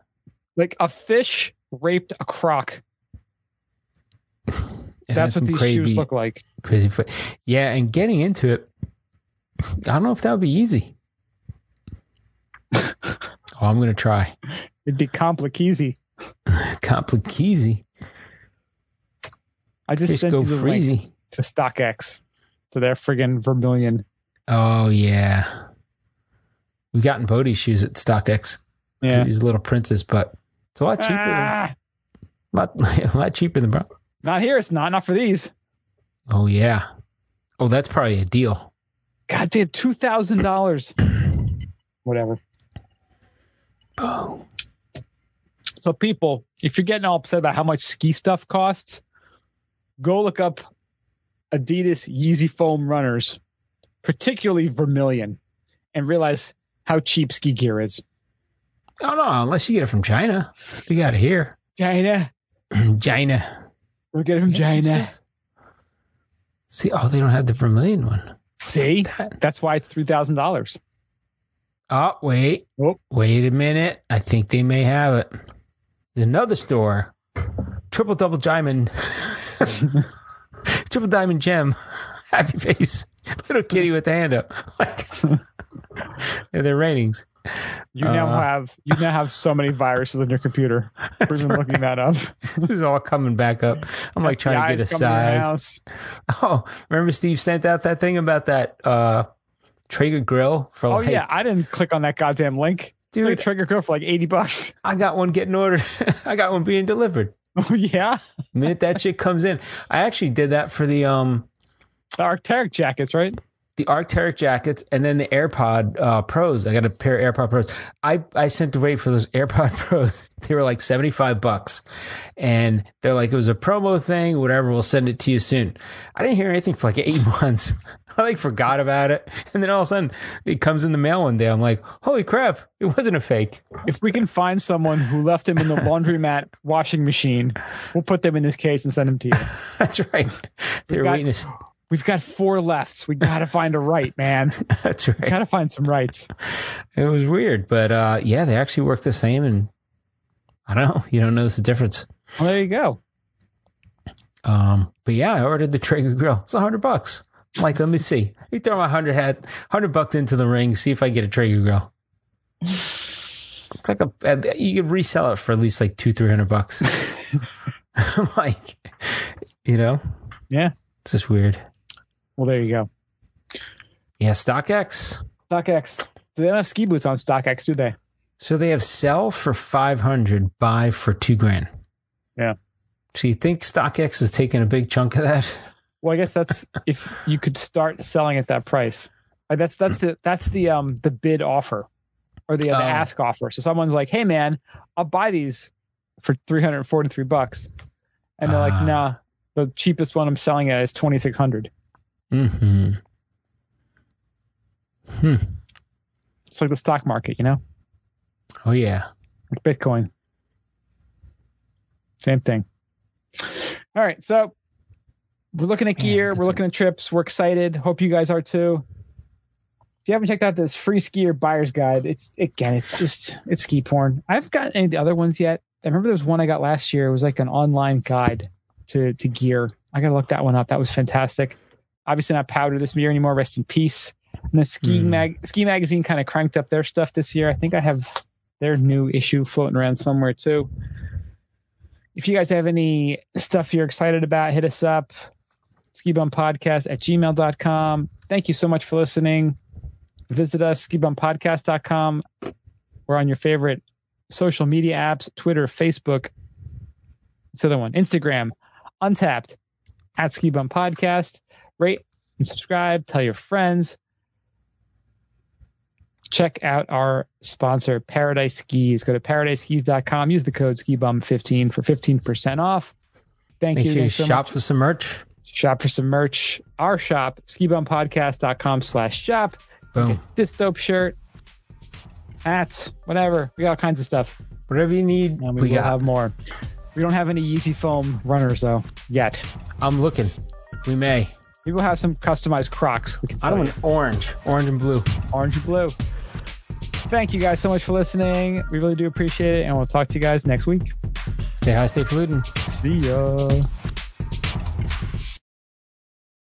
like 0.56 0.76
a 0.80 0.88
fish 0.88 1.54
raped 1.72 2.14
a 2.20 2.26
croc. 2.26 2.82
That's 5.08 5.36
what 5.36 5.46
these 5.46 5.58
crazy, 5.58 5.84
shoes 5.84 5.96
look 5.96 6.12
like. 6.12 6.44
crazy 6.64 6.90
foot. 6.90 7.10
Yeah, 7.46 7.74
and 7.74 7.92
getting 7.92 8.22
into 8.22 8.50
it, 8.50 8.70
I 9.62 9.94
don't 9.94 10.04
know 10.04 10.12
if 10.12 10.22
that 10.22 10.32
would 10.32 10.40
be 10.42 10.52
easy. 10.52 10.96
oh, 12.74 12.86
I'm 13.62 13.80
gonna 13.80 13.94
try. 13.94 14.36
It'd 14.86 14.98
be 14.98 15.08
complicated. 15.08 15.96
Complicazy. 16.48 17.86
I 19.88 19.96
just 19.96 20.14
Fish 20.14 20.20
sent 20.22 20.32
go 20.32 20.40
you 20.42 20.46
the 20.46 20.56
link 20.56 20.84
freezy. 20.84 21.12
to 21.32 21.42
StockX 21.42 22.22
to 22.72 22.80
their 22.80 22.96
friggin' 22.96 23.44
Vermilion. 23.44 24.06
Oh 24.48 24.90
yeah. 24.90 25.68
We've 26.94 27.04
gotten 27.04 27.26
Bodhi 27.26 27.54
shoes 27.54 27.84
at 27.84 27.94
StockX. 27.94 28.58
Yeah. 29.02 29.24
He's 29.24 29.40
a 29.40 29.46
little 29.46 29.62
princess, 29.62 30.04
but 30.04 30.36
it's 30.72 30.82
a 30.82 30.86
lot 30.86 31.00
cheaper 31.02 31.14
Ah, 31.18 31.76
than 32.54 32.68
lot, 32.80 33.14
a 33.14 33.18
lot 33.18 33.34
cheaper 33.34 33.60
than 33.60 33.72
bro. 33.72 33.84
not 34.24 34.42
here. 34.42 34.58
It's 34.58 34.72
not. 34.72 34.92
Not 34.92 35.06
for 35.06 35.14
these. 35.14 35.52
Oh 36.30 36.48
yeah. 36.48 36.88
Oh, 37.60 37.68
that's 37.68 37.88
probably 37.88 38.20
a 38.20 38.26
deal. 38.26 38.74
Goddamn, 39.28 39.70
two 39.70 39.94
thousand 39.94 40.42
dollars. 40.44 40.94
Whatever. 42.04 42.40
Oh. 43.98 44.48
So, 45.82 45.92
people, 45.94 46.46
if 46.62 46.78
you're 46.78 46.86
getting 46.86 47.06
all 47.06 47.16
upset 47.16 47.40
about 47.40 47.56
how 47.56 47.64
much 47.64 47.82
ski 47.82 48.12
stuff 48.12 48.48
costs, 48.48 49.02
go 50.00 50.22
look 50.22 50.40
up 50.40 50.62
Adidas 51.52 52.08
Yeezy 52.08 52.48
Foam 52.48 52.88
runners, 52.88 53.40
particularly 54.04 54.68
Vermilion, 54.68 55.40
and 55.96 56.08
realize 56.08 56.54
how 56.84 57.00
cheap 57.00 57.34
ski 57.34 57.52
gear 57.52 57.82
is. 57.82 58.00
Oh 59.02 59.16
no, 59.16 59.24
unless 59.42 59.68
you 59.68 59.74
get 59.74 59.82
it 59.82 59.88
from 59.88 60.04
China. 60.04 60.54
We 60.88 60.96
got 60.98 61.16
it 61.16 61.20
here. 61.20 61.58
China, 61.80 62.32
China. 63.02 63.72
we 64.14 64.24
get 64.24 64.38
it 64.38 64.42
from 64.42 64.52
Yeah, 64.52 64.58
China. 64.70 65.10
See, 66.68 66.92
oh, 66.94 67.08
they 67.08 67.18
don't 67.20 67.30
have 67.30 67.48
the 67.48 67.54
vermilion 67.54 68.06
one. 68.06 68.36
See, 68.62 69.02
That- 69.18 69.42
that's 69.42 69.64
why 69.64 69.78
it's 69.78 69.88
three 69.88 70.04
thousand 70.04 70.36
dollars. 70.36 70.80
Oh, 71.90 72.20
wait. 72.22 72.68
Oh. 72.80 73.00
Wait 73.10 73.48
a 73.48 73.52
minute. 73.52 74.04
I 74.12 74.20
think 74.20 74.50
they 74.50 74.62
may 74.62 74.84
have 74.84 75.16
it. 75.16 75.34
There's 76.16 76.28
another 76.28 76.56
store. 76.56 77.14
Triple 77.92 78.16
double 78.16 78.38
diamond. 78.38 78.92
Triple 80.90 81.08
diamond 81.10 81.42
gem. 81.42 81.76
Happy 82.32 82.58
face. 82.58 83.06
Little 83.48 83.64
kitty 83.64 83.92
with 83.92 84.06
the 84.06 84.12
hand 84.12 84.34
up. 84.34 84.52
Like 84.80 85.10
they're 86.52 86.62
their 86.64 86.78
ratings. 86.78 87.26
You 87.94 88.06
now 88.06 88.28
Uh. 88.28 88.40
have 88.42 88.76
you 88.84 88.96
now 88.98 89.12
have 89.12 89.32
so 89.32 89.54
many 89.54 89.70
viruses 89.70 90.22
on 90.22 90.30
your 90.30 90.40
computer. 90.40 90.92
We've 91.20 91.40
been 91.40 91.48
looking 91.58 91.82
that 91.82 92.00
up. 92.00 92.16
This 92.58 92.70
is 92.70 92.82
all 92.82 93.00
coming 93.00 93.36
back 93.36 93.64
up. 93.64 93.86
I'm 94.16 94.24
like 94.24 94.38
trying 94.40 94.78
to 94.78 94.78
get 94.78 94.92
a 94.92 94.96
FBI's 94.96 95.00
coming 95.00 95.42
to 95.42 95.48
your 95.50 95.58
size. 95.58 95.82
Oh, 96.42 96.64
remember 96.90 97.12
Steve 97.12 97.40
sent 97.40 97.66
out 97.66 97.84
that 97.84 98.00
thing 98.00 98.18
about 98.18 98.46
that 98.46 98.80
uh 98.86 99.24
Traeger 99.90 100.22
grill 100.22 100.70
for 100.74 100.88
Oh 100.88 100.96
like 100.98 101.10
yeah, 101.10 101.26
I 101.30 101.44
didn't 101.44 101.70
click 101.70 101.94
on 101.94 102.04
that 102.04 102.16
goddamn 102.16 102.58
link. 102.58 102.96
Dude, 103.12 103.26
like 103.26 103.40
a 103.40 103.42
Traeger 103.42 103.66
grill 103.66 103.82
for 103.82 103.94
like 103.96 104.04
eighty 104.04 104.26
bucks. 104.26 104.74
I 104.84 104.96
got 104.96 105.18
one 105.18 105.30
getting 105.32 105.56
ordered. 105.56 105.84
I 106.26 106.36
got 106.36 106.52
one 106.52 106.64
being 106.64 106.86
delivered. 106.86 107.34
Oh 107.56 107.74
yeah, 107.74 108.20
The 108.54 108.60
minute 108.60 108.80
that 108.80 109.02
shit 109.02 109.18
comes 109.18 109.44
in. 109.44 109.60
I 109.90 110.00
actually 110.04 110.32
did 110.32 110.52
that 110.52 110.72
for 110.72 110.86
the 110.86 111.06
um 111.06 111.48
the 112.18 112.24
Arcteryx 112.24 112.72
jackets, 112.72 113.14
right? 113.14 113.38
the 113.78 113.86
Arcteryx 113.86 114.36
jackets 114.36 114.84
and 114.92 115.04
then 115.04 115.18
the 115.18 115.28
AirPod 115.28 116.00
uh, 116.00 116.22
Pros. 116.24 116.68
I 116.68 116.74
got 116.74 116.86
a 116.86 116.90
pair 116.90 117.18
of 117.18 117.34
AirPod 117.34 117.50
Pros. 117.50 117.68
I, 118.04 118.24
I 118.36 118.48
sent 118.50 118.76
away 118.76 118.96
for 118.96 119.12
those 119.12 119.28
AirPod 119.34 119.76
Pros. 119.76 120.30
They 120.42 120.54
were 120.56 120.64
like 120.64 120.82
75 120.82 121.40
bucks. 121.42 121.82
And 122.38 122.84
they're 123.02 123.14
like, 123.14 123.32
it 123.32 123.36
was 123.36 123.48
a 123.48 123.56
promo 123.56 124.02
thing, 124.02 124.40
whatever. 124.40 124.70
We'll 124.70 124.82
send 124.84 125.08
it 125.10 125.20
to 125.20 125.32
you 125.32 125.40
soon. 125.40 125.78
I 126.16 126.24
didn't 126.24 126.36
hear 126.36 126.50
anything 126.50 126.74
for 126.74 126.88
like 126.88 126.98
eight 126.98 127.26
months. 127.42 127.74
I 128.18 128.22
like 128.22 128.38
forgot 128.38 128.80
about 128.80 129.12
it. 129.12 129.30
And 129.54 129.62
then 129.62 129.70
all 129.70 129.82
of 129.82 129.86
a 129.86 129.88
sudden 129.88 130.12
it 130.46 130.62
comes 130.62 130.84
in 130.84 130.92
the 130.92 130.98
mail 130.98 131.24
one 131.24 131.38
day. 131.38 131.48
I'm 131.48 131.62
like, 131.62 131.82
holy 132.04 132.24
crap, 132.24 132.60
it 132.80 132.86
wasn't 132.86 133.16
a 133.16 133.20
fake. 133.22 133.62
If 133.88 134.02
we 134.02 134.12
can 134.12 134.26
find 134.26 134.62
someone 134.62 135.00
who 135.00 135.22
left 135.24 135.48
him 135.48 135.58
in 135.58 135.68
the 135.68 135.76
laundromat 135.76 136.50
washing 136.64 137.04
machine, 137.06 137.54
we'll 137.94 138.04
put 138.04 138.22
them 138.22 138.36
in 138.36 138.44
this 138.44 138.56
case 138.56 138.84
and 138.86 138.94
send 138.94 139.08
them 139.10 139.20
to 139.20 139.28
you. 139.28 139.34
That's 139.80 140.00
right. 140.14 140.30
They're 140.88 141.04
got- 141.04 141.12
waiting 141.14 141.32
to, 141.32 141.48
We've 141.90 142.06
got 142.06 142.22
four 142.22 142.62
lefts. 142.62 143.06
We 143.06 143.16
got 143.16 143.40
to 143.40 143.46
find 143.46 143.76
a 143.76 143.80
right, 143.80 144.18
man. 144.18 144.54
that's 144.82 145.10
right. 145.10 145.20
got 145.30 145.40
to 145.40 145.46
find 145.46 145.70
some 145.70 145.84
rights. 145.84 146.26
It 146.96 147.04
was 147.04 147.26
weird, 147.26 147.68
but 147.68 147.92
uh, 147.92 148.22
yeah, 148.24 148.46
they 148.46 148.56
actually 148.56 148.84
work 148.84 149.02
the 149.02 149.12
same. 149.12 149.44
And 149.44 149.68
I 150.66 150.74
don't 150.74 150.88
know. 150.88 151.04
You 151.12 151.20
don't 151.20 151.36
notice 151.36 151.58
the 151.58 151.62
difference. 151.62 152.06
Well, 152.40 152.48
there 152.48 152.62
you 152.62 152.68
go. 152.68 153.02
Um, 154.46 154.94
but 155.04 155.16
yeah, 155.16 155.34
I 155.34 155.44
ordered 155.44 155.74
the 155.74 155.80
Traeger 155.80 156.14
grill. 156.16 156.40
It's 156.46 156.54
a 156.54 156.62
hundred 156.62 156.80
bucks. 156.80 157.24
Like, 157.60 157.80
let 157.80 157.90
me 157.90 157.98
see. 157.98 158.34
You 158.52 158.60
throw 158.60 158.78
my 158.78 158.88
hundred 158.88 159.14
hat, 159.14 159.46
hundred 159.70 159.92
bucks 159.92 160.16
into 160.16 160.36
the 160.36 160.48
ring, 160.48 160.76
see 160.76 160.92
if 160.92 161.04
I 161.04 161.10
get 161.10 161.24
a 161.24 161.28
Traeger 161.28 161.62
grill. 161.62 161.94
It's 163.74 163.88
like 163.88 164.02
a 164.02 164.12
uh, 164.26 164.42
you 164.58 164.82
could 164.82 164.92
resell 164.92 165.32
it 165.32 165.38
for 165.38 165.54
at 165.54 165.58
least 165.60 165.80
like 165.80 165.96
two, 165.96 166.12
three 166.12 166.30
hundred 166.30 166.50
bucks. 166.50 166.82
I'm 167.96 168.28
like, 168.38 168.76
you 169.64 169.78
know, 169.78 170.02
Yeah. 170.50 170.72
it's 171.04 171.14
just 171.14 171.30
weird. 171.30 171.58
Well, 172.36 172.48
there 172.48 172.62
you 172.62 172.70
go. 172.70 172.90
Yeah, 174.20 174.32
StockX. 174.32 175.24
StockX. 175.50 176.06
Do 176.36 176.44
they 176.44 176.48
don't 176.48 176.58
have 176.58 176.68
ski 176.68 176.86
boots 176.86 177.06
on 177.06 177.16
StockX, 177.16 177.64
do 177.64 177.74
they? 177.74 177.96
So 178.40 178.58
they 178.58 178.70
have 178.72 178.84
sell 178.84 179.32
for 179.32 179.54
five 179.54 180.02
hundred, 180.02 180.52
buy 180.60 180.92
for 180.92 181.14
two 181.14 181.38
grand. 181.38 181.70
Yeah. 182.38 182.56
So 183.16 183.30
you 183.30 183.36
think 183.36 183.62
StockX 183.62 184.22
is 184.22 184.32
taking 184.32 184.62
a 184.62 184.66
big 184.66 184.90
chunk 184.90 185.16
of 185.16 185.24
that? 185.24 185.58
Well, 186.02 186.14
I 186.14 186.18
guess 186.18 186.34
that's 186.34 186.66
if 186.88 187.08
you 187.28 187.38
could 187.40 187.58
start 187.58 188.02
selling 188.02 188.38
at 188.38 188.48
that 188.48 188.66
price. 188.66 189.08
That's 189.50 189.76
that's 189.76 189.98
the 189.98 190.18
that's 190.24 190.48
the 190.48 190.70
um 190.70 190.98
the 191.04 191.12
bid 191.12 191.42
offer 191.42 191.84
or 192.48 192.58
the, 192.58 192.72
uh, 192.72 192.78
the 192.78 192.84
Oh. 192.84 192.88
ask 192.88 193.20
offer. 193.20 193.52
So 193.52 193.62
someone's 193.62 193.94
like, 193.94 194.10
"Hey 194.10 194.24
man, 194.24 194.58
I'll 194.98 195.04
buy 195.04 195.30
these 195.32 195.72
for 196.22 196.36
343 196.48 197.24
bucks." 197.26 197.68
And 198.40 198.52
they're 198.52 198.60
Ah. 198.60 198.62
like, 198.68 198.84
"Nah, 198.88 199.16
the 199.56 199.72
cheapest 199.76 200.16
one 200.16 200.28
I'm 200.28 200.36
selling 200.38 200.70
it 200.70 200.82
is 200.82 200.92
2600." 200.94 201.70
Mm-hmm. 202.32 202.92
Hmm. 205.20 205.36
It's 206.48 206.62
like 206.62 206.70
the 206.70 206.76
stock 206.76 207.06
market, 207.06 207.38
you 207.38 207.44
know? 207.44 207.62
Oh 208.66 208.72
yeah. 208.72 209.04
Like 209.52 209.64
Bitcoin. 209.64 210.10
Same 212.18 212.40
thing. 212.42 212.66
All 213.96 214.04
right, 214.04 214.24
so 214.24 214.54
we're 215.54 215.66
looking 215.68 215.88
at 215.88 215.98
gear, 215.98 216.30
that's 216.30 216.38
we're 216.40 216.44
a- 216.44 216.48
looking 216.48 216.66
at 216.66 216.74
trips, 216.74 217.12
we're 217.12 217.22
excited. 217.22 217.76
Hope 217.76 218.02
you 218.02 218.10
guys 218.10 218.30
are 218.30 218.42
too. 218.42 218.84
If 220.02 220.08
you 220.08 220.14
haven't 220.14 220.28
checked 220.28 220.42
out 220.44 220.56
this 220.56 220.76
Freeskier 220.76 221.38
buyer's 221.38 221.72
guide, 221.72 222.06
it's 222.06 222.34
again, 222.40 222.74
it's 222.76 222.98
just 222.98 223.40
it's 223.46 223.64
ski 223.64 223.82
porn. 223.82 224.24
I 224.28 224.34
haven't 224.36 224.52
gotten 224.52 224.72
any 224.74 224.86
of 224.86 224.92
the 224.92 224.98
other 224.98 225.14
ones 225.14 225.40
yet. 225.40 225.62
I 225.84 225.88
remember 225.90 226.08
there 226.08 226.14
was 226.14 226.24
one 226.24 226.40
I 226.42 226.46
got 226.48 226.62
last 226.62 226.94
year. 226.94 227.08
It 227.08 227.12
was 227.12 227.24
like 227.24 227.40
an 227.40 227.48
online 227.50 228.00
guide 228.00 228.50
to 228.88 229.14
to 229.14 229.28
gear. 229.28 229.72
I 229.94 230.02
gotta 230.02 230.14
look 230.16 230.30
that 230.30 230.44
one 230.44 230.56
up. 230.56 230.70
That 230.70 230.80
was 230.80 230.92
fantastic. 230.92 231.56
Obviously 232.08 232.34
not 232.34 232.48
powder 232.48 232.80
this 232.80 232.96
year 232.96 233.10
anymore. 233.12 233.36
Rest 233.36 233.58
in 233.58 233.64
peace. 233.64 234.12
And 234.42 234.52
then 234.54 234.66
ski 234.66 235.00
Hmm. 235.00 235.10
mag 235.12 235.46
ski 235.46 235.66
magazine 235.66 236.02
kind 236.02 236.20
of 236.20 236.26
cranked 236.26 236.58
up 236.58 236.70
their 236.70 236.84
stuff 236.84 237.14
this 237.14 237.36
year. 237.36 237.50
I 237.50 237.54
think 237.54 237.74
I 237.76 237.80
have 237.80 238.12
their 238.60 238.78
new 238.78 239.10
issue 239.10 239.44
floating 239.46 239.76
around 239.76 239.98
somewhere 239.98 240.34
too. 240.34 240.68
If 242.16 242.28
you 242.28 242.36
guys 242.36 242.50
have 242.50 242.66
any 242.68 243.20
stuff 243.36 243.74
you're 243.74 243.86
excited 243.86 244.24
about, 244.24 244.52
hit 244.54 244.66
us 244.66 244.82
up. 244.84 245.14
Skibumpodcast 245.96 246.90
at 246.90 247.00
gmail.com. 247.00 248.10
Thank 248.30 248.48
you 248.48 248.54
so 248.54 248.68
much 248.68 248.86
for 248.86 248.98
listening. 248.98 249.58
Visit 250.30 250.62
us, 250.62 250.88
skibumpodcast.com. 250.88 252.22
We're 253.08 253.18
on 253.18 253.28
your 253.28 253.36
favorite 253.36 253.84
social 254.30 254.66
media 254.66 254.96
apps 254.96 255.30
Twitter, 255.36 255.68
Facebook. 255.68 256.30
It's 257.54 257.64
the 257.64 257.68
other 257.68 257.78
one, 257.78 257.92
Instagram, 257.94 258.52
Untappd, 259.04 259.56
at 260.18 260.34
Ski 260.34 260.50
Bum 260.50 260.70
Podcast. 260.70 261.42
Rate 261.80 262.02
and 262.38 262.48
subscribe. 262.48 263.06
Tell 263.08 263.22
your 263.22 263.34
friends. 263.34 263.98
Check 266.30 266.64
out 266.64 266.86
our 266.88 267.28
sponsor, 267.42 268.00
Paradise 268.00 268.56
Skis. 268.56 269.04
Go 269.04 269.12
to 269.12 269.20
paradiseskis.com. 269.20 270.32
Use 270.32 270.46
the 270.46 270.52
code 270.52 270.78
SKIBUM15 270.78 271.74
for 271.74 271.82
15% 271.82 272.60
off. 272.60 272.96
Thank 273.60 273.78
Make 273.78 273.86
you 273.88 273.94
sure 273.94 274.04
you 274.04 274.10
so 274.10 274.24
shop 274.24 274.46
much. 274.46 274.52
for 274.52 274.60
some 274.62 274.78
merch. 274.78 275.20
Shop 275.54 275.82
for 275.82 275.88
some 275.90 276.06
merch. 276.06 276.62
Our 276.80 276.98
shop, 276.98 277.42
skibumpodcast.com 277.48 278.82
slash 278.82 279.22
shop. 279.22 279.58
This 280.36 280.52
dope 280.52 280.78
shirt, 280.78 281.18
hats, 282.46 282.94
whatever. 283.06 283.52
We 283.58 283.64
got 283.64 283.72
all 283.72 283.76
kinds 283.76 284.00
of 284.00 284.06
stuff. 284.06 284.42
Whatever 284.68 284.94
you 284.94 285.04
need, 285.04 285.42
And 285.42 285.56
we, 285.56 285.62
we 285.64 285.68
will 285.70 285.76
got. 285.76 285.86
have 285.86 286.02
more. 286.02 286.34
We 286.96 287.02
don't 287.02 287.12
have 287.14 287.30
any 287.30 287.42
Yeezy 287.44 287.76
foam 287.76 288.20
runners 288.24 288.62
though 288.62 288.84
yet. 289.10 289.44
I'm 289.82 290.02
looking. 290.02 290.30
We 290.88 290.96
may. 290.96 291.30
We 291.66 291.74
will 291.74 291.82
have 291.82 292.00
some 292.00 292.16
customized 292.16 292.72
Crocs. 292.72 293.22
We 293.22 293.28
can 293.28 293.40
I 293.44 293.50
don't 293.50 293.60
want 293.60 293.84
orange, 293.84 294.34
orange 294.46 294.70
and 294.70 294.80
blue. 294.80 295.04
orange 295.34 295.58
and 295.58 295.66
blue. 295.66 295.88
Thank 297.12 297.34
you 297.34 297.42
guys 297.42 297.60
so 297.60 297.68
much 297.70 297.84
for 297.84 297.92
listening. 297.92 298.64
We 298.72 298.80
really 298.80 298.96
do 298.96 299.06
appreciate 299.06 299.60
it, 299.60 299.66
and 299.66 299.76
we'll 299.76 299.86
talk 299.86 300.08
to 300.08 300.14
you 300.16 300.22
guys 300.22 300.48
next 300.48 300.66
week. 300.66 300.84
Stay 301.58 301.74
high, 301.74 301.86
stay 301.88 302.04
fluting. 302.06 302.42
See 302.66 302.96
ya. 302.96 303.36